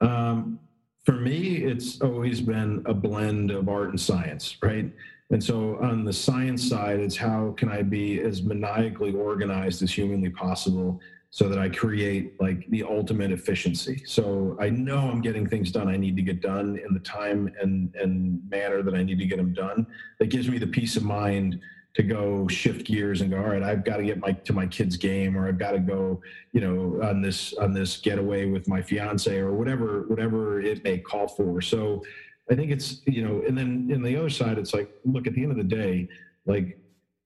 Um, 0.00 0.58
for 1.04 1.12
me, 1.12 1.56
it's 1.56 2.00
always 2.00 2.40
been 2.40 2.82
a 2.86 2.94
blend 2.94 3.50
of 3.50 3.68
art 3.68 3.90
and 3.90 4.00
science, 4.00 4.56
right? 4.62 4.90
And 5.30 5.42
so 5.42 5.78
on 5.80 6.04
the 6.04 6.12
science 6.12 6.68
side, 6.68 6.98
it's 6.98 7.16
how 7.16 7.54
can 7.56 7.68
I 7.68 7.82
be 7.82 8.20
as 8.20 8.42
maniacally 8.42 9.12
organized 9.12 9.82
as 9.82 9.92
humanly 9.92 10.30
possible 10.30 11.00
so 11.32 11.48
that 11.48 11.58
I 11.58 11.68
create 11.68 12.40
like 12.40 12.68
the 12.70 12.82
ultimate 12.82 13.30
efficiency. 13.30 14.02
So 14.04 14.56
I 14.60 14.68
know 14.68 14.98
I'm 14.98 15.20
getting 15.20 15.46
things 15.46 15.70
done 15.70 15.88
I 15.88 15.96
need 15.96 16.16
to 16.16 16.22
get 16.22 16.42
done 16.42 16.80
in 16.84 16.92
the 16.92 17.00
time 17.00 17.52
and, 17.60 17.94
and 17.94 18.40
manner 18.50 18.82
that 18.82 18.94
I 18.94 19.04
need 19.04 19.18
to 19.20 19.26
get 19.26 19.36
them 19.36 19.54
done. 19.54 19.86
That 20.18 20.26
gives 20.26 20.48
me 20.48 20.58
the 20.58 20.66
peace 20.66 20.96
of 20.96 21.04
mind 21.04 21.60
to 21.94 22.02
go 22.02 22.46
shift 22.48 22.86
gears 22.86 23.20
and 23.20 23.30
go 23.30 23.36
all 23.36 23.48
right 23.48 23.62
i've 23.62 23.84
got 23.84 23.96
to 23.96 24.04
get 24.04 24.18
my 24.18 24.30
to 24.30 24.52
my 24.52 24.66
kids 24.66 24.96
game 24.96 25.36
or 25.36 25.48
i've 25.48 25.58
got 25.58 25.72
to 25.72 25.80
go 25.80 26.20
you 26.52 26.60
know 26.60 27.00
on 27.02 27.20
this 27.20 27.52
on 27.54 27.72
this 27.72 27.96
getaway 27.96 28.46
with 28.46 28.68
my 28.68 28.80
fiance 28.80 29.36
or 29.38 29.52
whatever 29.52 30.04
whatever 30.06 30.60
it 30.60 30.84
may 30.84 30.98
call 30.98 31.26
for 31.26 31.60
so 31.60 32.00
i 32.48 32.54
think 32.54 32.70
it's 32.70 33.02
you 33.06 33.24
know 33.26 33.42
and 33.46 33.58
then 33.58 33.88
in 33.90 34.02
the 34.02 34.16
other 34.16 34.30
side 34.30 34.56
it's 34.56 34.72
like 34.72 34.88
look 35.04 35.26
at 35.26 35.34
the 35.34 35.42
end 35.42 35.50
of 35.50 35.56
the 35.56 35.64
day 35.64 36.08
like 36.46 36.78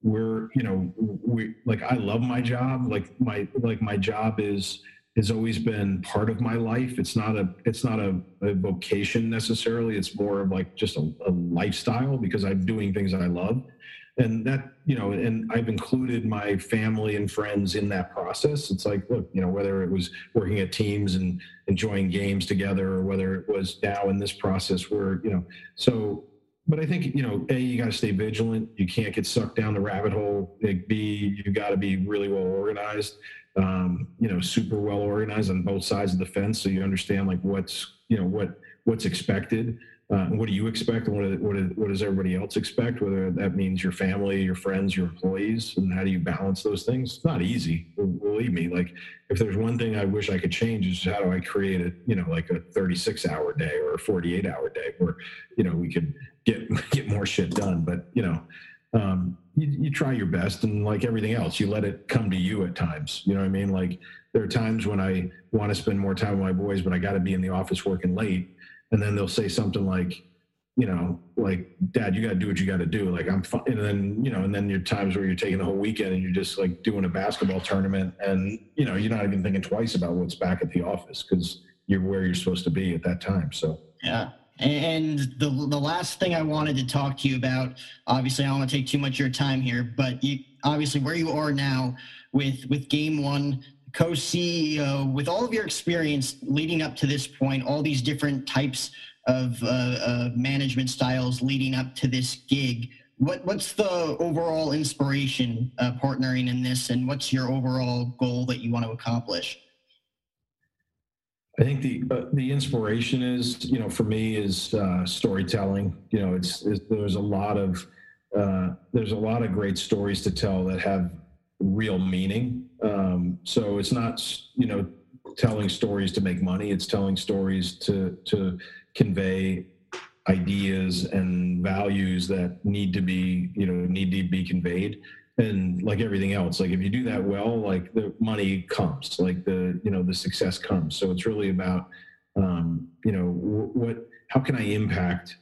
we're 0.04 0.50
you 0.54 0.62
know 0.62 0.92
we 1.26 1.54
like 1.64 1.82
i 1.82 1.96
love 1.96 2.20
my 2.20 2.40
job. 2.40 2.86
Like 2.86 3.18
my 3.20 3.48
like 3.60 3.82
my 3.82 3.96
job 3.96 4.38
is 4.38 4.82
has 5.16 5.30
always 5.30 5.58
been 5.58 6.02
part 6.02 6.28
of 6.28 6.40
my 6.40 6.54
life. 6.54 6.98
It's 6.98 7.16
not 7.16 7.36
a 7.36 7.48
it's 7.64 7.82
not 7.82 7.98
a, 7.98 8.20
a 8.42 8.54
vocation 8.54 9.30
necessarily. 9.30 9.96
It's 9.96 10.14
more 10.14 10.40
of 10.40 10.50
like 10.50 10.76
just 10.76 10.96
a, 10.96 11.10
a 11.26 11.30
lifestyle 11.30 12.18
because 12.18 12.44
i'm 12.44 12.64
doing 12.64 12.92
things 12.92 13.10
that 13.12 13.22
i 13.22 13.26
love. 13.26 13.62
And 14.18 14.46
that 14.46 14.74
you 14.84 14.96
know 14.96 15.12
and 15.12 15.50
i've 15.52 15.68
included 15.68 16.26
my 16.26 16.56
family 16.58 17.16
and 17.16 17.28
friends 17.30 17.74
in 17.74 17.88
that 17.88 18.12
process. 18.12 18.70
It's 18.70 18.84
like 18.84 19.08
look 19.08 19.28
you 19.32 19.40
know 19.40 19.48
whether 19.48 19.82
it 19.82 19.90
was 19.90 20.10
working 20.34 20.60
at 20.60 20.70
teams 20.70 21.14
and 21.14 21.40
enjoying 21.66 22.10
games 22.10 22.44
together 22.44 22.92
or 22.92 23.02
whether 23.02 23.36
it 23.36 23.48
was 23.48 23.78
now 23.82 24.10
in 24.10 24.18
this 24.18 24.32
process 24.32 24.90
where 24.90 25.20
you 25.24 25.30
know 25.30 25.44
so 25.76 26.24
but 26.66 26.80
i 26.80 26.86
think 26.86 27.14
you 27.14 27.22
know 27.22 27.44
a 27.50 27.58
you 27.58 27.78
got 27.78 27.86
to 27.86 27.92
stay 27.92 28.10
vigilant. 28.10 28.68
You 28.76 28.86
can't 28.86 29.14
get 29.14 29.26
sucked 29.26 29.56
down 29.56 29.74
the 29.74 29.80
rabbit 29.80 30.12
hole. 30.12 30.56
Like 30.62 30.88
b 30.88 31.40
you 31.44 31.52
got 31.52 31.70
to 31.70 31.76
be 31.76 31.96
really 31.96 32.28
well 32.28 32.42
organized. 32.42 33.16
Um, 33.56 34.08
you 34.18 34.28
know 34.28 34.40
super 34.40 34.80
well 34.80 34.98
organized 34.98 35.50
on 35.50 35.62
both 35.62 35.84
sides 35.84 36.12
of 36.12 36.18
the 36.18 36.26
fence 36.26 36.60
so 36.60 36.68
you 36.68 36.82
understand 36.82 37.28
like 37.28 37.40
what's 37.42 37.98
you 38.08 38.16
know 38.16 38.24
what 38.24 38.58
what's 38.82 39.04
expected 39.04 39.78
uh, 40.10 40.26
what 40.26 40.46
do 40.46 40.52
you 40.52 40.66
expect 40.66 41.08
and 41.08 41.16
what, 41.16 41.40
what, 41.40 41.78
what 41.78 41.88
does 41.88 42.02
everybody 42.02 42.34
else 42.34 42.56
expect 42.56 43.00
whether 43.00 43.30
that 43.30 43.56
means 43.56 43.82
your 43.82 43.92
family 43.92 44.42
your 44.42 44.54
friends 44.54 44.96
your 44.96 45.06
employees 45.06 45.76
and 45.76 45.92
how 45.92 46.04
do 46.04 46.10
you 46.10 46.18
balance 46.18 46.62
those 46.62 46.82
things? 46.82 47.16
It's 47.16 47.24
not 47.24 47.42
easy 47.42 47.86
believe 48.34 48.52
me 48.52 48.68
like 48.68 48.94
if 49.30 49.38
there's 49.38 49.56
one 49.56 49.78
thing 49.78 49.96
i 49.96 50.04
wish 50.04 50.28
i 50.28 50.38
could 50.38 50.50
change 50.50 50.86
is 50.86 51.02
how 51.04 51.20
do 51.22 51.32
i 51.32 51.40
create 51.40 51.80
a 51.80 51.92
you 52.06 52.16
know 52.16 52.24
like 52.28 52.50
a 52.50 52.60
36 52.60 53.26
hour 53.26 53.52
day 53.52 53.76
or 53.78 53.94
a 53.94 53.98
48 53.98 54.46
hour 54.46 54.68
day 54.68 54.94
where 54.98 55.16
you 55.56 55.64
know 55.64 55.74
we 55.74 55.92
could 55.92 56.14
get 56.44 56.68
get 56.90 57.08
more 57.08 57.26
shit 57.26 57.50
done 57.50 57.82
but 57.82 58.08
you 58.14 58.22
know 58.22 58.42
um, 58.92 59.36
you, 59.56 59.66
you 59.66 59.90
try 59.90 60.12
your 60.12 60.26
best 60.26 60.62
and 60.62 60.84
like 60.84 61.04
everything 61.04 61.32
else 61.32 61.58
you 61.58 61.68
let 61.68 61.84
it 61.84 62.06
come 62.06 62.30
to 62.30 62.36
you 62.36 62.64
at 62.64 62.74
times 62.74 63.22
you 63.24 63.34
know 63.34 63.40
what 63.40 63.46
i 63.46 63.48
mean? 63.48 63.70
Like 63.70 63.98
there 64.32 64.42
are 64.42 64.48
times 64.48 64.86
when 64.86 65.00
i 65.00 65.30
want 65.52 65.70
to 65.70 65.74
spend 65.74 65.98
more 65.98 66.14
time 66.14 66.38
with 66.38 66.40
my 66.40 66.52
boys 66.52 66.82
but 66.82 66.92
i 66.92 66.98
got 66.98 67.12
to 67.12 67.20
be 67.20 67.34
in 67.34 67.40
the 67.40 67.48
office 67.48 67.84
working 67.84 68.14
late 68.14 68.53
and 68.94 69.02
then 69.02 69.14
they'll 69.14 69.28
say 69.28 69.48
something 69.48 69.84
like 69.84 70.24
you 70.76 70.86
know, 70.86 71.20
like, 71.36 71.76
Dad, 71.92 72.16
you 72.16 72.22
got 72.22 72.30
to 72.30 72.34
do 72.34 72.48
what 72.48 72.58
you 72.58 72.66
got 72.66 72.78
to 72.78 72.86
do. 72.86 73.08
Like, 73.08 73.28
I'm 73.28 73.42
fine. 73.42 73.62
And 73.66 73.78
then, 73.78 74.24
you 74.24 74.32
know, 74.32 74.42
and 74.42 74.52
then 74.52 74.68
your 74.68 74.80
times 74.80 75.14
where 75.14 75.24
you're 75.24 75.36
taking 75.36 75.58
the 75.58 75.64
whole 75.64 75.76
weekend 75.76 76.12
and 76.12 76.22
you're 76.22 76.32
just 76.32 76.58
like 76.58 76.82
doing 76.82 77.04
a 77.04 77.08
basketball 77.08 77.60
tournament 77.60 78.12
and, 78.18 78.58
you 78.74 78.84
know, 78.84 78.96
you're 78.96 79.14
not 79.14 79.24
even 79.24 79.40
thinking 79.40 79.62
twice 79.62 79.94
about 79.94 80.14
what's 80.14 80.34
back 80.34 80.62
at 80.62 80.72
the 80.72 80.82
office 80.82 81.22
because 81.22 81.62
you're 81.86 82.00
where 82.00 82.24
you're 82.24 82.34
supposed 82.34 82.64
to 82.64 82.70
be 82.70 82.92
at 82.92 83.04
that 83.04 83.20
time. 83.20 83.52
So, 83.52 83.78
yeah. 84.02 84.30
And 84.58 85.18
the 85.38 85.50
the 85.68 85.78
last 85.78 86.20
thing 86.20 86.34
I 86.34 86.42
wanted 86.42 86.76
to 86.76 86.86
talk 86.86 87.18
to 87.18 87.28
you 87.28 87.36
about, 87.36 87.74
obviously, 88.06 88.44
I 88.44 88.48
don't 88.48 88.58
want 88.58 88.70
to 88.70 88.76
take 88.76 88.86
too 88.86 88.98
much 88.98 89.14
of 89.14 89.18
your 89.18 89.28
time 89.28 89.60
here, 89.60 89.92
but 89.96 90.22
you 90.22 90.40
obviously 90.62 91.00
where 91.00 91.16
you 91.16 91.30
are 91.30 91.52
now 91.52 91.96
with 92.32 92.64
with 92.70 92.88
Game 92.88 93.20
One, 93.22 93.64
co-CEO, 93.94 95.10
with 95.12 95.28
all 95.28 95.44
of 95.44 95.54
your 95.54 95.64
experience 95.64 96.36
leading 96.42 96.82
up 96.82 96.96
to 96.96 97.06
this 97.06 97.26
point, 97.26 97.64
all 97.64 97.82
these 97.82 98.02
different 98.02 98.46
types 98.46 98.90
of 99.26 99.62
uh, 99.62 99.66
uh, 99.66 100.30
management 100.34 100.90
styles 100.90 101.40
leading 101.40 101.74
up 101.74 101.94
to 101.94 102.08
this 102.08 102.42
gig. 102.48 102.90
What 103.18 103.44
what's 103.44 103.72
the 103.72 104.16
overall 104.18 104.72
inspiration 104.72 105.70
uh, 105.78 105.92
partnering 106.02 106.50
in 106.50 106.62
this, 106.62 106.90
and 106.90 107.06
what's 107.06 107.32
your 107.32 107.50
overall 107.50 108.06
goal 108.18 108.44
that 108.46 108.58
you 108.58 108.72
want 108.72 108.84
to 108.84 108.90
accomplish? 108.90 109.60
I 111.58 111.62
think 111.62 111.80
the 111.80 112.02
uh, 112.10 112.24
the 112.32 112.50
inspiration 112.50 113.22
is, 113.22 113.64
you 113.64 113.78
know, 113.78 113.88
for 113.88 114.02
me 114.02 114.36
is 114.36 114.74
uh, 114.74 115.06
storytelling. 115.06 115.96
You 116.10 116.20
know, 116.20 116.34
it's, 116.34 116.66
it's, 116.66 116.80
there's 116.90 117.14
a 117.14 117.20
lot 117.20 117.56
of 117.56 117.86
uh, 118.36 118.70
there's 118.92 119.12
a 119.12 119.16
lot 119.16 119.44
of 119.44 119.52
great 119.52 119.78
stories 119.78 120.20
to 120.22 120.32
tell 120.32 120.64
that 120.64 120.80
have 120.80 121.12
real 121.64 121.98
meaning. 121.98 122.66
Um, 122.82 123.38
so 123.44 123.78
it's 123.78 123.92
not, 123.92 124.20
you 124.54 124.66
know, 124.66 124.86
telling 125.36 125.68
stories 125.68 126.12
to 126.12 126.20
make 126.20 126.42
money. 126.42 126.70
It's 126.70 126.86
telling 126.86 127.16
stories 127.16 127.78
to 127.80 128.16
to 128.26 128.58
convey 128.94 129.66
ideas 130.28 131.04
and 131.04 131.62
values 131.62 132.28
that 132.28 132.64
need 132.64 132.92
to 132.94 133.00
be, 133.00 133.50
you 133.54 133.66
know, 133.66 133.86
need 133.86 134.10
to 134.12 134.22
be 134.28 134.44
conveyed 134.44 135.00
and 135.38 135.82
like 135.82 136.00
everything 136.00 136.32
else 136.32 136.60
like 136.60 136.70
if 136.70 136.80
you 136.80 136.88
do 136.88 137.02
that 137.02 137.22
well 137.22 137.56
like 137.56 137.92
the 137.92 138.12
money 138.20 138.62
comes 138.62 139.18
like 139.18 139.44
the 139.44 139.80
you 139.82 139.90
know 139.90 140.02
the 140.02 140.14
success 140.14 140.58
comes 140.58 140.94
so 140.94 141.10
it's 141.10 141.26
really 141.26 141.50
about 141.50 141.88
um, 142.36 142.86
you 143.04 143.10
know 143.10 143.26
what 143.74 144.08
how 144.28 144.38
can 144.38 144.54
i 144.54 144.62
impact 144.62 145.36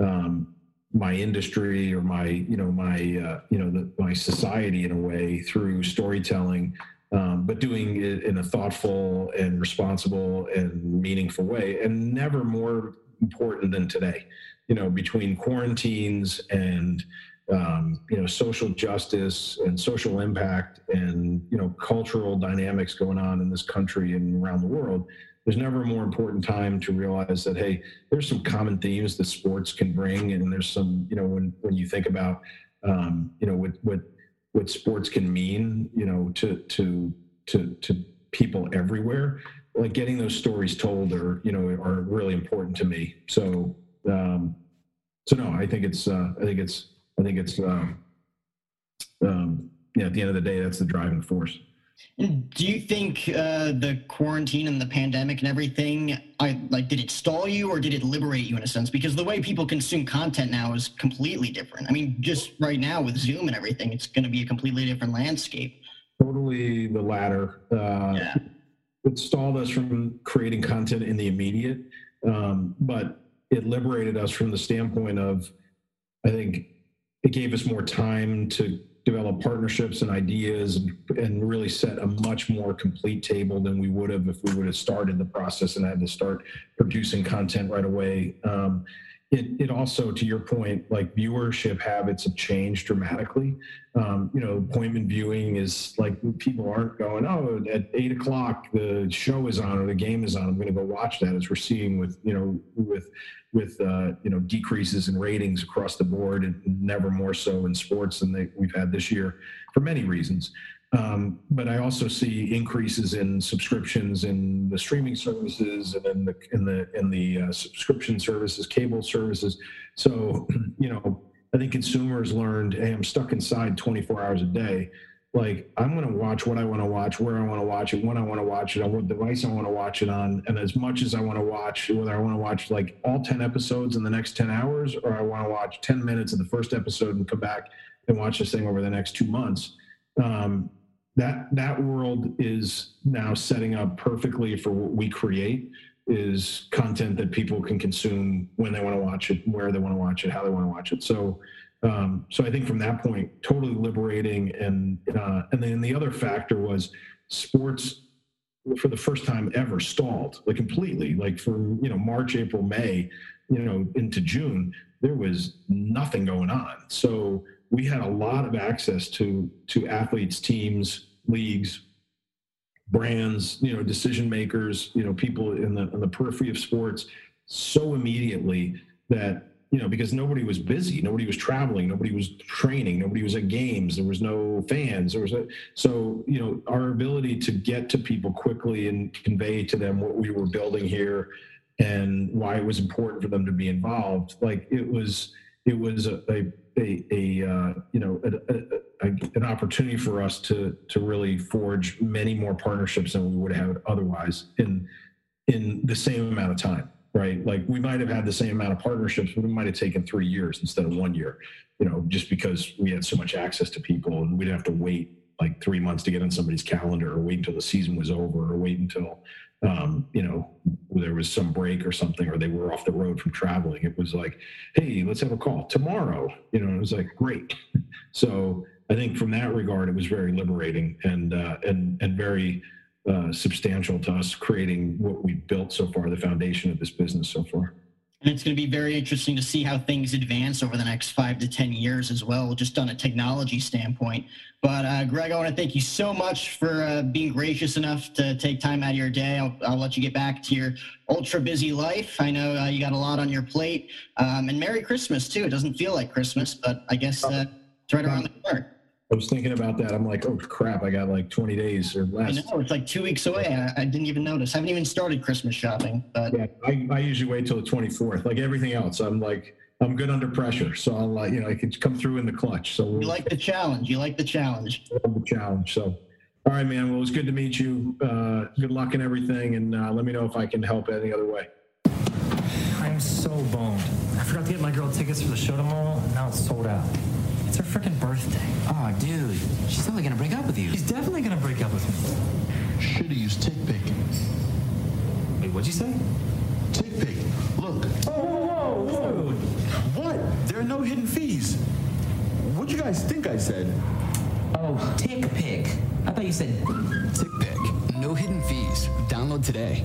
um, 0.00 0.54
my 0.92 1.14
industry 1.14 1.94
or 1.94 2.02
my 2.02 2.26
you 2.26 2.56
know 2.56 2.70
my 2.70 2.96
uh, 3.18 3.40
you 3.50 3.58
know 3.58 3.70
the, 3.70 3.90
my 3.98 4.12
society 4.12 4.84
in 4.84 4.92
a 4.92 4.96
way 4.96 5.40
through 5.40 5.82
storytelling 5.82 6.76
um, 7.12 7.44
but 7.44 7.58
doing 7.58 8.02
it 8.02 8.24
in 8.24 8.38
a 8.38 8.42
thoughtful 8.42 9.30
and 9.38 9.60
responsible 9.60 10.48
and 10.54 10.82
meaningful 10.82 11.44
way 11.44 11.80
and 11.82 12.12
never 12.12 12.42
more 12.42 12.94
important 13.20 13.70
than 13.72 13.86
today. 13.86 14.26
You 14.68 14.74
know 14.74 14.88
between 14.88 15.36
quarantines 15.36 16.40
and 16.50 17.04
um, 17.52 18.00
you 18.10 18.16
know 18.16 18.26
social 18.26 18.70
justice 18.70 19.58
and 19.64 19.78
social 19.78 20.20
impact 20.20 20.80
and 20.88 21.46
you 21.50 21.58
know 21.58 21.70
cultural 21.80 22.36
dynamics 22.36 22.94
going 22.94 23.18
on 23.18 23.40
in 23.40 23.50
this 23.50 23.62
country 23.62 24.14
and 24.14 24.42
around 24.42 24.60
the 24.60 24.66
world 24.66 25.06
there's 25.44 25.56
never 25.56 25.82
a 25.82 25.86
more 25.86 26.04
important 26.04 26.44
time 26.44 26.78
to 26.80 26.92
realize 26.92 27.44
that 27.44 27.56
hey 27.56 27.82
there's 28.10 28.28
some 28.28 28.42
common 28.42 28.78
themes 28.78 29.16
that 29.16 29.24
sports 29.24 29.72
can 29.72 29.92
bring 29.92 30.32
and 30.32 30.52
there's 30.52 30.68
some 30.68 31.06
you 31.10 31.16
know 31.16 31.26
when 31.26 31.52
when 31.60 31.74
you 31.74 31.86
think 31.86 32.06
about 32.06 32.42
um, 32.84 33.30
you 33.40 33.46
know 33.46 33.56
what 33.56 33.72
what 33.82 34.00
what 34.52 34.70
sports 34.70 35.08
can 35.08 35.32
mean 35.32 35.88
you 35.94 36.06
know 36.06 36.30
to 36.34 36.56
to 36.68 37.12
to 37.46 37.74
to 37.80 38.04
people 38.30 38.68
everywhere 38.72 39.40
like 39.74 39.92
getting 39.92 40.18
those 40.18 40.34
stories 40.34 40.76
told 40.76 41.12
are 41.12 41.40
you 41.44 41.52
know 41.52 41.66
are 41.82 42.02
really 42.02 42.34
important 42.34 42.76
to 42.76 42.84
me 42.84 43.16
so 43.28 43.74
um 44.08 44.54
so 45.28 45.36
no 45.36 45.50
i 45.52 45.66
think 45.66 45.84
it's 45.84 46.08
uh 46.08 46.32
i 46.40 46.44
think 46.44 46.58
it's 46.58 46.92
I 47.18 47.22
think 47.22 47.38
it's, 47.38 47.58
um, 47.58 47.98
um, 49.24 49.70
yeah, 49.96 50.06
at 50.06 50.12
the 50.12 50.20
end 50.20 50.30
of 50.30 50.34
the 50.34 50.40
day, 50.40 50.60
that's 50.60 50.78
the 50.78 50.84
driving 50.84 51.22
force. 51.22 51.58
Do 52.18 52.66
you 52.66 52.80
think 52.80 53.28
uh, 53.30 53.72
the 53.72 54.02
quarantine 54.06 54.68
and 54.68 54.80
the 54.80 54.86
pandemic 54.86 55.40
and 55.40 55.48
everything, 55.48 56.18
I 56.38 56.60
like, 56.68 56.88
did 56.88 57.00
it 57.00 57.10
stall 57.10 57.48
you 57.48 57.70
or 57.70 57.80
did 57.80 57.94
it 57.94 58.02
liberate 58.02 58.44
you 58.44 58.56
in 58.56 58.62
a 58.62 58.66
sense? 58.66 58.90
Because 58.90 59.16
the 59.16 59.24
way 59.24 59.40
people 59.40 59.66
consume 59.66 60.04
content 60.04 60.50
now 60.50 60.74
is 60.74 60.88
completely 60.88 61.50
different. 61.50 61.88
I 61.88 61.92
mean, 61.92 62.16
just 62.20 62.52
right 62.60 62.78
now 62.78 63.00
with 63.00 63.16
Zoom 63.16 63.48
and 63.48 63.56
everything, 63.56 63.92
it's 63.92 64.06
going 64.06 64.24
to 64.24 64.30
be 64.30 64.42
a 64.42 64.46
completely 64.46 64.84
different 64.84 65.12
landscape. 65.12 65.80
Totally 66.22 66.86
the 66.86 67.00
latter. 67.00 67.62
Uh, 67.72 68.12
yeah. 68.14 68.34
It 69.04 69.18
stalled 69.18 69.56
us 69.56 69.70
from 69.70 70.20
creating 70.22 70.62
content 70.62 71.02
in 71.02 71.16
the 71.16 71.26
immediate, 71.26 71.78
um, 72.26 72.76
but 72.78 73.20
it 73.50 73.66
liberated 73.66 74.16
us 74.16 74.30
from 74.30 74.50
the 74.50 74.58
standpoint 74.58 75.18
of, 75.18 75.50
I 76.26 76.30
think, 76.30 76.66
it 77.22 77.32
gave 77.32 77.52
us 77.54 77.64
more 77.64 77.82
time 77.82 78.48
to 78.50 78.80
develop 79.04 79.40
partnerships 79.40 80.02
and 80.02 80.10
ideas 80.10 80.76
and, 80.76 81.18
and, 81.18 81.48
really 81.48 81.68
set 81.68 81.98
a 81.98 82.06
much 82.06 82.48
more 82.48 82.72
complete 82.72 83.22
table 83.22 83.60
than 83.60 83.78
we 83.78 83.88
would 83.88 84.10
have 84.10 84.28
if 84.28 84.42
we 84.44 84.54
would 84.54 84.66
have 84.66 84.76
started 84.76 85.18
the 85.18 85.24
process 85.24 85.76
and 85.76 85.84
had 85.84 85.98
to 85.98 86.06
start 86.06 86.44
producing 86.76 87.24
content 87.24 87.70
right 87.70 87.84
away. 87.84 88.34
Um, 88.44 88.84
it, 89.32 89.46
it 89.58 89.70
also, 89.70 90.12
to 90.12 90.26
your 90.26 90.40
point, 90.40 90.84
like 90.90 91.16
viewership 91.16 91.80
habits 91.80 92.24
have 92.24 92.36
changed 92.36 92.86
dramatically. 92.86 93.56
Um, 93.94 94.30
you 94.34 94.40
know, 94.40 94.58
appointment 94.58 95.08
viewing 95.08 95.56
is 95.56 95.94
like 95.96 96.18
people 96.36 96.68
aren't 96.68 96.98
going, 96.98 97.24
oh, 97.24 97.64
at 97.72 97.88
eight 97.94 98.12
o'clock 98.12 98.66
the 98.74 99.08
show 99.10 99.46
is 99.46 99.58
on 99.58 99.78
or 99.78 99.86
the 99.86 99.94
game 99.94 100.22
is 100.22 100.36
on. 100.36 100.48
I'm 100.48 100.56
going 100.56 100.66
to 100.66 100.74
go 100.74 100.84
watch 100.84 101.18
that. 101.20 101.34
As 101.34 101.48
we're 101.48 101.56
seeing 101.56 101.98
with 101.98 102.18
you 102.22 102.34
know 102.34 102.60
with 102.76 103.08
with 103.54 103.80
uh, 103.80 104.12
you 104.22 104.28
know 104.28 104.38
decreases 104.38 105.08
in 105.08 105.18
ratings 105.18 105.62
across 105.62 105.96
the 105.96 106.04
board, 106.04 106.44
and 106.44 106.60
never 106.82 107.10
more 107.10 107.32
so 107.32 107.64
in 107.64 107.74
sports 107.74 108.20
than 108.20 108.32
they, 108.32 108.50
we've 108.54 108.74
had 108.74 108.92
this 108.92 109.10
year 109.10 109.40
for 109.72 109.80
many 109.80 110.04
reasons. 110.04 110.52
Um, 110.92 111.38
but 111.50 111.68
I 111.68 111.78
also 111.78 112.06
see 112.06 112.54
increases 112.54 113.14
in 113.14 113.40
subscriptions 113.40 114.24
in 114.24 114.68
the 114.68 114.78
streaming 114.78 115.16
services 115.16 115.94
and 115.94 116.04
in 116.04 116.24
the 116.26 116.34
in 116.52 116.64
the 116.66 116.88
in 116.94 117.08
the 117.08 117.42
uh, 117.42 117.52
subscription 117.52 118.20
services, 118.20 118.66
cable 118.66 119.02
services. 119.02 119.58
So 119.96 120.46
you 120.78 120.90
know, 120.90 121.22
I 121.54 121.58
think 121.58 121.72
consumers 121.72 122.32
learned, 122.32 122.74
hey, 122.74 122.92
I'm 122.92 123.04
stuck 123.04 123.32
inside 123.32 123.78
24 123.78 124.22
hours 124.22 124.42
a 124.42 124.46
day. 124.46 124.90
Like 125.32 125.70
I'm 125.78 125.94
going 125.94 126.06
to 126.06 126.12
watch 126.12 126.46
what 126.46 126.58
I 126.58 126.64
want 126.64 126.82
to 126.82 126.86
watch, 126.86 127.18
where 127.18 127.38
I 127.38 127.42
want 127.42 127.58
to 127.62 127.66
watch 127.66 127.94
it, 127.94 128.04
when 128.04 128.18
I 128.18 128.22
want 128.22 128.38
to 128.38 128.44
watch 128.44 128.76
it, 128.76 128.82
on 128.82 128.92
what 128.92 129.08
device 129.08 129.46
I 129.46 129.48
want 129.48 129.66
to 129.66 129.72
watch 129.72 130.02
it 130.02 130.10
on, 130.10 130.42
and 130.46 130.58
as 130.58 130.76
much 130.76 131.00
as 131.00 131.14
I 131.14 131.20
want 131.20 131.38
to 131.38 131.44
watch, 131.44 131.88
whether 131.88 132.14
I 132.14 132.18
want 132.18 132.34
to 132.34 132.38
watch 132.38 132.70
like 132.70 133.00
all 133.02 133.22
10 133.22 133.40
episodes 133.40 133.96
in 133.96 134.02
the 134.02 134.10
next 134.10 134.36
10 134.36 134.50
hours, 134.50 134.94
or 135.02 135.16
I 135.16 135.22
want 135.22 135.46
to 135.46 135.50
watch 135.50 135.80
10 135.80 136.04
minutes 136.04 136.34
of 136.34 136.38
the 136.38 136.44
first 136.44 136.74
episode 136.74 137.16
and 137.16 137.26
come 137.26 137.40
back 137.40 137.70
and 138.08 138.18
watch 138.18 138.40
this 138.40 138.52
thing 138.52 138.66
over 138.66 138.82
the 138.82 138.90
next 138.90 139.16
two 139.16 139.24
months. 139.24 139.76
Um, 140.22 140.68
that 141.16 141.54
that 141.54 141.82
world 141.82 142.34
is 142.38 142.94
now 143.04 143.34
setting 143.34 143.74
up 143.74 143.96
perfectly 143.96 144.56
for 144.56 144.70
what 144.70 144.92
we 144.92 145.08
create 145.08 145.70
is 146.06 146.68
content 146.70 147.16
that 147.16 147.30
people 147.30 147.62
can 147.62 147.78
consume 147.78 148.48
when 148.56 148.72
they 148.72 148.82
want 148.82 148.96
to 148.96 149.00
watch 149.00 149.30
it 149.30 149.46
where 149.46 149.70
they 149.70 149.78
want 149.78 149.94
to 149.94 149.98
watch 149.98 150.24
it 150.24 150.30
how 150.30 150.42
they 150.42 150.50
want 150.50 150.64
to 150.64 150.68
watch 150.68 150.92
it. 150.92 151.02
So 151.02 151.40
um, 151.84 152.26
so 152.30 152.44
i 152.44 152.50
think 152.50 152.66
from 152.66 152.78
that 152.78 153.02
point 153.02 153.30
totally 153.42 153.74
liberating 153.74 154.54
and 154.54 154.98
uh, 155.18 155.42
and 155.52 155.62
then 155.62 155.80
the 155.80 155.94
other 155.94 156.10
factor 156.10 156.58
was 156.58 156.92
sports 157.28 158.02
for 158.78 158.88
the 158.88 158.96
first 158.96 159.24
time 159.24 159.50
ever 159.54 159.80
stalled 159.80 160.42
like 160.46 160.56
completely. 160.56 161.14
Like 161.14 161.38
from 161.38 161.78
you 161.82 161.88
know 161.88 161.98
march 161.98 162.36
april 162.36 162.62
may 162.62 163.10
you 163.48 163.58
know 163.58 163.86
into 163.94 164.20
june 164.20 164.72
there 165.00 165.14
was 165.14 165.56
nothing 165.68 166.24
going 166.24 166.48
on. 166.48 166.76
So 166.88 167.44
we 167.72 167.86
had 167.86 168.02
a 168.02 168.06
lot 168.06 168.44
of 168.44 168.54
access 168.54 169.08
to 169.08 169.50
to 169.68 169.88
athletes, 169.88 170.38
teams, 170.38 171.06
leagues, 171.26 171.80
brands, 172.88 173.58
you 173.62 173.74
know, 173.74 173.82
decision 173.82 174.28
makers, 174.28 174.90
you 174.94 175.02
know, 175.02 175.14
people 175.14 175.52
in 175.52 175.74
the 175.74 175.90
in 175.90 175.98
the 175.98 176.06
periphery 176.06 176.50
of 176.50 176.58
sports 176.58 177.06
so 177.46 177.94
immediately 177.94 178.80
that 179.08 179.48
you 179.70 179.78
know 179.78 179.88
because 179.88 180.12
nobody 180.12 180.44
was 180.44 180.58
busy 180.58 181.02
nobody 181.02 181.26
was 181.26 181.36
traveling 181.36 181.88
nobody 181.88 182.14
was 182.14 182.36
training 182.46 182.98
nobody 182.98 183.22
was 183.22 183.34
at 183.34 183.48
games 183.48 183.96
there 183.96 184.04
was 184.04 184.22
no 184.22 184.64
fans 184.68 185.12
there 185.12 185.22
was 185.22 185.32
a, 185.32 185.46
so 185.74 186.22
you 186.26 186.38
know 186.38 186.62
our 186.72 186.90
ability 186.90 187.36
to 187.36 187.50
get 187.50 187.88
to 187.88 187.98
people 187.98 188.30
quickly 188.30 188.88
and 188.88 189.12
convey 189.24 189.64
to 189.64 189.76
them 189.76 190.00
what 190.00 190.14
we 190.14 190.30
were 190.30 190.46
building 190.46 190.86
here 190.86 191.30
and 191.78 192.32
why 192.32 192.56
it 192.56 192.64
was 192.64 192.78
important 192.78 193.20
for 193.20 193.28
them 193.28 193.44
to 193.44 193.52
be 193.52 193.68
involved 193.68 194.36
like 194.40 194.66
it 194.70 194.86
was 194.86 195.32
it 195.66 195.78
was 195.78 196.06
a, 196.06 196.22
a 196.30 196.52
a, 196.78 197.04
a 197.10 197.48
uh, 197.48 197.74
you 197.92 198.00
know 198.00 198.20
a, 198.24 199.06
a, 199.06 199.08
an 199.34 199.44
opportunity 199.44 199.96
for 199.96 200.22
us 200.22 200.40
to 200.40 200.76
to 200.88 201.00
really 201.00 201.38
forge 201.38 202.00
many 202.00 202.34
more 202.34 202.54
partnerships 202.54 203.12
than 203.12 203.30
we 203.30 203.36
would 203.36 203.52
have 203.52 203.78
otherwise 203.86 204.46
in 204.58 204.88
in 205.48 205.80
the 205.84 205.96
same 205.96 206.28
amount 206.28 206.52
of 206.52 206.56
time 206.56 206.90
right? 207.14 207.44
Like 207.44 207.62
we 207.68 207.78
might 207.78 208.00
have 208.00 208.08
had 208.08 208.24
the 208.24 208.32
same 208.32 208.52
amount 208.52 208.72
of 208.72 208.78
partnerships 208.78 209.32
but 209.34 209.44
it 209.44 209.48
might 209.48 209.66
have 209.66 209.74
taken 209.74 210.06
three 210.06 210.26
years 210.26 210.60
instead 210.60 210.86
of 210.86 210.96
one 210.96 211.14
year 211.14 211.38
you 211.78 211.88
know 211.88 212.04
just 212.08 212.30
because 212.30 212.72
we 212.78 212.90
had 212.90 213.04
so 213.04 213.16
much 213.16 213.34
access 213.34 213.68
to 213.70 213.80
people 213.80 214.22
and 214.22 214.38
we 214.38 214.44
didn't 214.44 214.56
have 214.56 214.64
to 214.64 214.72
wait 214.72 215.10
like 215.40 215.60
three 215.60 215.80
months 215.80 216.02
to 216.04 216.10
get 216.10 216.22
on 216.22 216.30
somebody's 216.30 216.62
calendar 216.62 217.12
or 217.12 217.18
wait 217.18 217.38
until 217.38 217.54
the 217.54 217.60
season 217.60 217.96
was 217.96 218.10
over 218.10 218.52
or 218.52 218.56
wait 218.56 218.78
until 218.78 219.24
um, 219.62 220.08
you 220.12 220.22
know, 220.22 220.50
there 220.90 221.14
was 221.14 221.32
some 221.32 221.52
break 221.52 221.86
or 221.86 221.92
something, 221.92 222.28
or 222.28 222.36
they 222.36 222.48
were 222.48 222.72
off 222.72 222.84
the 222.84 222.92
road 222.92 223.20
from 223.20 223.32
traveling. 223.32 223.84
It 223.84 223.96
was 223.96 224.14
like, 224.14 224.38
hey, 224.74 225.04
let's 225.06 225.20
have 225.20 225.32
a 225.32 225.36
call 225.36 225.66
tomorrow. 225.66 226.28
You 226.52 226.60
know, 226.60 226.74
it 226.74 226.80
was 226.80 226.92
like 226.92 227.14
great. 227.16 227.54
So 228.14 228.66
I 228.90 228.94
think 228.94 229.16
from 229.16 229.30
that 229.30 229.54
regard, 229.54 229.88
it 229.88 229.94
was 229.94 230.04
very 230.04 230.32
liberating 230.32 230.98
and 231.02 231.32
uh, 231.32 231.56
and 231.66 231.98
and 232.02 232.14
very 232.14 232.62
uh, 233.08 233.32
substantial 233.32 233.98
to 234.00 234.12
us 234.12 234.34
creating 234.34 234.98
what 234.98 235.24
we've 235.24 235.46
built 235.46 235.72
so 235.72 235.90
far, 235.92 236.10
the 236.10 236.16
foundation 236.18 236.70
of 236.70 236.78
this 236.78 236.90
business 236.90 237.30
so 237.30 237.42
far. 237.44 237.72
And 238.22 238.30
it's 238.30 238.44
going 238.44 238.54
to 238.56 238.62
be 238.62 238.70
very 238.70 238.96
interesting 238.96 239.34
to 239.34 239.42
see 239.42 239.64
how 239.64 239.78
things 239.78 240.14
advance 240.14 240.62
over 240.62 240.76
the 240.76 240.84
next 240.84 241.10
five 241.10 241.38
to 241.38 241.48
10 241.48 241.72
years 241.72 242.08
as 242.12 242.22
well, 242.22 242.54
just 242.54 242.78
on 242.78 242.90
a 242.90 242.94
technology 242.94 243.58
standpoint. 243.58 244.26
But 244.62 244.84
uh, 244.84 245.04
Greg, 245.06 245.32
I 245.32 245.36
want 245.36 245.48
to 245.48 245.54
thank 245.54 245.74
you 245.74 245.80
so 245.80 246.14
much 246.14 246.56
for 246.56 246.84
uh, 246.84 247.02
being 247.02 247.32
gracious 247.32 247.76
enough 247.76 248.12
to 248.14 248.36
take 248.36 248.60
time 248.60 248.84
out 248.84 248.90
of 248.90 248.96
your 248.96 249.10
day. 249.10 249.38
I'll, 249.38 249.56
I'll, 249.66 249.76
let 249.76 249.96
you 249.96 250.02
get 250.04 250.14
back 250.14 250.40
to 250.44 250.54
your 250.54 250.74
ultra 251.08 251.40
busy 251.40 251.72
life. 251.72 252.20
I 252.20 252.30
know 252.30 252.54
uh, 252.56 252.68
you 252.68 252.78
got 252.78 252.92
a 252.92 252.96
lot 252.96 253.18
on 253.18 253.28
your 253.28 253.42
plate. 253.42 253.90
Um, 254.18 254.48
and 254.48 254.60
Merry 254.60 254.82
Christmas, 254.82 255.28
too. 255.28 255.44
It 255.44 255.50
doesn't 255.50 255.74
feel 255.74 255.92
like 255.92 256.12
Christmas, 256.12 256.54
but 256.54 256.84
I 256.88 256.94
guess 256.94 257.24
uh, 257.24 257.46
it's 257.84 257.92
right 257.92 258.04
around 258.04 258.22
the 258.22 258.28
corner. 258.28 258.71
I 259.12 259.14
was 259.14 259.28
thinking 259.28 259.52
about 259.52 259.76
that. 259.76 259.92
I'm 259.92 260.06
like, 260.06 260.24
oh 260.24 260.38
crap, 260.38 260.82
I 260.82 260.88
got 260.88 261.08
like 261.08 261.28
20 261.28 261.54
days 261.54 261.94
or 261.94 262.06
less. 262.06 262.38
I 262.38 262.50
know 262.50 262.60
it's 262.60 262.70
like 262.70 262.86
two 262.86 263.02
weeks 263.02 263.26
away. 263.26 263.46
I, 263.46 263.82
I 263.82 263.84
didn't 263.84 264.06
even 264.06 264.24
notice. 264.24 264.54
I 264.54 264.58
haven't 264.58 264.70
even 264.70 264.86
started 264.86 265.22
Christmas 265.22 265.54
shopping. 265.54 266.02
But 266.14 266.32
yeah, 266.32 266.46
I, 266.64 266.88
I 266.90 266.98
usually 267.00 267.30
wait 267.30 267.46
till 267.46 267.56
the 267.56 267.70
24th. 267.70 268.24
Like 268.24 268.38
everything 268.38 268.72
else, 268.72 269.00
I'm 269.00 269.20
like, 269.20 269.54
I'm 269.82 269.96
good 269.96 270.08
under 270.08 270.28
pressure, 270.28 270.74
so 270.74 270.96
I'll 270.96 271.18
uh, 271.18 271.26
you 271.26 271.40
know 271.40 271.48
I 271.48 271.54
can 271.54 271.70
come 271.72 271.94
through 271.94 272.18
in 272.18 272.24
the 272.24 272.32
clutch. 272.32 272.74
So 272.74 273.00
you 273.00 273.06
like 273.06 273.28
the 273.28 273.36
challenge. 273.36 273.90
You 273.90 273.98
like 273.98 274.16
the 274.16 274.24
challenge. 274.24 274.88
the 274.88 275.22
challenge. 275.26 275.74
So, 275.74 275.98
all 276.46 276.52
right, 276.52 276.64
man. 276.64 276.88
Well, 276.88 276.96
it 276.96 277.00
was 277.00 277.10
good 277.10 277.26
to 277.26 277.32
meet 277.32 277.58
you. 277.58 277.96
Uh, 278.00 278.44
good 278.58 278.70
luck 278.70 278.94
and 278.94 279.02
everything, 279.02 279.56
and 279.56 279.74
uh, 279.74 279.92
let 279.92 280.06
me 280.06 280.12
know 280.12 280.24
if 280.24 280.36
I 280.36 280.46
can 280.46 280.62
help 280.62 280.88
any 280.88 281.12
other 281.12 281.26
way. 281.26 281.48
I'm 282.78 282.98
so 283.00 283.28
boned. 283.28 283.82
I 284.16 284.24
forgot 284.24 284.46
to 284.46 284.52
get 284.52 284.60
my 284.60 284.70
girl 284.70 284.90
tickets 284.90 285.20
for 285.20 285.28
the 285.28 285.36
show 285.36 285.56
tomorrow, 285.56 285.98
and 285.98 286.14
now 286.14 286.28
it's 286.28 286.38
sold 286.46 286.66
out. 286.66 286.86
It's 287.52 287.58
her 287.58 287.80
freaking 287.80 288.00
birthday. 288.00 288.40
Oh, 288.68 288.96
dude. 288.98 289.38
She's 289.68 289.84
totally 289.84 290.02
gonna 290.02 290.16
break 290.16 290.32
up 290.32 290.46
with 290.46 290.56
you. 290.56 290.70
She's 290.70 290.88
definitely 290.88 291.20
gonna 291.20 291.36
break 291.36 291.62
up 291.62 291.70
with 291.70 291.84
me. 291.86 292.82
Should've 292.82 293.12
used 293.12 293.42
TickPick. 293.42 293.92
Wait, 295.38 295.50
what'd 295.50 295.66
you 295.66 295.72
say? 295.74 295.92
TickPick. 296.72 297.58
Look. 297.58 297.84
Oh, 298.06 298.24
whoa, 298.24 298.84
whoa, 298.84 299.12
whoa. 299.12 299.32
What? 300.00 300.48
There 300.48 300.60
are 300.60 300.64
no 300.64 300.80
hidden 300.80 301.06
fees. 301.06 301.56
What'd 302.56 302.72
you 302.72 302.78
guys 302.78 303.04
think 303.04 303.26
I 303.26 303.36
said? 303.36 303.70
Oh, 304.54 304.94
TickPick. 304.96 305.66
I 306.06 306.12
thought 306.12 306.24
you 306.24 306.32
said 306.32 306.48
TickPick. 306.58 307.98
No 307.98 308.14
hidden 308.14 308.40
fees. 308.44 308.88
Download 309.10 309.44
today. 309.44 309.84